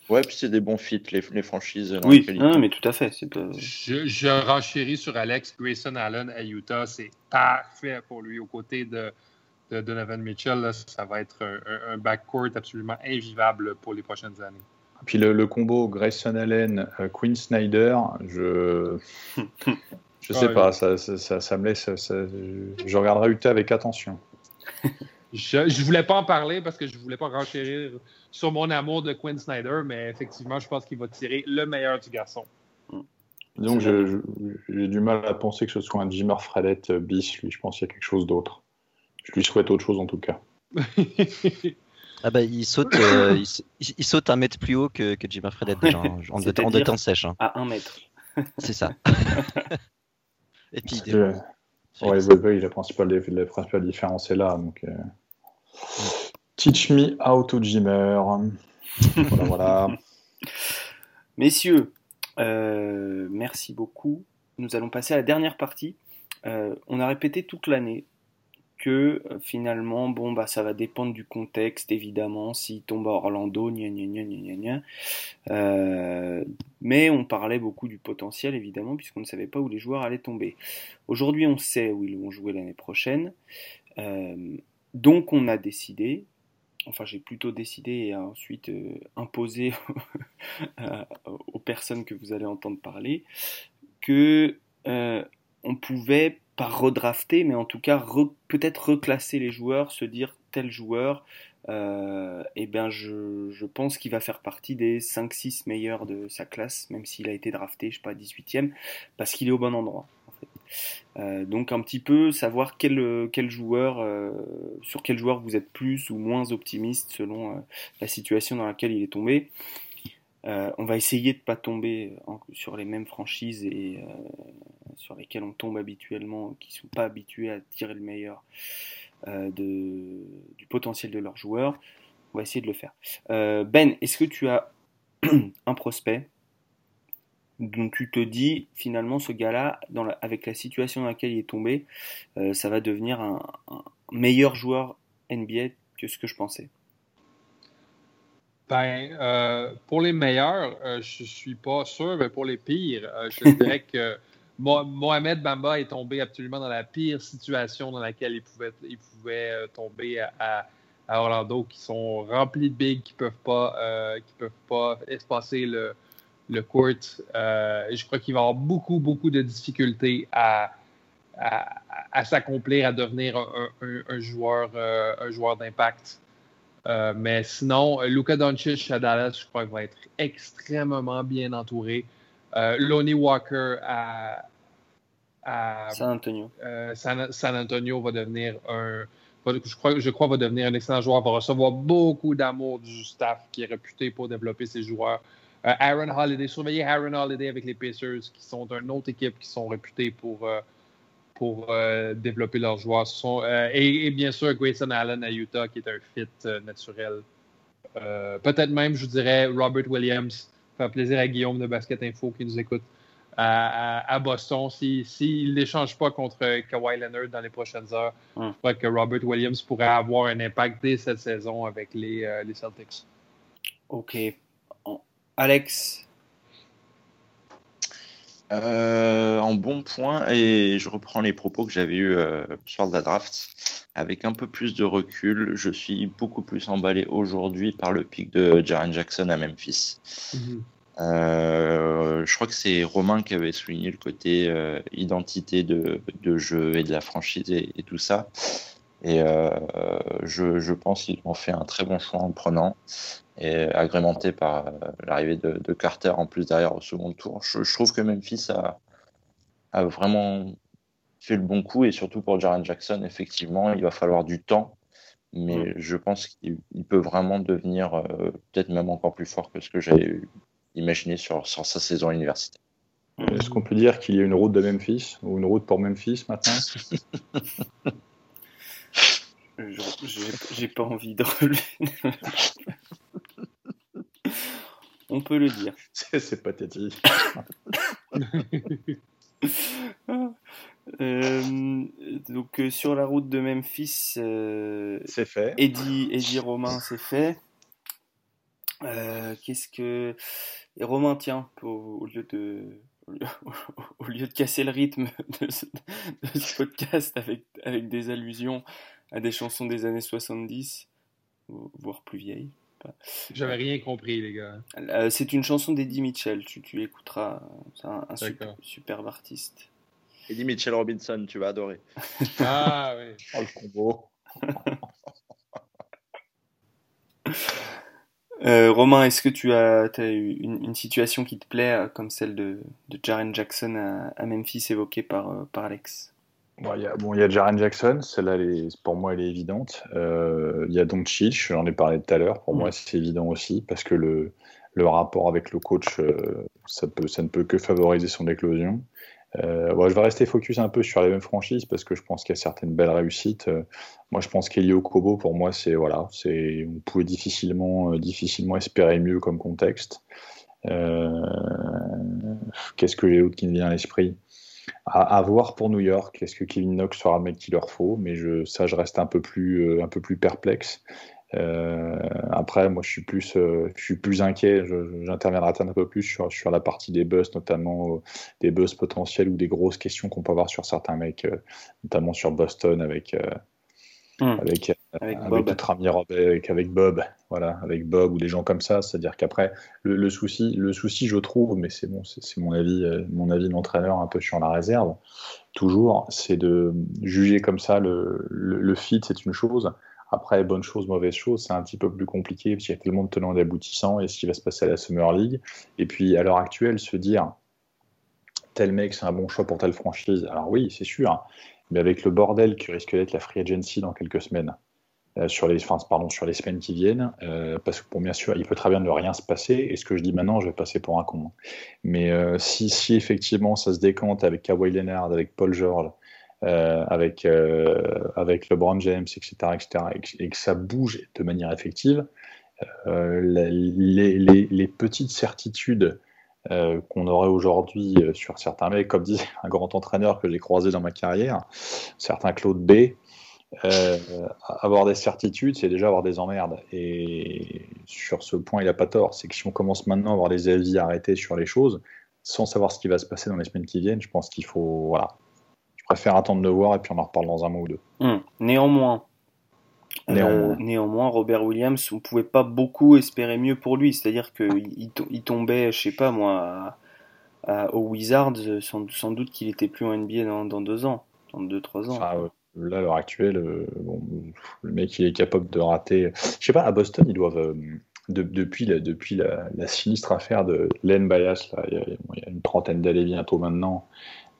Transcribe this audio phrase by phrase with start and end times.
[0.09, 1.97] Ouais, puis c'est des bons fits, les, les franchises.
[2.05, 3.13] Oui, non, mais tout à fait.
[3.31, 3.47] Pas...
[3.57, 6.85] Je, je renchéris sur Alex Grayson Allen à Utah.
[6.85, 8.41] C'est parfait pour lui.
[8.41, 9.13] Aux côtés de,
[9.71, 14.43] de Donovan Mitchell, là, ça va être un, un, backcourt absolument invivable pour les prochaines
[14.43, 14.59] années.
[15.07, 17.97] Puis le, le combo Grayson Allen, euh, Quinn Snyder,
[18.27, 18.99] je
[20.21, 21.89] je sais pas, ça, ça, ça, me laisse.
[21.89, 24.19] je regarderai Utah avec attention.
[25.33, 27.93] Je ne voulais pas en parler parce que je voulais pas renchérir
[28.31, 32.01] sur mon amour de Quinn Snyder, mais effectivement, je pense qu'il va tirer le meilleur
[32.01, 32.45] du garçon.
[33.57, 37.51] Donc j'ai du mal à penser que ce soit un Jimmer Fredette bis, lui.
[37.51, 38.63] Je pense qu'il y a quelque chose d'autre.
[39.25, 40.41] Je lui souhaite autre chose en tout cas.
[42.23, 43.35] Ah bah il saute, euh,
[43.81, 46.67] il, il, saute un mètre plus haut que, que Jimmy Fredette déjà, hein, en, en,
[46.67, 47.25] en deux temps sèche.
[47.25, 47.35] Hein.
[47.39, 47.99] À un mètre.
[48.59, 48.93] C'est ça.
[50.75, 51.01] Et puis,
[52.03, 52.21] ouais,
[53.87, 54.59] différence est là.
[54.85, 54.91] Euh...
[56.57, 59.89] Teach me how to voilà, voilà.
[61.37, 61.93] Messieurs,
[62.39, 64.25] euh, merci beaucoup.
[64.59, 65.97] Nous allons passer à la dernière partie.
[66.47, 68.05] Euh, on a répété toute l'année
[68.81, 73.71] que euh, finalement, bon, bah, ça va dépendre du contexte, évidemment, s'il tombe à Orlando,
[73.71, 74.83] gna gna gna gna gna.
[75.51, 76.45] Euh,
[76.81, 80.19] mais on parlait beaucoup du potentiel, évidemment, puisqu'on ne savait pas où les joueurs allaient
[80.19, 80.57] tomber.
[81.09, 83.35] Aujourd'hui, on sait où ils vont jouer l'année prochaine.
[83.99, 84.57] Euh,
[84.95, 86.25] donc, on a décidé,
[86.87, 88.71] enfin, j'ai plutôt décidé et ensuite
[89.15, 89.75] imposé
[91.53, 93.25] aux personnes que vous allez entendre parler
[94.01, 94.57] que
[95.63, 100.37] on pouvait pas redrafter, mais en tout cas re, peut-être reclasser les joueurs, se dire
[100.53, 101.25] tel joueur,
[101.71, 106.45] euh, et eh bien je, pense qu'il va faire partie des 5-6 meilleurs de sa
[106.45, 108.73] classe, même s'il a été drafté, je sais pas, 18e,
[109.17, 110.07] parce qu'il est au bon endroit.
[111.19, 114.31] Euh, donc un petit peu savoir quel, quel joueur, euh,
[114.83, 117.61] sur quel joueur vous êtes plus ou moins optimiste selon euh,
[118.01, 119.49] la situation dans laquelle il est tombé.
[120.47, 124.95] Euh, on va essayer de ne pas tomber en, sur les mêmes franchises et euh,
[124.97, 128.43] sur lesquelles on tombe habituellement, qui ne sont pas habitués à tirer le meilleur
[129.29, 131.79] euh, du potentiel de leurs joueurs.
[132.33, 132.93] On va essayer de le faire.
[133.31, 134.71] Euh, ben, est-ce que tu as
[135.67, 136.29] un prospect
[137.59, 139.81] dont tu te dis finalement ce gars-là,
[140.23, 141.85] avec la situation dans laquelle il est tombé,
[142.39, 143.43] euh, ça va devenir un
[144.11, 144.97] meilleur joueur
[145.31, 145.69] NBA
[145.99, 146.71] que ce que je pensais?
[148.71, 153.29] Ben, euh, pour les meilleurs, euh, je suis pas sûr, mais pour les pires, euh,
[153.29, 154.17] je dirais que
[154.61, 158.97] Mo Mohamed Bamba est tombé absolument dans la pire situation dans laquelle il pouvait, il
[158.99, 160.69] pouvait tomber à,
[161.09, 163.75] à, Orlando, qui sont remplis de bigs, qui peuvent pas,
[164.25, 165.95] qui peuvent pas espacer le,
[166.49, 166.91] le court.
[167.35, 170.73] je crois qu'il va avoir beaucoup, beaucoup de difficultés à,
[171.39, 171.81] à,
[172.13, 176.21] à s'accomplir, à devenir un, un, un joueur, un joueur d'impact.
[176.91, 182.05] Euh, mais sinon, Luka Doncic à Dallas, je crois qu'il va être extrêmement bien entouré.
[182.57, 184.45] Euh, Lonnie Walker à,
[185.45, 186.51] à San Antonio.
[186.65, 189.05] Euh, San, San, Antonio va devenir un.
[189.47, 193.47] Je crois, je crois va devenir un excellent joueur, va recevoir beaucoup d'amour du staff
[193.53, 195.23] qui est réputé pour développer ses joueurs.
[195.63, 199.69] Aaron Holiday, surveillez Aaron Holiday avec les Pacers, qui sont une autre équipe qui sont
[199.69, 200.47] réputés pour
[201.41, 203.07] pour euh, développer leurs joueurs.
[203.07, 206.61] Sont, euh, et, et, bien sûr, Grayson Allen à Utah, qui est un fit euh,
[206.61, 207.23] naturel.
[208.43, 210.51] Peut-être même, je dirais, Robert Williams.
[210.77, 212.83] Faire plaisir à Guillaume de Basket Info qui nous écoute
[213.39, 214.69] à, à, à Boston.
[214.69, 218.53] S'il si, si n'échange pas contre Kawhi Leonard dans les prochaines heures, hum.
[218.53, 222.55] je crois que Robert Williams pourrait avoir un impact dès cette saison avec les, les
[222.55, 223.05] Celtics.
[223.89, 224.19] OK.
[225.39, 226.07] Alex,
[228.53, 233.03] euh, en bon point, et je reprends les propos que j'avais eus euh, sur la
[233.03, 233.49] draft.
[233.95, 238.33] Avec un peu plus de recul, je suis beaucoup plus emballé aujourd'hui par le pic
[238.33, 239.99] de Jaren Jackson à Memphis.
[240.35, 240.61] Mm -hmm.
[241.01, 246.39] euh, je crois que c'est Romain qui avait souligné le côté euh, identité de, de,
[246.39, 248.29] jeu et de la franchise et, et tout ça.
[249.03, 249.19] Et
[250.35, 252.77] je, je, pense qu'ils ont fait un très bon choix en le prenant.
[253.41, 254.73] Et agrémenté par
[255.05, 257.43] l'arrivée de, Carter en plus derrière au second tour.
[257.43, 258.79] Je, trouve que Memphis a,
[259.73, 260.53] a, vraiment
[261.19, 264.77] fait le bon coup et surtout pour Jaren Jackson, effectivement, il va falloir du temps,
[265.33, 265.75] mais mm.
[265.77, 268.03] je pense qu'il peut vraiment devenir
[268.53, 270.21] peut-être même encore plus fort que ce que j'avais
[270.75, 272.61] imaginé sur, sur sa saison universitaire.
[273.33, 275.79] Est-ce qu'on peut dire qu'il y a une route de Memphis ou une route pour
[275.79, 276.53] Memphis maintenant?
[280.53, 281.61] J'ai pas envie de relever.
[285.11, 285.75] On peut le dire.
[285.93, 287.01] C'est pathétique.
[291.01, 291.85] Euh,
[292.29, 295.55] donc euh, sur la route de Memphis, euh, c'est fait.
[295.57, 297.39] Eddie, Eddie Romain, c'est fait.
[298.81, 300.17] Qu'est-ce que
[300.79, 302.81] et Romain, tiens, au lieu de
[303.99, 308.65] au lieu de casser le rythme de ce, podcast avec, avec des allusions
[309.13, 310.89] à des chansons des années 70,
[311.49, 312.51] voire plus vieilles.
[313.35, 314.61] J'avais rien compris, les gars.
[314.79, 317.43] Euh, c'est une chanson d'Eddie Mitchell, tu, tu écouteras.
[317.75, 319.69] C'est un, super, superbe artiste.
[320.29, 321.81] Eddie Mitchell Robinson, tu vas adorer.
[322.41, 323.15] ah oui.
[323.35, 324.05] Oh, le combo.
[328.43, 332.35] Euh, Romain, est-ce que tu as, eu une, situation qui te plaît, euh, comme celle
[332.35, 336.10] de, de Jaren Jackson à, Memphis évoquée par, euh, par Alex?
[336.61, 338.37] Bon, il y a, bon, y a Jaren Jackson, celle-là,
[338.83, 339.83] pour moi, elle est évidente.
[339.95, 342.43] Il y a Doncic, j'en ai parlé tout à l'heure.
[342.43, 342.59] Pour mm.
[342.59, 344.33] moi, c'est évident aussi, parce que le,
[344.75, 346.01] le rapport avec le coach,
[346.67, 348.83] ça, peut, ça ne peut que favoriser son éclosion.
[349.39, 352.25] Euh, je vais rester focus un peu sur les mêmes franchises parce que je pense
[352.25, 353.47] qu'il y a certaines belles réussites.
[353.49, 353.63] Euh,
[354.11, 358.57] moi, je pense qu'Elio Kobo, pour moi, c'est voilà, c'est on pouvait difficilement, euh, difficilement
[358.57, 360.03] espérer mieux comme contexte.
[362.77, 364.17] Qu'est-ce que j'ai autre qui me vient à l'esprit?
[364.87, 366.23] À, voir pour New York.
[366.23, 368.99] Est-ce que Kevin Knox sera le mec qu'il leur faut Mais je, ça, je reste
[368.99, 370.83] un peu plus, un peu plus perplexe.
[371.35, 371.97] Euh,
[372.31, 374.65] après, moi, je suis plus, euh, je suis plus inquiet.
[375.03, 377.99] J'interviendrai un peu plus sur, sur la partie des buzz, notamment euh,
[378.41, 381.27] des buzz potentiels ou des grosses questions qu'on peut avoir sur certains mecs,
[381.85, 383.17] notamment sur Boston avec.
[384.21, 384.39] Hmm.
[384.41, 388.61] avec, avec, avec notre ami avec, avec, Bob, voilà, avec Bob ou des gens comme
[388.61, 388.83] ça.
[388.83, 393.31] C'est-à-dire qu'après, le, souci, le souci, je trouve, mais c'est bon, c'est mon avis, mon
[393.31, 394.95] avis d'entraîneur un peu sur la réserve,
[395.53, 396.73] toujours, c'est de
[397.03, 399.73] juger comme ça le, le, le fit, c'est une chose.
[400.13, 402.81] Après, bonne chose, mauvaise chose, c'est un petit peu plus compliqué parce qu'il y a
[402.81, 405.41] tellement de tenants d'aboutissants et ce qui va se passer à la Summer League.
[405.79, 407.33] Et puis, à l'heure actuelle, se dire
[408.55, 410.27] tel mec, c'est un bon choix pour telle franchise.
[410.31, 411.25] Alors oui, c'est sûr,
[411.71, 414.55] mais avec le bordel qui risque d'être la free agency dans quelques semaines,
[415.21, 415.59] euh, sur, les,
[415.89, 418.71] pardon, sur les semaines qui viennent, euh, parce que bon, bien sûr, il peut très
[418.71, 420.99] bien ne rien se passer, et ce que je dis maintenant, je vais passer pour
[420.99, 421.31] un con.
[421.85, 425.91] Mais euh, si, si effectivement ça se décante avec Kawhi Leonard, avec Paul George,
[426.43, 427.27] avec,
[428.17, 429.85] avec LeBron James, etc., etc.,
[430.19, 432.07] et que, ça bouge de manière effective,
[432.87, 436.01] les, petites certitudes
[436.49, 440.81] qu'on aurait aujourd'hui sur certains mecs, comme disait un grand entraîneur que j'ai croisé dans
[440.81, 441.45] ma carrière,
[441.99, 442.95] certains Claude B,
[443.63, 446.59] avoir des certitudes, c'est déjà avoir des emmerdes.
[446.73, 449.15] Et sur ce point, il n'a pas tort.
[449.15, 451.81] C'est que si on commence maintenant à avoir des avis arrêtés sur les choses,
[452.23, 454.45] sans savoir ce qui va se passer dans les semaines qui viennent, je pense qu'il
[454.45, 455.17] faut, voilà,
[455.91, 457.81] préfère attendre de voir et puis on en reparle dans un mois ou deux.
[457.99, 458.21] Hum.
[458.39, 459.03] Néanmoins,
[460.09, 461.09] euh, néanmoins.
[461.09, 463.93] Robert Williams, on pouvait pas beaucoup espérer mieux pour lui.
[463.93, 466.77] C'est-à-dire qu'il il tombait, je sais pas moi,
[467.49, 471.91] au Wizards, sans, doute qu'il était plus en NBA dans, deux ans, dans deux, trois
[471.91, 472.31] ans.
[472.57, 473.67] Là, à l'heure actuelle, euh,
[474.63, 476.13] le mec, il est capable de rater.
[476.41, 477.39] Je sais pas, à Boston, ils doivent.
[477.39, 477.55] Euh,
[478.09, 483.05] depuis, la, depuis la, sinistre affaire de Len Bias, il, y a, une trentaine d'années
[483.05, 483.87] bientôt maintenant,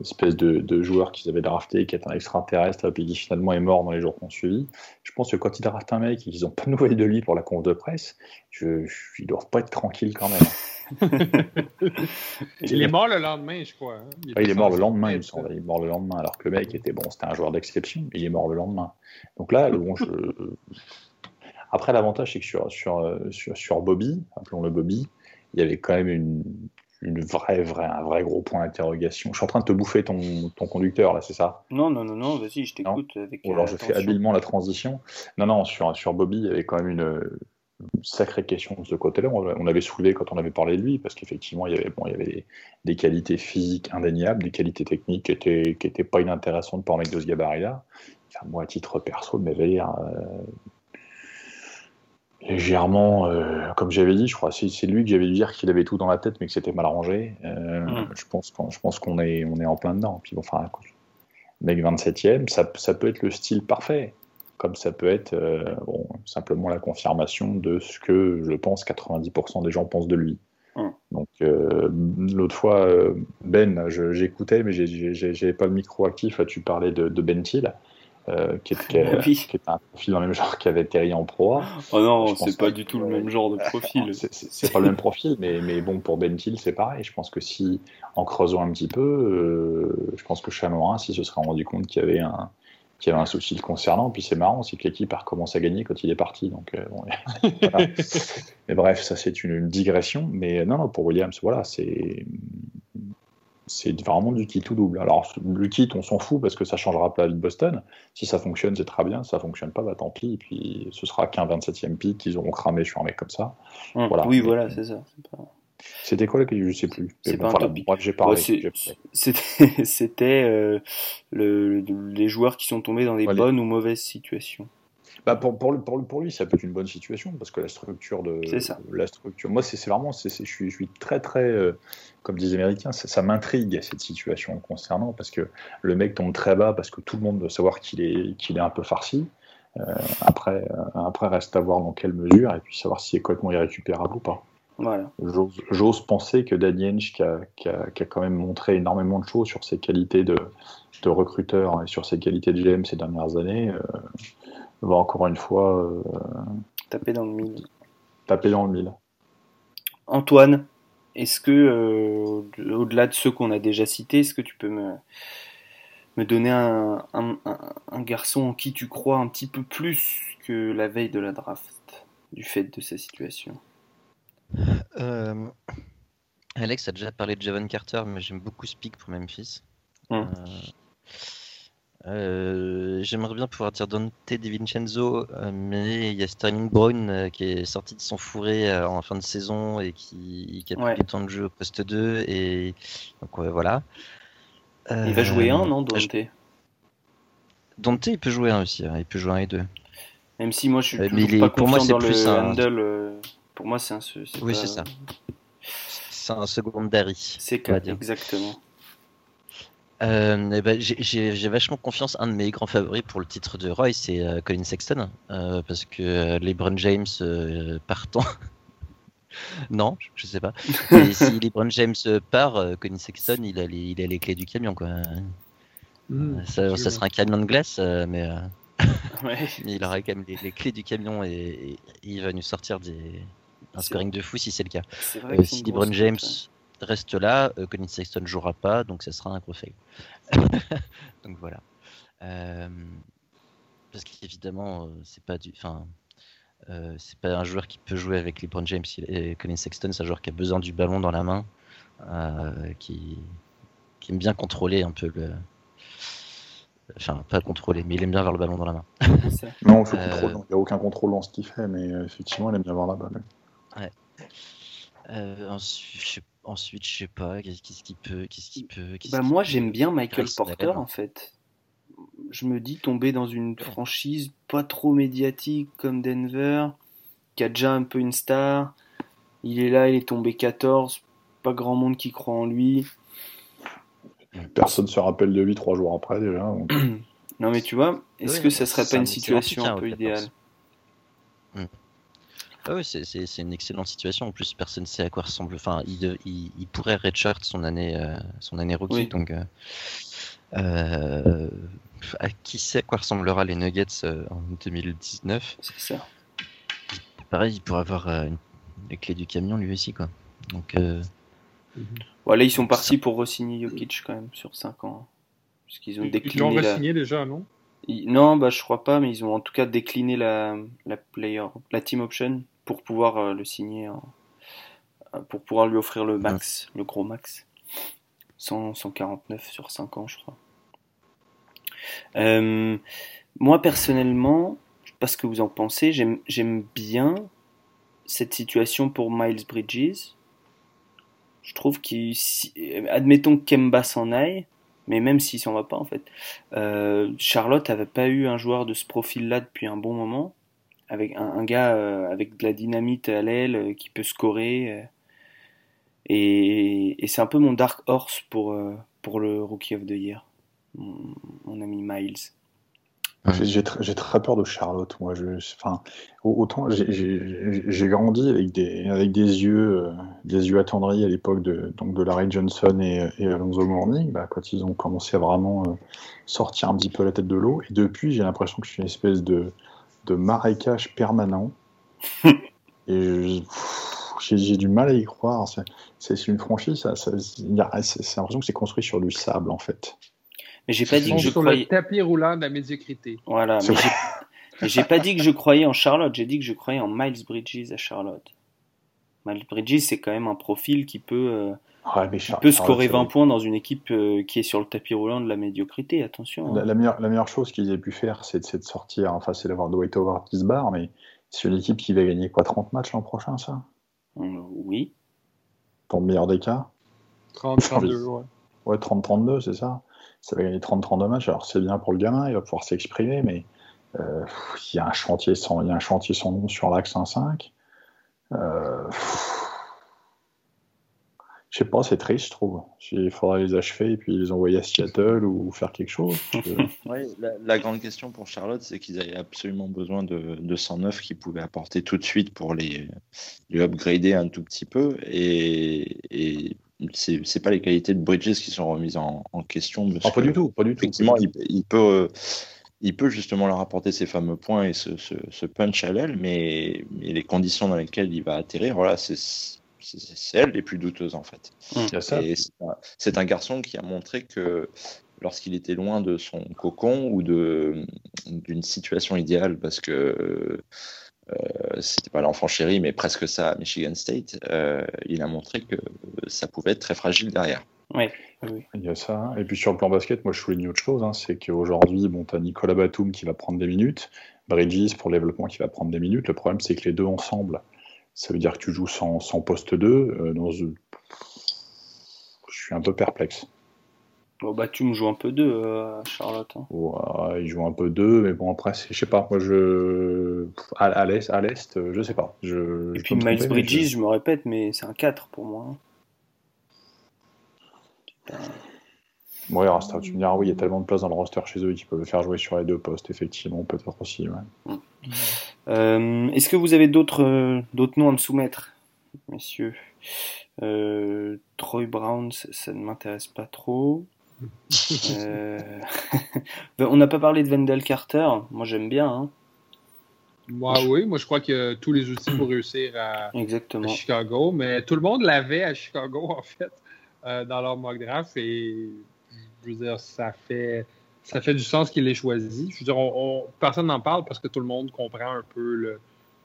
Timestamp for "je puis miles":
502.99-503.37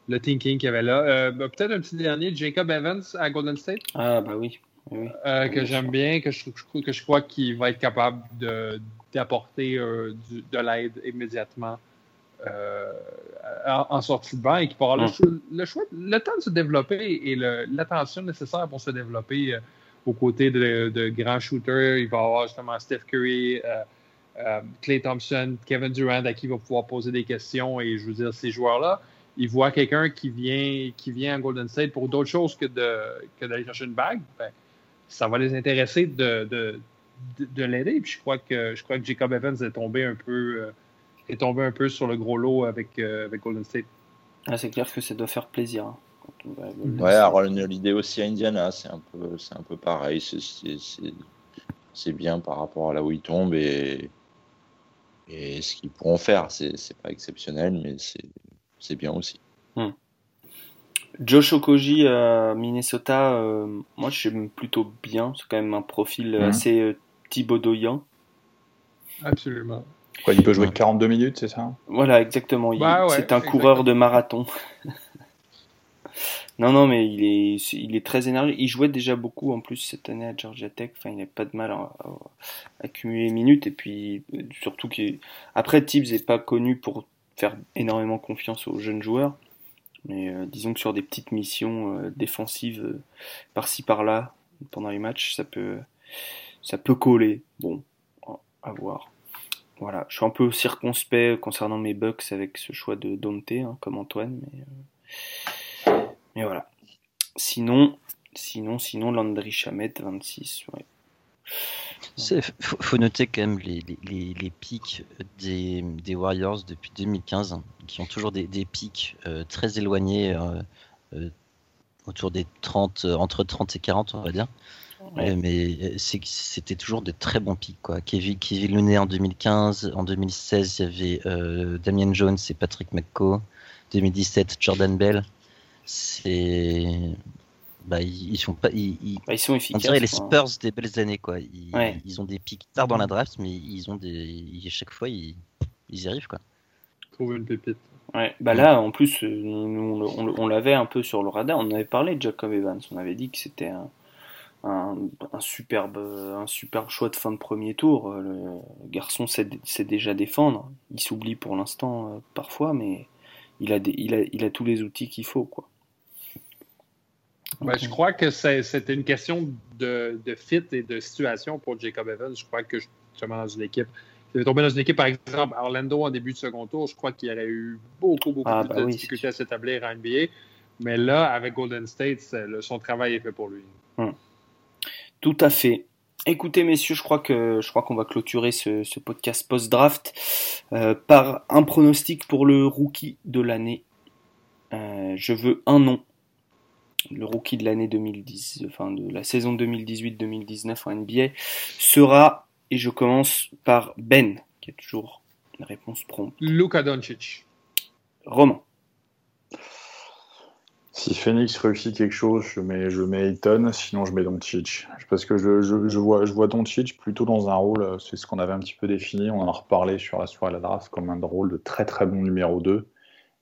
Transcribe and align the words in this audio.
le 0.08 0.20
thinking 0.20 0.60
qu'il 0.60 0.68
y 0.68 0.70
avait 0.70 0.84
là. 0.84 1.00
Euh, 1.00 1.32
ben, 1.32 1.50
Peut-être 1.50 1.72
un 1.72 1.80
petit 1.80 1.96
dernier, 1.96 2.36
Jacob 2.36 2.70
Evans 2.70 3.02
à 3.18 3.30
Golden 3.32 3.58
State? 3.58 3.80
Ah, 3.96 4.22
bah 4.22 4.34
oui. 4.38 4.60
Oui, 4.92 5.10
euh, 5.26 5.48
que 5.50 5.60
Oui, 5.62 5.66
j'aime 5.66 5.90
bien, 5.90 6.22
que 6.22 6.32
je, 6.32 6.46
que 6.50 6.92
je 6.92 7.04
crois 7.04 7.22
qu'il 7.22 7.58
va 7.58 7.70
être 7.70 7.80
capable 7.80 8.22
de- 8.40 8.80
d'apporter 9.14 9.78
euh, 9.78 10.14
du- 10.30 10.44
de 10.52 10.58
l'aide 10.60 11.02
immédiatement 11.06 11.80
euh, 12.48 12.92
en, 13.66 13.88
en 13.90 14.02
sortie 14.02 14.36
de 14.36 14.42
banc 14.42 14.58
et 14.58 14.68
qui 14.68 14.76
pourra 14.76 14.98
le, 14.98 15.06
Mm. 15.06 15.40
le 15.54 15.66
choix, 15.66 15.84
le 15.92 16.18
temps 16.20 16.36
de 16.38 16.42
se 16.44 16.50
développer 16.50 17.22
et 17.24 17.36
le- 17.36 17.66
l'attention 17.72 18.22
nécessaire 18.22 18.68
pour 18.68 18.80
se 18.82 18.92
développer 18.92 19.56
euh, 19.56 19.60
aux 20.06 20.14
côtés 20.14 20.52
de, 20.52 20.90
de 20.94 21.10
grands 21.10 21.40
shooters. 21.40 21.98
Il 21.98 22.08
va 22.10 22.20
avoir 22.20 22.44
justement 22.48 22.78
Steph 22.78 23.00
Curry, 23.08 23.62
euh, 23.66 23.84
euh, 24.38 24.62
Clay 24.82 25.00
Thompson, 25.00 25.56
Kevin 25.66 25.92
Durant 25.94 26.24
à 26.26 26.34
qui 26.34 26.46
il 26.46 26.50
va 26.50 26.58
pouvoir 26.58 26.86
poser 26.86 27.12
des 27.12 27.24
questions 27.24 27.80
et 27.80 27.98
je 27.98 28.06
veux 28.06 28.14
dire, 28.14 28.34
ces 28.34 28.52
joueurs-là, 28.52 29.02
ils 29.38 29.50
voient 29.50 29.72
quelqu'un 29.72 30.10
qui 30.10 30.30
vient, 30.30 30.92
qui 30.96 31.12
vient 31.12 31.36
à 31.36 31.40
Golden 31.40 31.68
State 31.68 31.92
pour 31.92 32.08
d'autres 32.10 32.30
choses 32.30 32.56
que 32.56 32.66
de- 32.66 33.26
que 33.40 33.46
d'aller 33.46 33.64
chercher 33.66 33.86
une 33.86 33.94
bague. 33.94 34.22
Ben, 34.38 34.52
ça 35.08 35.28
va 35.28 35.38
les 35.38 35.53
intéresser 35.56 36.06
de, 36.08 36.45
de, 36.45 36.80
de, 37.39 37.45
de 37.45 37.64
l'aider. 37.64 37.99
Puis 38.01 38.12
je 38.14 38.20
crois 38.20 38.38
que 38.38 38.76
je 38.76 38.84
crois 38.84 38.97
que 38.99 39.06
Jacob 39.06 39.34
Evans 39.34 39.56
est 39.64 39.72
tombé 39.72 40.03
un 40.06 40.16
peu 40.16 40.64
euh, 40.64 40.72
est 41.30 41.38
tombé 41.39 41.64
un 41.64 41.72
peu 41.72 41.89
sur 41.89 42.08
le 42.08 42.18
gros 42.18 42.38
lot 42.38 42.66
avec, 42.66 42.99
euh, 42.99 43.26
avec 43.26 43.41
Golden 43.41 43.64
State. 43.64 43.86
Ah, 44.47 44.58
c'est 44.58 44.70
clair 44.70 44.91
que 44.91 45.01
ça 45.01 45.16
doit 45.16 45.28
faire 45.28 45.47
plaisir. 45.47 45.86
hein, 45.86 45.97
quand 46.22 46.34
on 46.49 46.62
va 46.62 46.68
à 46.68 46.72
Golden 46.74 47.01
Ouais. 47.01 47.14
Aaron 47.16 47.58
Holiday 47.58 47.93
aussi 47.93 48.22
à 48.22 48.26
Indiana, 48.26 48.72
c'est 48.72 48.89
un 48.89 49.01
peu, 49.12 49.38
c'est 49.38 49.56
un 49.58 49.64
peu 49.64 49.76
pareil. 49.78 50.22
C'est- 50.22 50.39
C'est 50.41 50.78
c'est- 50.80 51.14
c'est 51.93 52.12
bien 52.14 52.39
par 52.39 52.60
rapport 52.60 52.91
à 52.91 52.93
là 52.93 53.01
où 53.01 53.12
ils 53.12 53.22
tombent 53.22 53.53
et, 53.56 54.10
et 55.28 55.62
ce 55.62 55.76
qu'ils 55.76 55.89
pourront 55.89 56.18
faire. 56.18 56.51
C'est 56.51 56.78
c'est 56.78 56.97
pas 56.97 57.10
exceptionnel, 57.10 57.74
mais 57.84 57.95
c'est 57.97 58.26
c'est 58.80 58.95
bien 58.95 59.12
aussi. 59.14 59.39
Josh 61.20 61.53
Okoji 61.53 62.07
à 62.07 62.53
Minnesota, 62.55 63.34
euh, 63.34 63.68
moi 63.97 64.09
j'aime 64.09 64.49
plutôt 64.49 64.91
bien. 65.03 65.34
C'est 65.38 65.47
quand 65.49 65.57
même 65.57 65.74
un 65.74 65.82
profil 65.82 66.32
Mhm. 66.36 66.43
assez 66.43 66.80
euh, 66.80 66.97
thibaudoyant. 67.30 68.03
Absolument. 69.24 69.84
Quoi, 70.24 70.34
il 70.34 70.43
peut 70.43 70.53
jouer 70.53 70.70
42 70.72 71.07
minutes, 71.07 71.38
c'est 71.38 71.47
ça? 71.47 71.74
Voilà, 71.88 72.22
exactement. 72.22 72.74
Il- 72.74 72.80
Bah 72.80 73.03
ouais, 73.05 73.09
c'est 73.09 73.32
un 73.32 73.38
exactement. 73.38 73.51
coureur 73.51 73.84
de 73.84 73.93
marathon. 73.93 74.45
non, 76.59 76.72
non, 76.72 76.88
mais 76.88 77.07
il 77.07 77.24
est, 77.24 77.74
il 77.74 77.95
est 77.95 78.05
très 78.05 78.28
énergique. 78.28 78.55
Il 78.57 78.68
jouait 78.68 78.88
déjà 78.88 79.16
beaucoup 79.16 79.53
en 79.53 79.59
plus 79.61 79.78
cette 79.78 80.09
année 80.09 80.26
à 80.28 80.34
Georgia 80.36 80.70
Tech. 80.70 80.91
Enfin, 80.97 81.09
il 81.11 81.18
n'a 81.18 81.26
pas 81.26 81.45
de 81.45 81.55
mal 81.55 81.72
à, 81.72 81.76
à- 81.76 82.07
à 82.07 82.86
accumuler 82.86 83.26
les 83.28 83.34
minutes. 83.34 83.68
Et 83.68 83.72
puis, 83.72 84.24
euh, 84.34 84.41
surtout 84.61 84.88
qu'il. 84.88 85.20
Après, 85.53 85.84
Tibbs 85.86 86.11
n'est 86.11 86.20
pas 86.20 86.39
connu 86.39 86.78
pour 86.78 87.05
faire 87.36 87.55
énormément 87.76 88.18
confiance 88.18 88.68
aux 88.68 88.80
jeunes 88.80 89.03
joueurs. 89.03 89.38
Mais 90.08 90.30
euh, 90.30 90.45
disons 90.45 90.74
que 90.74 90.80
sur 90.80 90.93
des 90.93 91.01
petites 91.01 91.32
missions 91.32 91.97
euh, 91.97 92.14
défensives 92.16 92.84
euh, 92.84 93.01
par-ci 93.53 93.84
par-là, 93.84 94.34
pendant 94.72 94.89
les 94.89 94.99
matchs, 94.99 95.36
ça 95.36 95.43
peut, 95.43 95.80
ça 96.62 96.78
peut 96.78 96.95
coller. 96.95 97.41
Bon, 97.60 97.84
à 98.62 98.72
voir. 98.72 99.12
Voilà, 99.80 100.06
je 100.10 100.16
suis 100.16 100.26
un 100.26 100.30
peu 100.30 100.51
circonspect 100.51 101.39
concernant 101.39 101.78
mes 101.78 101.93
Bucks 101.93 102.32
avec 102.32 102.58
ce 102.58 102.72
choix 102.72 102.95
de 102.95 103.16
Dante, 103.16 103.51
hein, 103.51 103.78
comme 103.82 103.97
Antoine, 103.97 104.39
mais, 104.41 104.62
euh, 105.93 106.01
mais 106.36 106.43
voilà. 106.43 106.70
Sinon, 107.36 107.97
sinon, 108.34 108.80
sinon, 108.80 109.12
Landry 109.12 109.51
Chamette, 109.51 110.01
26, 110.01 110.66
ouais. 110.74 110.86
Il 112.18 112.41
faut, 112.61 112.97
noter 112.97 113.28
quand 113.28 113.41
même 113.41 113.59
les, 113.59 113.84
les, 114.03 114.34
les, 114.34 114.49
pics 114.49 115.03
des, 115.38 115.82
des, 115.82 116.16
Warriors 116.16 116.63
depuis 116.63 116.91
2015, 116.95 117.59
qui 117.88 117.99
ont 117.99 118.05
toujours 118.05 118.32
des, 118.32 118.47
des 118.47 118.63
pics 118.63 119.18
euh, 119.28 119.43
très 119.43 119.78
éloignés, 119.78 120.34
euh, 120.34 120.61
euh, 121.13 121.30
autour 122.05 122.32
des 122.32 122.47
30, 122.61 123.05
entre 123.05 123.43
30 123.43 123.76
et 123.76 123.80
40, 123.80 124.16
on 124.16 124.22
va 124.22 124.32
dire. 124.32 124.47
mais 125.18 125.97
c'était 125.97 126.76
toujours 126.76 127.01
de 127.01 127.11
très 127.11 127.41
bons 127.41 127.55
pics. 127.55 127.82
Quoi. 127.82 127.99
Kevin, 127.99 128.39
Kevin 128.39 128.76
Looney 128.76 128.97
en 128.97 129.07
2015, 129.07 129.91
en 129.93 130.03
2016, 130.03 130.80
il 130.80 130.82
y 130.82 131.20
avait 131.20 131.80
Damien 131.80 132.13
Jones 132.13 132.38
et 132.49 132.53
Patrick 132.53 132.93
McCaw, 132.93 133.41
2017, 133.91 134.55
Jordan 134.59 134.95
Bell. 134.95 135.26
C'est 135.84 137.18
bah, 137.88 138.02
ils, 138.02 138.38
sont 138.38 138.54
pas, 138.54 138.70
ils, 138.72 139.20
bah, 139.28 139.34
ils, 139.34 139.40
sont 139.40 139.56
efficaces. 139.56 139.82
On 139.82 139.86
dirait 139.86 140.00
les 140.00 140.08
Spurs 140.08 140.46
des 140.62 140.72
belles 140.72 141.00
années, 141.00 141.18
quoi. 141.18 141.40
Ils, 141.40 141.72
ils, 142.04 142.20
ont 142.20 142.26
des 142.26 142.40
pics 142.40 142.64
tard 142.74 142.88
dans 142.88 142.98
la 142.98 143.08
draft, 143.08 143.38
mais 143.40 143.52
ils 143.52 143.90
ont 143.90 143.96
des, 143.96 144.44
chaque 144.70 144.92
fois, 144.92 145.08
ils, 145.08 145.36
y 145.90 146.08
arrivent, 146.08 146.28
quoi. 146.28 146.40
Trouver 147.12 147.38
une 147.38 147.46
pépite. 147.46 147.78
Ouais, 148.14 148.36
bah 148.40 148.54
là, 148.54 148.80
en 148.80 148.92
plus, 148.92 149.24
euh, 149.24 149.28
nous, 149.28 150.06
on, 150.38 150.48
l'avait 150.48 150.74
un 150.74 150.86
peu 150.86 151.04
sur 151.04 151.22
le 151.22 151.30
radar. 151.30 151.60
On 151.60 151.70
avait 151.72 151.86
parlé 151.86 152.16
de 152.16 152.22
Jacob 152.22 152.52
Evans. 152.54 152.80
On 152.92 152.98
avait 152.98 153.16
dit 153.16 153.30
que 153.30 153.38
c'était 153.38 153.68
un, 153.68 153.90
un, 154.64 155.10
superbe, 155.40 155.98
un 155.98 156.48
superbe 156.48 156.90
choix 156.90 157.10
de 157.10 157.16
fin 157.16 157.32
de 157.32 157.38
premier 157.38 157.74
tour. 157.74 158.12
Euh, 158.12 158.22
le 158.22 158.90
garçon 158.90 159.28
sait, 159.28 159.48
déjà 159.80 160.14
défendre. 160.14 160.72
Il 160.92 161.00
s'oublie 161.00 161.36
pour 161.36 161.56
l'instant 161.56 162.08
euh, 162.08 162.20
parfois, 162.34 162.74
mais 162.74 163.08
il 163.60 163.74
a, 163.74 163.78
il, 163.86 164.14
a, 164.14 164.22
il 164.32 164.44
a 164.44 164.50
tous 164.50 164.64
les 164.64 164.82
outils 164.82 165.10
qu'il 165.10 165.26
faut, 165.26 165.44
quoi. 165.44 165.68
Ben, 167.62 167.78
je 167.78 167.89
crois 167.89 168.14
que 168.14 168.30
c'était 168.32 168.93
une 168.93 169.03
question 169.03 169.49
de, 169.78 170.20
fit 170.36 170.64
et 170.72 170.84
de 170.84 170.99
situation 170.99 171.60
pour 171.60 171.80
Jacob 171.80 172.10
Evans. 172.10 172.36
Je 172.36 172.45
crois 172.45 172.64
que 172.64 172.80
justement 172.80 173.38
dans 173.38 173.47
une 173.47 173.64
équipe. 173.64 173.88
Il 174.34 174.39
avait 174.39 174.45
tombé 174.45 174.62
dans 174.64 174.70
une 174.70 174.80
équipe, 174.80 174.97
par 174.97 175.06
exemple, 175.06 175.56
Orlando 175.58 176.03
en 176.03 176.10
début 176.10 176.34
de 176.34 176.38
second 176.38 176.68
tour, 176.68 176.88
je 176.88 176.95
crois 176.95 177.14
qu'il 177.14 177.32
aurait 177.32 177.45
eu 177.45 177.80
beaucoup, 178.01 178.34
beaucoup 178.34 178.49
ah, 178.51 178.66
bah 178.66 178.76
de 178.76 178.86
difficultés 178.89 179.28
à 179.28 179.32
s'établir 179.32 179.84
en 179.84 179.95
NBA. 179.95 180.30
Mais 180.82 180.97
là, 180.97 181.32
avec 181.32 181.53
Golden 181.53 181.88
State, 181.88 182.20
son 182.60 182.80
travail 182.80 183.14
est 183.14 183.22
fait 183.22 183.32
pour 183.32 183.47
lui. 183.47 183.62
Hum. 183.97 184.14
Tout 185.22 185.38
à 185.39 185.49
fait. 185.49 185.86
Écoutez, 186.26 186.64
messieurs, 186.64 186.95
je 186.95 187.03
crois 187.03 187.20
que 187.20 187.62
je 187.62 187.70
crois 187.70 187.84
qu'on 187.84 187.95
va 187.95 188.03
clôturer 188.03 188.51
ce, 188.51 188.99
podcast 188.99 189.47
post-draft 189.47 190.14
euh, 190.74 190.95
par 190.95 191.45
un 191.49 191.64
pronostic 191.64 192.28
pour 192.28 192.45
le 192.45 192.66
rookie 192.66 193.18
de 193.26 193.39
l'année. 193.39 193.84
Euh, 194.74 195.14
je 195.16 195.34
veux 195.34 195.62
un 195.66 195.80
nom 195.80 196.01
le 197.12 197.26
rookie 197.26 197.58
de 197.58 197.66
l'année 197.66 197.88
2010, 197.88 198.66
enfin 198.68 198.91
de 198.91 199.12
la 199.12 199.24
saison 199.24 199.56
2018-2019 199.56 200.78
en 200.86 200.95
NBA, 200.95 201.34
sera, 201.80 202.47
et 202.72 202.78
je 202.78 202.89
commence 202.89 203.49
par 203.64 203.93
Ben, 203.97 204.39
qui 204.62 204.72
a 204.72 204.74
toujours 204.74 205.22
une 205.60 205.66
réponse 205.66 206.03
prompte. 206.03 206.36
Luka 206.39 206.84
Doncic. 206.84 207.45
Roman. 208.26 208.64
Si 210.91 211.14
Phoenix 211.14 211.58
réussit 211.58 211.95
quelque 211.95 212.14
chose, 212.14 212.45
je 212.45 212.62
mets, 212.62 212.89
je 212.89 213.01
mets 213.01 213.28
Ayton, 213.28 213.70
sinon 213.74 214.06
je 214.06 214.14
mets 214.14 214.24
Doncic. 214.24 214.88
Parce 215.10 215.26
que 215.26 215.38
je, 215.38 215.62
je, 215.62 215.99
vois, 215.99 216.26
je 216.26 216.32
vois 216.32 216.47
Doncic 216.47 216.97
plutôt 216.97 217.26
dans 217.26 217.49
un 217.49 217.56
rôle, 217.56 217.97
c'est 217.99 218.16
ce 218.16 218.26
qu'on 218.26 218.39
avait 218.39 218.53
un 218.53 218.60
petit 218.60 218.78
peu 218.80 218.88
défini, 218.88 219.30
on 219.30 219.41
en 219.41 219.47
a 219.47 219.51
reparlé 219.51 219.99
sur 219.99 220.20
la 220.20 220.26
soirée 220.26 220.56
à 220.56 220.58
la 220.58 220.62
draft, 220.62 220.89
comme 220.89 221.10
un 221.10 221.20
rôle 221.22 221.51
de 221.51 221.58
très 221.58 221.86
très 221.86 222.06
bon 222.06 222.22
numéro 222.22 222.62
2. 222.62 222.88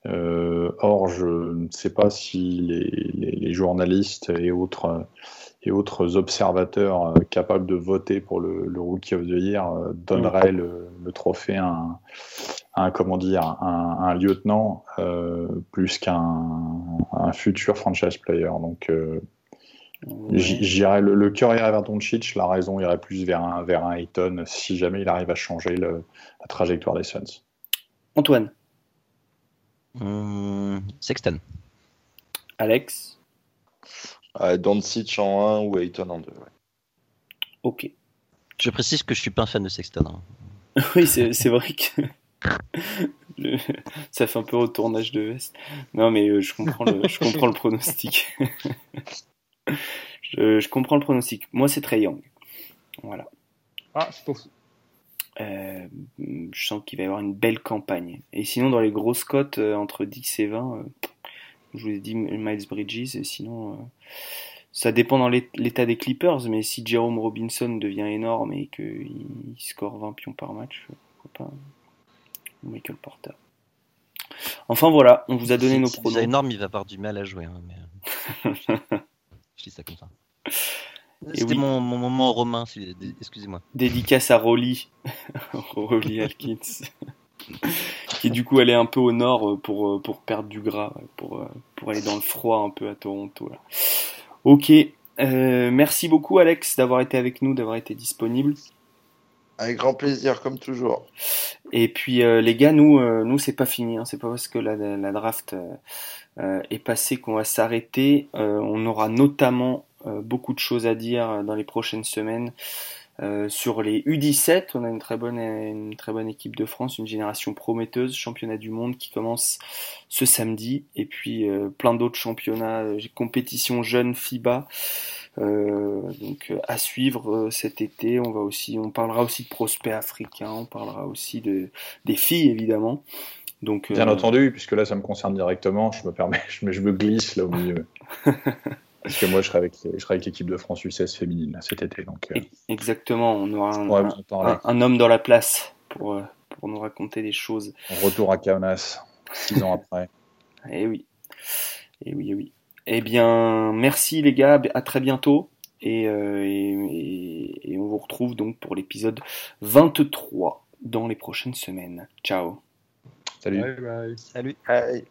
Euh, 0.05 0.71
or, 0.79 1.07
je 1.07 1.25
ne 1.25 1.67
sais 1.71 1.93
pas 1.93 2.09
si 2.09 2.59
les, 2.59 3.53
journalistes 3.53 4.29
et 4.29 4.51
autres, 4.51 5.05
et 5.61 5.71
autres 5.71 6.17
observateurs 6.17 7.07
euh, 7.07 7.19
capables 7.29 7.65
de 7.65 7.75
voter 7.75 8.19
pour 8.19 8.41
le, 8.41 8.69
Rookie 8.79 9.15
of 9.15 9.21
the 9.21 9.39
Year 9.39 9.71
euh, 9.71 9.93
donneraient 9.93 10.51
le, 10.51 10.89
trophée 11.13 11.57
à 11.57 11.99
un, 12.75 12.91
comment 12.91 13.17
dire, 13.17 13.57
un, 13.61 14.15
lieutenant 14.15 14.83
plus 15.71 15.99
qu'un 15.99 17.31
futur 17.33 17.77
franchise 17.77 18.17
player. 18.17 18.49
Donc, 18.61 18.91
j'irais 20.31 21.01
le, 21.01 21.29
cœur 21.29 21.53
irait 21.55 21.71
vers 21.71 21.83
Doncic, 21.83 22.35
la 22.35 22.47
raison 22.47 22.79
irait 22.79 22.99
plus 22.99 23.25
vers 23.25 23.43
un, 23.43 23.63
vers 23.63 23.85
un 23.85 23.93
Ayton 23.97 24.43
si 24.47 24.77
jamais 24.77 25.01
il 25.01 25.09
arrive 25.09 25.29
à 25.29 25.35
changer 25.35 25.75
la 25.75 26.47
trajectoire 26.47 26.95
des 26.95 27.03
Suns. 27.03 27.43
Antoine 28.15 28.49
Hum, 29.99 30.81
Sexton. 30.99 31.39
Alex 32.57 33.19
euh, 34.41 34.57
Doncic 34.57 35.19
en 35.19 35.57
1 35.57 35.59
ou 35.61 35.77
Ayton 35.77 36.09
en 36.09 36.19
2. 36.19 36.31
Ok. 37.63 37.89
Je 38.59 38.69
précise 38.69 39.03
que 39.03 39.13
je 39.13 39.21
suis 39.21 39.29
pas 39.29 39.43
un 39.43 39.45
fan 39.45 39.63
de 39.63 39.69
Sexton. 39.69 40.03
Hein. 40.07 40.81
oui, 40.95 41.05
c'est 41.05 41.49
vrai 41.49 41.73
que 41.73 42.01
ça 44.11 44.27
fait 44.27 44.39
un 44.39 44.43
peu 44.43 44.57
retournage 44.57 45.11
de 45.11 45.21
veste. 45.21 45.55
Non, 45.93 46.09
mais 46.11 46.27
euh, 46.27 46.41
je, 46.41 46.53
comprends 46.53 46.85
le, 46.85 47.07
je 47.07 47.19
comprends 47.19 47.47
le 47.47 47.53
pronostic. 47.53 48.35
je, 50.21 50.59
je, 50.59 50.69
comprends 50.69 50.97
le 50.97 51.03
pronostic. 51.03 51.47
Moi, 51.53 51.67
c'est 51.67 51.81
très 51.81 52.01
Young. 52.01 52.21
Voilà. 53.03 53.25
Ah, 53.93 54.09
c'est 54.11 54.25
fou. 54.25 54.35
Euh, 55.39 55.87
je 56.19 56.67
sens 56.67 56.83
qu'il 56.85 56.97
va 56.97 57.03
y 57.03 57.05
avoir 57.07 57.21
une 57.21 57.33
belle 57.33 57.59
campagne. 57.59 58.21
Et 58.33 58.45
sinon, 58.45 58.69
dans 58.69 58.79
les 58.79 58.91
grosses 58.91 59.23
cotes, 59.23 59.57
euh, 59.57 59.75
entre 59.75 60.05
10 60.05 60.39
et 60.39 60.47
20, 60.47 60.77
euh, 60.77 60.83
je 61.73 61.83
vous 61.83 61.89
ai 61.89 61.99
dit 61.99 62.15
Miles 62.15 62.67
Bridges, 62.67 63.15
et 63.15 63.23
sinon, 63.23 63.89
ça 64.71 64.91
dépend 64.91 65.17
dans 65.17 65.29
l'état 65.29 65.85
des 65.85 65.97
Clippers, 65.97 66.47
mais 66.49 66.61
si 66.61 66.83
Jerome 66.85 67.17
Robinson 67.17 67.77
devient 67.77 68.01
énorme 68.01 68.53
et 68.53 68.67
qu'il 68.67 69.25
score 69.57 69.97
20 69.97 70.13
pions 70.13 70.33
par 70.33 70.53
match, 70.53 70.85
pourquoi 71.21 71.47
pas 71.47 71.53
Michael 72.63 72.97
Porter. 72.97 73.31
Enfin 74.67 74.89
voilà, 74.89 75.25
on 75.27 75.35
vous 75.35 75.51
a 75.51 75.57
donné 75.57 75.79
nos 75.79 75.89
pronoms. 75.89 76.17
Si 76.17 76.23
énorme, 76.23 76.51
il 76.51 76.59
va 76.59 76.65
avoir 76.65 76.85
du 76.85 76.97
mal 76.97 77.17
à 77.17 77.23
jouer. 77.23 77.45
Hein, 77.45 77.61
mais... 77.67 78.53
je 79.57 79.63
dis 79.63 79.71
ça 79.71 79.83
comme 79.83 79.97
ça. 79.97 80.07
C'était 81.33 81.55
mon, 81.55 81.79
moment 81.79 82.33
romain, 82.33 82.65
excusez-moi. 83.19 83.61
Dédicace 83.75 84.31
à 84.31 84.37
Rolly, 84.37 84.89
Rolly 85.53 86.21
Alkins, 86.21 86.85
qui 88.19 88.31
du 88.31 88.43
coup 88.43 88.59
allait 88.59 88.73
un 88.73 88.85
peu 88.85 88.99
au 88.99 89.11
nord 89.11 89.49
euh, 89.49 89.57
pour, 89.57 89.89
euh, 89.89 90.01
pour 90.01 90.21
perdre 90.21 90.49
du 90.49 90.61
gras, 90.61 90.93
pour, 91.17 91.39
euh, 91.39 91.47
pour 91.75 91.89
aller 91.89 92.01
dans 92.01 92.15
le 92.15 92.21
froid 92.21 92.59
un 92.59 92.69
peu 92.69 92.89
à 92.89 92.95
Toronto. 92.95 93.49
Là. 93.49 93.57
Ok, 94.43 94.71
merci 95.19 96.07
beaucoup 96.07 96.39
Alex 96.39 96.75
d'avoir 96.75 97.01
été 97.01 97.17
avec 97.17 97.41
nous, 97.41 97.53
d'avoir 97.53 97.75
été 97.75 97.95
disponible. 97.95 98.55
Avec 99.59 99.77
grand 99.77 99.93
plaisir, 99.93 100.41
comme 100.41 100.57
toujours. 100.57 101.05
Et 101.71 101.87
puis 101.87 102.17
les 102.17 102.55
gars, 102.55 102.71
nous, 102.73 102.99
nous 103.23 103.39
c'est 103.39 103.55
pas 103.55 103.65
fini, 103.65 103.97
hein. 103.97 104.05
c'est 104.05 104.19
pas 104.19 104.27
parce 104.27 104.47
que 104.47 104.59
la, 104.59 104.75
la 104.75 105.11
draft 105.11 105.55
est 106.37 106.79
passée 106.79 107.17
qu'on 107.17 107.35
va 107.35 107.45
s'arrêter. 107.45 108.27
on 108.33 108.85
aura 108.85 109.07
notamment 109.07 109.85
euh, 109.92 109.92
beaucoup 110.21 110.53
de 110.53 110.59
choses 110.59 110.87
à 110.87 110.95
dire 110.95 111.29
euh, 111.29 111.43
dans 111.43 111.55
les 111.55 111.63
prochaines 111.63 112.03
semaines. 112.03 112.51
Euh, 113.21 113.47
sur 113.47 113.83
les 113.83 114.01
U17, 114.01 114.69
on 114.73 114.83
a 114.83 114.89
une 114.89 114.97
très 114.97 115.17
bonne 115.17 115.37
une 115.37 115.95
très 115.95 116.11
bonne 116.11 116.27
équipe 116.27 116.55
de 116.55 116.65
France, 116.65 116.97
une 116.97 117.05
génération 117.05 117.53
prometteuse, 117.53 118.15
championnat 118.15 118.57
du 118.57 118.71
monde 118.71 118.97
qui 118.97 119.11
commence 119.11 119.59
ce 120.09 120.25
samedi, 120.25 120.85
et 120.95 121.05
puis 121.05 121.45
plein 121.77 121.93
d'autres 121.93 122.17
championnats, 122.17 122.83
compétitions 123.13 123.83
jeunes 123.83 124.15
FIBA. 124.15 124.67
donc 125.37 126.53
à 126.67 126.77
suivre 126.79 127.51
cet 127.51 127.81
été. 127.81 128.19
On 128.19 128.31
va 128.31 128.39
aussi, 128.39 128.79
on 128.79 128.89
parlera 128.89 129.21
aussi 129.21 129.43
de 129.43 129.49
prospects 129.49 129.93
africains, 129.93 130.51
on 130.51 130.65
parlera 130.65 131.05
aussi 131.05 131.39
de 131.39 131.69
des 132.05 132.15
filles 132.15 132.49
évidemment. 132.49 133.03
Donc 133.61 133.91
bien 133.91 134.07
entendu, 134.07 134.51
puisque 134.51 134.71
là 134.71 134.85
ça 134.85 134.95
me 134.95 135.01
concerne 135.01 135.35
directement, 135.35 135.91
je 135.91 136.03
me 136.07 136.11
permets, 136.11 136.41
je 136.49 136.65
me, 136.65 136.71
je 136.71 136.81
me 136.81 136.91
glisse 136.91 137.35
là 137.35 137.45
au 137.45 137.49
milieu. 137.49 137.85
Parce 139.03 139.17
que 139.17 139.25
moi, 139.25 139.41
je 139.41 139.47
serai 139.47 139.57
avec, 139.59 139.73
avec 140.09 140.25
l'équipe 140.25 140.49
de 140.49 140.57
France 140.57 140.83
U16 140.83 141.17
féminine 141.17 141.57
cet 141.61 141.81
été. 141.81 142.03
Donc, 142.03 142.31
euh, 142.31 142.39
Exactement, 142.69 143.35
on 143.35 143.51
aura 143.53 143.71
un, 144.63 144.81
homme 144.81 144.97
dans 144.97 145.07
la 145.07 145.19
place 145.19 145.75
pour, 145.89 146.13
euh, 146.13 146.23
pour 146.49 146.69
nous 146.69 146.79
raconter 146.79 147.21
des 147.21 147.31
choses. 147.31 147.73
Retour 148.01 148.31
à 148.31 148.37
Kaunas, 148.37 148.99
six 149.33 149.61
ans 149.63 149.73
après. 149.73 150.09
Eh 150.71 150.87
oui, 150.87 151.05
eh 152.05 152.15
oui, 152.15 152.27
eh 152.29 152.35
oui. 152.35 152.53
Eh 152.85 153.01
bien, 153.01 153.73
merci 153.73 154.21
les 154.21 154.33
gars, 154.33 154.61
à 154.73 154.81
très 154.81 155.01
bientôt. 155.01 155.49
Et, 155.81 156.07
euh, 156.07 156.41
et, 156.41 157.73
et 157.73 157.77
on 157.77 157.87
vous 157.87 157.97
retrouve 157.97 158.33
donc 158.33 158.57
pour 158.59 158.73
l'épisode 158.73 159.19
23 159.59 160.65
dans 160.81 161.09
les 161.09 161.15
prochaines 161.15 161.53
semaines. 161.53 162.07
Ciao. 162.23 162.61
Salut. 163.41 163.59
Bye 163.59 163.81
bye. 163.81 164.15
Salut. 164.17 164.55
Bye. 164.65 165.03